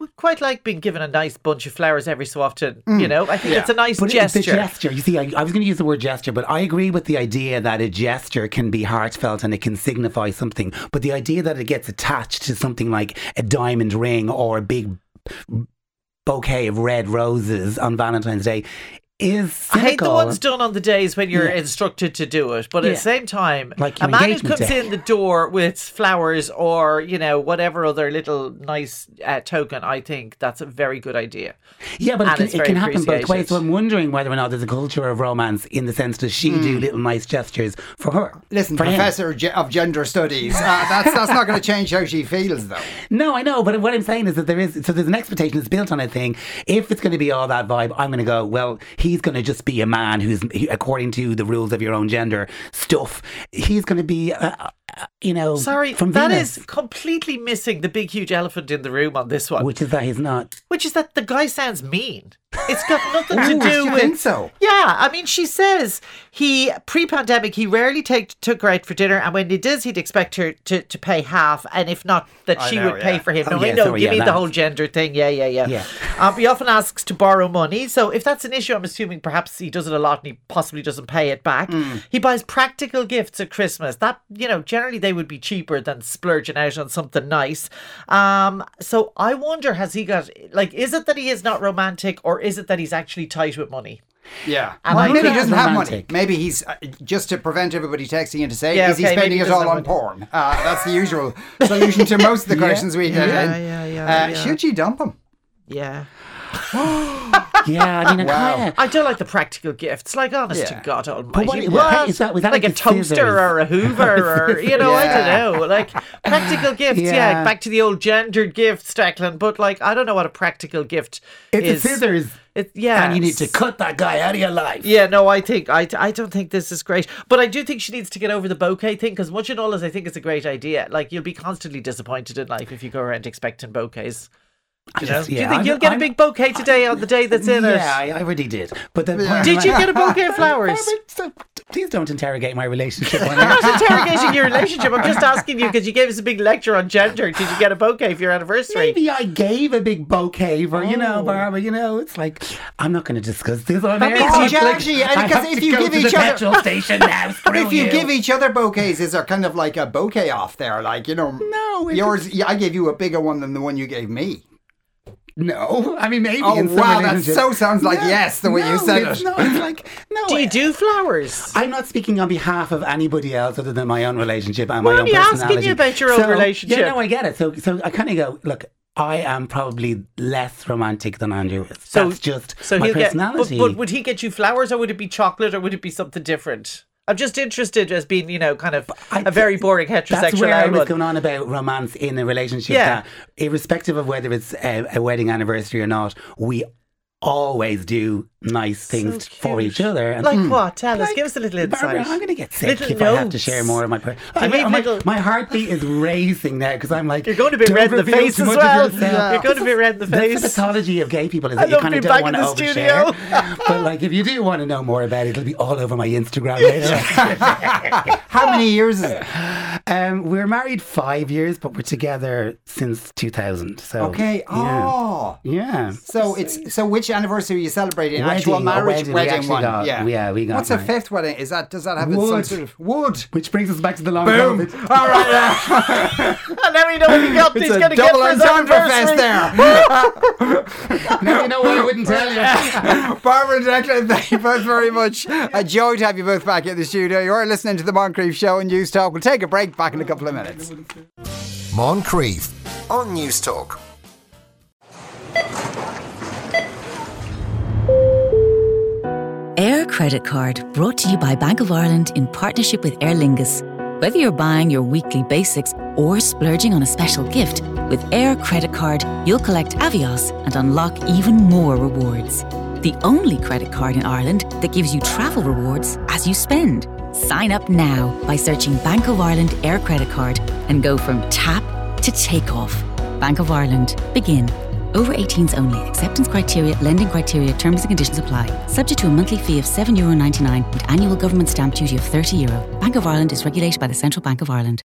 would 0.00 0.14
quite 0.16 0.40
like 0.40 0.64
being 0.64 0.80
given 0.80 1.02
a 1.02 1.08
nice 1.08 1.36
bunch 1.36 1.66
of 1.66 1.72
flowers 1.72 2.08
every 2.08 2.26
so 2.26 2.42
often. 2.42 2.82
You 2.86 2.92
mm. 2.92 3.08
know, 3.08 3.28
I 3.28 3.36
think 3.36 3.54
it's 3.54 3.70
a 3.70 3.74
nice 3.74 4.00
But 4.00 4.10
gesture. 4.10 4.38
it's 4.38 4.46
the 4.46 4.52
gesture. 4.52 4.92
You 4.92 5.00
see, 5.00 5.18
I, 5.18 5.32
I 5.36 5.42
was 5.42 5.52
going 5.52 5.62
to 5.62 5.68
use 5.68 5.78
the 5.78 5.84
word 5.84 6.00
gesture, 6.00 6.32
but 6.32 6.48
I 6.48 6.60
agree 6.60 6.90
with 6.90 7.04
the 7.04 7.16
idea 7.16 7.60
that 7.60 7.80
a 7.80 7.88
gesture 7.88 8.48
can 8.48 8.70
be 8.70 8.82
heartfelt 8.82 9.44
and 9.44 9.54
it 9.54 9.60
can 9.60 9.76
signify 9.76 10.30
something. 10.30 10.72
But 10.92 11.02
the 11.02 11.12
idea 11.12 11.42
that 11.42 11.58
it 11.58 11.64
gets 11.64 11.88
attached 11.88 12.42
to 12.42 12.56
something 12.56 12.90
like 12.90 13.18
a 13.36 13.42
diamond 13.42 13.94
ring 13.94 14.28
or 14.28 14.58
a 14.58 14.62
big 14.62 14.96
bouquet 16.26 16.66
of 16.66 16.78
red 16.78 17.08
roses 17.08 17.78
on 17.78 17.96
Valentine's 17.96 18.44
Day 18.44 18.64
is 19.20 19.68
I 19.72 19.78
hate 19.78 20.00
the 20.00 20.10
ones 20.10 20.40
done 20.40 20.60
on 20.60 20.72
the 20.72 20.80
days 20.80 21.16
when 21.16 21.30
you're 21.30 21.48
Yeah. 21.48 21.54
instructed 21.58 22.16
to 22.16 22.26
do 22.26 22.52
it, 22.54 22.66
but 22.70 22.84
at 22.84 22.88
Yeah. 22.88 22.94
the 22.94 23.00
same 23.00 23.26
time, 23.26 23.72
Like 23.78 24.02
a 24.02 24.08
man 24.08 24.32
who 24.32 24.40
comes 24.40 24.58
day. 24.58 24.80
in 24.80 24.90
the 24.90 24.96
door 24.96 25.48
with 25.48 25.78
flowers 25.78 26.50
or 26.50 27.00
you 27.00 27.16
know 27.16 27.38
whatever 27.38 27.86
other 27.86 28.10
little 28.10 28.50
nice 28.50 29.06
uh, 29.24 29.38
token, 29.38 29.84
I 29.84 30.00
think 30.00 30.36
that's 30.40 30.60
a 30.60 30.66
very 30.66 30.98
good 30.98 31.14
idea. 31.14 31.54
Yeah, 31.98 32.16
but 32.16 32.26
it 32.40 32.50
can, 32.50 32.60
it 32.60 32.64
can 32.64 32.76
happen 32.76 33.04
both 33.04 33.28
ways. 33.28 33.48
So 33.48 33.56
I'm 33.56 33.68
wondering 33.68 34.10
whether 34.10 34.32
or 34.32 34.36
not 34.36 34.50
there's 34.50 34.64
a 34.64 34.66
culture 34.66 35.08
of 35.08 35.20
romance 35.20 35.64
in 35.66 35.86
the 35.86 35.92
sense 35.92 36.16
that 36.18 36.30
she 36.30 36.50
do 36.50 36.80
little 36.80 36.98
nice 36.98 37.24
gestures 37.24 37.76
for 37.96 38.10
her. 38.12 38.32
Listen, 38.50 38.76
for. 38.76 38.82
Professor 38.84 39.32
ge- 39.32 39.44
of 39.44 39.70
Gender 39.70 40.04
Studies, 40.04 40.56
uh, 40.56 40.60
that's 40.88 41.14
that's 41.14 41.30
not 41.30 41.46
going 41.46 41.60
to 41.60 41.64
change 41.64 41.90
how 41.92 42.04
she 42.04 42.24
feels, 42.24 42.66
though. 42.66 42.78
No, 43.10 43.36
I 43.36 43.42
know, 43.42 43.62
but 43.62 43.80
what 43.80 43.94
I'm 43.94 44.02
saying 44.02 44.26
is 44.26 44.34
that 44.34 44.48
there 44.48 44.58
is 44.58 44.74
so 44.84 44.92
there's 44.92 45.06
an 45.06 45.14
expectation 45.14 45.56
that's 45.58 45.68
built 45.68 45.92
on 45.92 46.00
a 46.00 46.08
thing. 46.08 46.34
If 46.66 46.90
it's 46.90 47.00
going 47.00 47.12
to 47.12 47.18
be 47.18 47.30
all 47.30 47.46
that 47.46 47.68
vibe, 47.68 47.92
I'm 47.96 48.10
going 48.10 48.18
to 48.18 48.24
go. 48.24 48.44
Well, 48.44 48.80
he's 49.04 49.20
going 49.20 49.34
to 49.34 49.42
just 49.42 49.64
be 49.66 49.82
a 49.82 49.86
man 49.86 50.20
who's, 50.20 50.42
according 50.70 51.10
to 51.12 51.34
the 51.34 51.44
rules 51.44 51.72
of 51.72 51.82
your 51.82 51.92
own 51.92 52.08
gender 52.08 52.48
stuff, 52.72 53.22
he's 53.52 53.84
going 53.84 53.98
to 53.98 54.02
be, 54.04 54.32
uh, 54.32 54.68
you 55.20 55.34
know, 55.34 55.56
Sorry, 55.56 55.92
from 55.94 56.12
that 56.12 56.30
Venus, 56.30 56.58
is 56.58 56.66
completely 56.66 57.36
missing 57.38 57.80
the 57.80 57.88
big 57.88 58.10
huge 58.10 58.30
elephant 58.32 58.70
in 58.70 58.82
the 58.82 58.90
room 58.90 59.16
on 59.16 59.28
this 59.28 59.50
one, 59.50 59.64
which 59.64 59.80
is 59.82 59.90
that 59.90 60.02
he's 60.02 60.18
not. 60.18 60.60
which 60.68 60.84
is 60.84 60.92
that 60.92 61.14
the 61.14 61.22
guy 61.22 61.46
sounds 61.46 61.82
mean. 61.82 62.32
It's 62.68 62.88
got 62.88 63.00
nothing 63.12 63.36
to 63.58 63.66
Ooh, 63.66 63.68
do 63.70 63.84
you 63.84 63.90
with. 63.92 64.00
think 64.00 64.16
so? 64.16 64.52
Yeah, 64.60 64.94
I 64.96 65.08
mean, 65.10 65.26
she 65.26 65.44
says 65.44 66.00
he 66.30 66.70
pre-pandemic 66.86 67.56
he 67.56 67.66
rarely 67.66 68.00
take 68.00 68.38
took 68.40 68.62
her 68.62 68.68
out 68.68 68.86
for 68.86 68.94
dinner, 68.94 69.18
and 69.18 69.34
when 69.34 69.50
he 69.50 69.58
does, 69.58 69.82
he'd 69.82 69.98
expect 69.98 70.36
her 70.36 70.52
to, 70.52 70.82
to 70.82 70.98
pay 70.98 71.22
half, 71.22 71.66
and 71.72 71.88
if 71.90 72.04
not, 72.04 72.28
that 72.46 72.60
I 72.60 72.70
she 72.70 72.76
know, 72.76 72.92
would 72.92 73.00
pay 73.02 73.18
for 73.18 73.32
him. 73.32 73.46
Oh, 73.50 73.56
No, 73.56 73.62
I 73.62 73.66
yeah, 73.66 73.74
know, 73.74 73.84
sorry, 73.86 74.00
you 74.02 74.06
yeah, 74.06 74.12
mean 74.12 74.24
the 74.24 74.32
whole 74.32 74.46
gender 74.48 74.86
thing? 74.86 75.16
Yeah, 75.16 75.30
yeah, 75.30 75.46
yeah. 75.48 75.66
Yeah. 75.66 75.84
Um, 76.20 76.36
he 76.36 76.46
often 76.46 76.68
asks 76.68 77.02
to 77.04 77.14
borrow 77.14 77.48
money, 77.48 77.88
so 77.88 78.10
if 78.10 78.22
that's 78.22 78.44
an 78.44 78.52
issue, 78.52 78.74
I'm 78.74 78.84
assuming 78.84 79.18
perhaps 79.20 79.58
he 79.58 79.68
does 79.68 79.88
it 79.88 79.92
a 79.92 79.98
lot 79.98 80.20
and 80.20 80.26
he 80.34 80.38
possibly 80.46 80.80
doesn't 80.82 81.06
pay 81.06 81.30
it 81.30 81.42
back. 81.42 81.70
Mm. 81.70 82.04
He 82.08 82.20
buys 82.20 82.44
practical 82.44 83.04
gifts 83.04 83.40
at 83.40 83.50
Christmas. 83.50 83.96
That 83.96 84.20
you 84.30 84.46
know, 84.46 84.62
generally 84.62 84.83
they 84.92 85.12
would 85.12 85.28
be 85.28 85.38
cheaper 85.38 85.80
than 85.80 86.00
splurging 86.02 86.56
out 86.56 86.78
on 86.78 86.88
something 86.88 87.28
nice. 87.28 87.68
Um, 88.08 88.64
so 88.80 89.12
I 89.16 89.34
wonder, 89.34 89.74
has 89.74 89.92
he 89.94 90.04
got 90.04 90.30
like, 90.52 90.72
is 90.74 90.92
it 90.92 91.06
that 91.06 91.16
he 91.16 91.28
is 91.28 91.42
not 91.42 91.60
romantic, 91.60 92.18
or 92.22 92.40
is 92.40 92.58
it 92.58 92.66
that 92.68 92.78
he's 92.78 92.92
actually 92.92 93.26
tight 93.26 93.56
with 93.56 93.70
money? 93.70 94.00
Yeah. 94.46 94.74
And 94.84 94.96
well, 94.96 95.04
I 95.10 95.12
maybe 95.12 95.28
he 95.28 95.34
doesn't 95.34 95.52
have 95.52 95.72
money. 95.72 96.06
Maybe 96.10 96.36
he's 96.36 96.62
uh, 96.66 96.76
just 97.02 97.28
to 97.28 97.38
prevent 97.38 97.74
everybody 97.74 98.06
texting 98.06 98.40
in 98.40 98.48
to 98.48 98.56
say, 98.56 98.76
Yeah, 98.76 98.90
is 98.90 98.98
he 98.98 99.04
spending 99.04 99.38
it 99.38 99.50
all 99.50 99.62
doesn't 99.62 99.76
on 99.78 99.84
porn? 99.84 100.28
Uh, 100.32 100.62
that's 100.64 100.84
the 100.84 100.92
usual 100.92 101.34
solution 101.64 102.06
to 102.06 102.18
most 102.18 102.44
of 102.44 102.48
the 102.48 102.56
questions 102.64 102.96
we 102.96 103.10
get 103.10 103.28
Yeah, 103.28 103.56
in. 103.56 103.64
yeah, 103.64 103.84
yeah, 103.84 104.24
uh, 104.24 104.28
yeah. 104.28 104.34
Should 104.34 104.62
you 104.62 104.72
dump 104.72 105.00
him? 105.00 105.14
Yeah. 105.66 106.06
Yeah, 107.66 108.00
I 108.00 108.16
mean, 108.16 108.28
I 108.28 108.32
Wow. 108.32 108.56
kind 108.56 108.68
of. 108.68 108.74
I 108.78 108.86
do 108.86 109.02
like 109.02 109.18
the 109.18 109.24
practical 109.24 109.72
gifts. 109.72 110.14
Like, 110.16 110.32
oh, 110.32 110.44
honest 110.44 110.70
Yeah. 110.70 110.78
to 110.80 110.84
God 110.84 111.08
Almighty, 111.08 111.68
what- 111.68 111.92
what? 111.92 112.08
is 112.08 112.18
that- 112.18 112.34
was 112.34 112.42
that 112.42 112.52
like, 112.52 112.62
like 112.62 112.72
a 112.72 112.74
toaster 112.74 113.02
scissors? 113.04 113.18
or 113.28 113.58
a 113.60 113.64
Hoover 113.64 114.52
or 114.52 114.60
you 114.70 114.76
know, 114.78 114.92
I 114.94 115.06
don't 115.06 115.26
know. 115.60 115.66
Like 115.66 115.90
practical 116.24 116.72
gifts, 116.74 117.00
yeah. 117.00 117.12
Yeah. 117.14 117.44
Back 117.44 117.60
to 117.62 117.68
the 117.68 117.80
old 117.80 118.00
gendered 118.00 118.54
gifts, 118.54 118.92
Declan. 118.94 119.38
But 119.38 119.58
like, 119.58 119.80
I 119.82 119.94
don't 119.94 120.06
know 120.06 120.14
what 120.14 120.26
a 120.26 120.30
practical 120.30 120.84
gift 120.84 121.20
It's 121.52 121.66
is. 121.66 121.84
a 121.84 121.88
scissors, 121.88 122.26
It, 122.54 122.70
yeah, 122.74 123.04
and 123.06 123.14
you 123.14 123.20
need 123.20 123.36
to 123.38 123.48
cut 123.48 123.78
that 123.78 123.96
guy 123.98 124.20
out 124.20 124.34
of 124.34 124.40
your 124.40 124.50
life. 124.50 124.84
Yeah, 124.84 125.06
no, 125.06 125.26
I 125.26 125.40
think 125.40 125.68
I, 125.68 125.88
I 125.98 126.10
don't 126.12 126.30
think 126.32 126.50
this 126.50 126.70
is 126.70 126.82
great, 126.84 127.06
but 127.28 127.40
I 127.40 127.46
do 127.46 127.64
think 127.64 127.80
she 127.80 127.90
needs 127.92 128.08
to 128.10 128.18
get 128.20 128.30
over 128.30 128.46
the 128.46 128.54
bouquet 128.54 128.94
thing 128.96 129.10
because 129.10 129.30
much 129.30 129.50
and 129.50 129.58
all 129.58 129.74
as 129.74 129.82
I 129.82 129.88
think 129.90 130.06
it's 130.06 130.16
a 130.16 130.20
great 130.20 130.46
idea. 130.46 130.86
Like 130.90 131.10
you'll 131.10 131.22
be 131.24 131.32
constantly 131.32 131.80
disappointed 131.80 132.38
in 132.38 132.46
life 132.46 132.70
if 132.70 132.82
you 132.84 132.90
go 132.90 133.00
around 133.00 133.26
expecting 133.26 133.72
bouquaes. 133.72 134.30
Just- 135.00 135.28
do 135.28 135.34
you 135.34 135.40
think 135.40 135.50
I'm- 135.50 135.66
you'll 135.66 135.78
get 135.78 135.90
I'm- 135.92 135.98
a 135.98 136.04
big 136.04 136.16
bouquet 136.16 136.52
today 136.52 136.86
on 136.86 137.00
the 137.00 137.06
day 137.06 137.26
that's 137.26 137.48
in 137.48 137.64
it? 137.64 137.76
Yeah, 137.76 137.94
I, 137.96 138.20
already 138.20 138.46
did. 138.46 138.70
But 138.92 139.06
the 139.06 139.16
Did 139.44 139.64
you 139.64 139.72
get 139.72 139.88
a 139.88 139.92
bouquet 139.92 140.26
of 140.26 140.34
flowers? 140.36 140.78
Please 141.72 141.88
don't 141.90 142.08
interrogate 142.10 142.54
my 142.54 142.64
relationship. 142.64 143.20
I'm 143.22 143.36
not 143.38 143.64
interrogating 143.82 144.34
your 144.34 144.44
relationship. 144.44 144.92
I'm 144.92 145.02
just 145.02 145.20
asking 145.24 145.58
you 145.58 145.66
because 145.66 145.86
you 145.86 145.92
gave 145.92 146.08
us 146.08 146.18
a 146.18 146.22
big 146.22 146.38
lecture 146.38 146.76
on 146.76 146.88
gender. 146.88 147.32
Did 147.32 147.50
you 147.50 147.58
get 147.58 147.72
a 147.72 147.76
bouquet 147.76 148.14
for 148.14 148.22
your 148.22 148.30
anniversary? 148.30 148.92
Maybe 148.92 149.10
I 149.10 149.24
gave 149.24 149.72
a 149.72 149.80
big 149.80 150.06
bouquet 150.06 150.66
for, 150.66 150.84
you 150.84 150.96
know, 150.96 151.20
Oh. 151.20 151.24
Barbara, 151.24 151.60
you 151.60 151.70
know, 151.72 151.98
it's 151.98 152.16
like, 152.16 152.44
I'm 152.78 152.92
not 152.92 153.04
going 153.04 153.16
to 153.16 153.20
discuss 153.20 153.64
this 153.64 153.82
on 153.82 154.00
air. 154.02 154.14
It's 154.14 154.52
like, 154.52 154.78
because 154.78 155.44
if 155.46 155.58
to 155.58 155.64
you 155.64 155.78
give 155.78 155.94
each 155.94 156.12
the 156.12 156.18
other- 156.18 156.30
petrol 156.32 156.54
station 156.56 156.98
now, 157.00 157.34
But 157.44 157.56
if 157.56 157.72
you, 157.72 157.84
you 157.84 157.90
give 157.90 158.10
each 158.10 158.30
other 158.30 158.50
bouquets, 158.52 159.00
is 159.00 159.12
there 159.12 159.24
kind 159.24 159.44
of 159.44 159.56
like 159.56 159.76
a 159.76 159.86
bouquet 159.86 160.30
off 160.30 160.56
there? 160.56 160.82
Like, 160.82 161.08
you 161.08 161.14
know, 161.16 161.32
No, 161.32 161.88
yours, 161.90 162.32
yeah, 162.32 162.44
I 162.46 162.54
gave 162.54 162.74
you 162.74 162.88
a 162.90 162.94
bigger 162.94 163.18
one 163.20 163.40
than 163.40 163.54
the 163.54 163.60
one 163.60 163.76
you 163.76 163.86
gave 163.88 164.08
me. 164.08 164.44
No, 165.36 165.96
I 165.98 166.08
mean, 166.08 166.22
maybe 166.22 166.42
Oh, 166.44 166.56
in 166.56 166.68
some 166.68 166.76
wow, 166.76 166.82
that 167.00 167.12
relationships. 167.14 167.36
so 167.36 167.52
sounds 167.52 167.82
like 167.82 168.00
No, 168.00 168.06
yes, 168.06 168.38
the 168.40 168.50
way 168.52 168.68
you 168.70 168.78
said 168.78 168.98
it's- 169.02 169.20
it. 169.20 169.24
No, 169.24 169.34
it's 169.36 169.58
like, 169.58 169.88
no. 170.12 170.28
do 170.28 170.36
you 170.38 170.48
do 170.48 170.72
flowers? 170.72 171.50
I'm 171.56 171.70
not 171.70 171.86
speaking 171.88 172.20
on 172.20 172.28
behalf 172.28 172.70
of 172.70 172.84
anybody 172.84 173.34
else 173.34 173.58
other 173.58 173.72
than 173.72 173.88
my 173.88 174.04
own 174.04 174.16
relationship 174.16 174.70
and 174.70 174.84
Well, 174.84 174.94
my 174.94 175.00
I'm 175.00 175.08
own 175.08 175.14
asking 175.16 175.30
personality. 175.38 175.66
you 175.66 175.72
about 175.72 175.98
your 176.00 176.12
own 176.12 176.20
So, 176.20 176.28
relationship. 176.30 176.78
Yeah, 176.78 176.88
no, 176.90 176.98
I 176.98 177.08
get 177.08 177.26
it. 177.26 177.36
So, 177.36 177.52
so 177.54 177.80
I 177.82 177.90
kind 177.90 178.10
of 178.10 178.16
go, 178.16 178.38
look, 178.44 178.66
I 178.96 179.16
am 179.16 179.48
probably 179.48 180.04
less 180.16 180.68
romantic 180.68 181.18
than 181.18 181.32
Andrew 181.32 181.64
is. 181.68 181.78
So- 181.82 182.08
That's 182.08 182.20
just 182.20 182.54
So 182.60 182.78
my 182.78 182.86
he'll 182.86 182.94
get. 182.94 183.16
But, 183.16 183.50
but 183.58 183.76
would 183.76 183.90
he 183.90 184.02
get 184.02 184.22
you 184.22 184.30
flowers, 184.30 184.70
or 184.70 184.78
would 184.78 184.90
it 184.92 184.98
be 184.98 185.08
chocolate, 185.08 185.52
or 185.52 185.58
would 185.58 185.74
it 185.74 185.82
be 185.82 185.90
something 185.90 186.22
different? 186.22 186.84
I'm 187.06 187.16
just 187.16 187.36
interested 187.36 187.92
as 187.92 188.06
being, 188.06 188.30
you 188.30 188.38
know, 188.38 188.56
kind 188.56 188.74
of 188.74 188.90
a 189.12 189.30
very 189.30 189.56
boring 189.58 189.88
heterosexual. 189.88 190.20
That's 190.20 190.40
where 190.40 190.54
I 190.54 190.66
was 190.66 190.88
going 190.88 191.02
on 191.02 191.16
about 191.16 191.46
romance 191.46 191.94
in 191.96 192.18
a 192.18 192.24
relationship. 192.24 192.74
Yeah. 192.74 193.02
That 193.02 193.06
irrespective 193.36 193.96
of 193.96 194.06
whether 194.06 194.32
it's 194.32 194.54
a, 194.54 194.86
a 194.94 195.02
wedding 195.02 195.28
anniversary 195.28 195.82
or 195.82 195.86
not, 195.86 196.14
we 196.38 196.64
always 197.20 197.84
do 197.84 198.28
nice 198.44 198.86
things 198.86 199.26
for 199.26 199.60
each 199.60 199.80
other. 199.80 200.12
And 200.12 200.24
Like 200.24 200.50
what? 200.50 200.76
Tell 200.76 201.00
us. 201.00 201.12
Give 201.14 201.26
us 201.26 201.36
a 201.36 201.40
little 201.40 201.58
insight. 201.60 201.80
Barbara, 201.80 202.00
I'm 202.00 202.18
going 202.18 202.28
to 202.28 202.34
get 202.34 202.52
sick 202.52 202.80
Little 202.80 202.96
if 202.96 203.02
I 203.02 203.16
have 203.20 203.30
to 203.30 203.38
share 203.38 203.64
more 203.64 203.84
of 203.84 203.90
my. 203.90 203.98
Per- 203.98 204.16
I, 204.34 204.48
my, 204.48 205.00
my 205.04 205.18
heartbeat 205.18 205.68
is 205.68 205.82
racing 205.84 206.58
now 206.58 206.72
because 206.74 206.92
I'm 206.92 207.06
like 207.06 207.26
You're 207.26 207.36
going 207.36 207.52
to 207.52 207.58
be 207.58 207.72
red 207.72 207.90
in 207.92 207.96
the 207.96 208.04
face 208.04 208.38
as 208.38 208.46
well. 208.48 208.90
yourself. 208.90 209.32
You're 209.32 209.42
going 209.42 209.56
to 209.58 209.64
be 209.64 209.74
red 209.74 209.94
in 209.94 209.98
the 210.00 210.06
That's 210.06 210.22
face. 210.24 210.42
the 210.42 210.48
pathology 210.48 211.00
of 211.00 211.08
gay 211.10 211.28
people 211.28 211.50
is 211.52 211.58
I 211.58 211.66
that 211.66 211.70
you 211.70 211.78
kind 211.78 211.94
of 211.94 212.02
don't 212.04 212.22
want 212.22 212.36
to 212.36 212.42
overshare. 212.42 213.58
but 213.66 213.82
like, 213.82 214.02
if 214.02 214.12
you 214.12 214.22
do 214.24 214.42
want 214.42 214.60
to 214.60 214.66
know 214.66 214.82
more 214.82 215.02
about 215.02 215.26
it, 215.26 215.30
it'll 215.30 215.44
be 215.44 215.54
all 215.56 215.78
over 215.78 215.96
my 215.96 216.08
Instagram 216.08 216.60
later. 216.60 216.96
How 218.28 218.50
many 218.50 218.70
years 218.70 219.02
is 219.02 219.10
it? 219.10 219.22
Um, 219.86 220.24
we're 220.24 220.46
married 220.46 220.80
five 220.82 221.30
years, 221.30 221.58
but 221.58 221.74
we're 221.74 221.82
together 221.82 222.58
since 222.64 223.12
2000. 223.16 223.78
So 223.80 224.06
Okay. 224.06 224.38
yeah. 224.38 224.44
Oh. 224.50 225.38
yeah. 225.42 225.90
So 225.92 226.34
it's 226.34 226.72
so 226.74 226.86
which 226.86 227.10
anniversary 227.10 227.56
are 227.56 227.60
you 227.60 227.68
celebrating? 227.68 228.22
Wedding, 228.34 228.52
Actual 228.52 228.54
a 228.54 228.60
marriage, 228.60 228.96
wedding. 229.08 229.14
We 229.14 229.20
actually 229.20 229.48
one. 229.48 229.62
got- 229.62 229.86
yeah. 229.86 230.04
yeah, 230.06 230.32
we 230.32 230.46
got 230.46 230.56
What's 230.56 230.70
a 230.70 230.78
fifth 230.78 231.10
wedding? 231.10 231.36
Is 231.36 231.50
that 231.50 231.70
does 231.70 231.84
that 231.84 231.96
have 231.98 232.08
some 232.12 232.16
Wood. 232.16 232.46
sort 232.46 232.60
of 232.62 232.78
wood? 232.78 233.16
Which 233.32 233.50
brings 233.52 233.70
us 233.70 233.80
back 233.80 233.96
to 233.96 234.02
the 234.02 234.10
long 234.10 234.26
Boom! 234.26 234.58
COVID. 234.66 234.90
All 234.90 235.08
right. 235.08 235.28
Yeah. 235.28 236.38
And 236.64 236.74
then 236.74 236.86
we 236.88 236.98
know 236.98 237.06
what 237.08 237.20
he 237.22 237.32
got. 237.34 237.54
It's 237.56 237.66
he's 237.66 237.74
a 237.76 237.78
going 237.78 237.90
to 237.90 237.96
get 237.96 238.12
double 238.12 238.24
for 238.24 238.30
his 238.32 238.40
entendre 238.40 238.74
fest 238.74 239.12
anniversary. 239.12 239.16
there. 240.40 241.18
now 241.22 241.42
you 241.42 241.48
know 241.48 241.60
why 241.62 241.78
I 241.78 241.84
wouldn't 241.84 242.06
tell 242.06 242.28
you. 242.28 243.14
Barbara 243.20 243.56
and 243.58 243.66
Declan, 243.66 244.08
thank 244.08 244.30
you 244.30 244.38
both 244.38 244.62
very 244.62 244.90
much. 244.90 245.26
A 245.28 245.62
joy 245.62 245.96
to 245.96 246.04
have 246.06 246.16
you 246.18 246.24
both 246.24 246.44
back 246.44 246.66
in 246.66 246.76
the 246.76 246.84
studio. 246.84 247.20
You're 247.20 247.44
listening 247.46 247.76
to 247.76 247.82
the 247.84 247.92
Moncrieff 247.92 248.34
Show 248.34 248.58
on 248.60 248.68
Newstalk. 248.70 249.12
We'll 249.12 249.20
take 249.22 249.42
a 249.42 249.46
break 249.46 249.76
back 249.76 249.94
in 249.94 250.00
a 250.00 250.04
couple 250.04 250.26
of 250.26 250.34
minutes. 250.34 250.70
Moncrieff 251.74 252.50
on 252.90 253.14
Newstalk. 253.14 253.78
Aer 259.64 259.86
Credit 259.86 260.22
Card 260.22 260.62
brought 260.74 260.98
to 260.98 261.08
you 261.08 261.16
by 261.16 261.34
Bank 261.34 261.60
of 261.60 261.72
Ireland 261.72 262.12
in 262.16 262.26
partnership 262.26 262.84
with 262.84 262.98
Aer 263.00 263.14
Lingus. 263.14 263.62
Whether 263.98 264.18
you're 264.18 264.30
buying 264.30 264.70
your 264.70 264.82
weekly 264.82 265.22
basics 265.22 265.72
or 265.96 266.20
splurging 266.20 266.74
on 266.74 266.82
a 266.82 266.86
special 266.86 267.24
gift, 267.28 267.62
with 267.88 268.04
Aer 268.12 268.36
Credit 268.36 268.74
Card, 268.74 269.02
you'll 269.26 269.38
collect 269.38 269.76
Avios 269.76 270.38
and 270.44 270.54
unlock 270.54 271.02
even 271.08 271.36
more 271.36 271.76
rewards. 271.76 272.42
The 272.82 272.94
only 273.02 273.38
credit 273.38 273.72
card 273.72 273.96
in 273.96 274.04
Ireland 274.04 274.42
that 274.60 274.74
gives 274.74 274.94
you 274.94 275.00
travel 275.00 275.42
rewards 275.42 275.96
as 276.08 276.26
you 276.26 276.34
spend. 276.34 276.86
Sign 277.12 277.50
up 277.50 277.70
now 277.70 278.12
by 278.26 278.36
searching 278.36 278.76
Bank 278.84 279.08
of 279.08 279.18
Ireland 279.18 279.54
Aer 279.64 279.78
Credit 279.78 280.10
Card 280.10 280.40
and 280.68 280.82
go 280.82 280.98
from 280.98 281.26
tap 281.30 281.64
to 282.02 282.10
takeoff. 282.10 282.74
Bank 283.18 283.38
of 283.38 283.50
Ireland. 283.50 283.96
Begin. 284.12 284.46
Over 284.94 285.12
18s 285.12 285.56
only. 285.56 285.80
Acceptance 285.88 286.28
criteria, 286.28 286.76
lending 286.80 287.08
criteria, 287.08 287.52
terms 287.54 287.82
and 287.82 287.88
conditions 287.88 288.18
apply. 288.18 288.46
Subject 288.66 289.00
to 289.00 289.06
a 289.06 289.10
monthly 289.10 289.38
fee 289.38 289.58
of 289.58 289.64
€7.99 289.64 290.64
and 290.72 290.90
annual 290.90 291.16
government 291.16 291.48
stamp 291.48 291.74
duty 291.74 291.96
of 291.96 292.02
€30. 292.02 292.80
Bank 292.80 292.96
of 292.96 293.06
Ireland 293.06 293.32
is 293.32 293.44
regulated 293.44 293.80
by 293.80 293.86
the 293.86 293.94
Central 293.94 294.22
Bank 294.22 294.40
of 294.40 294.50
Ireland. 294.50 294.82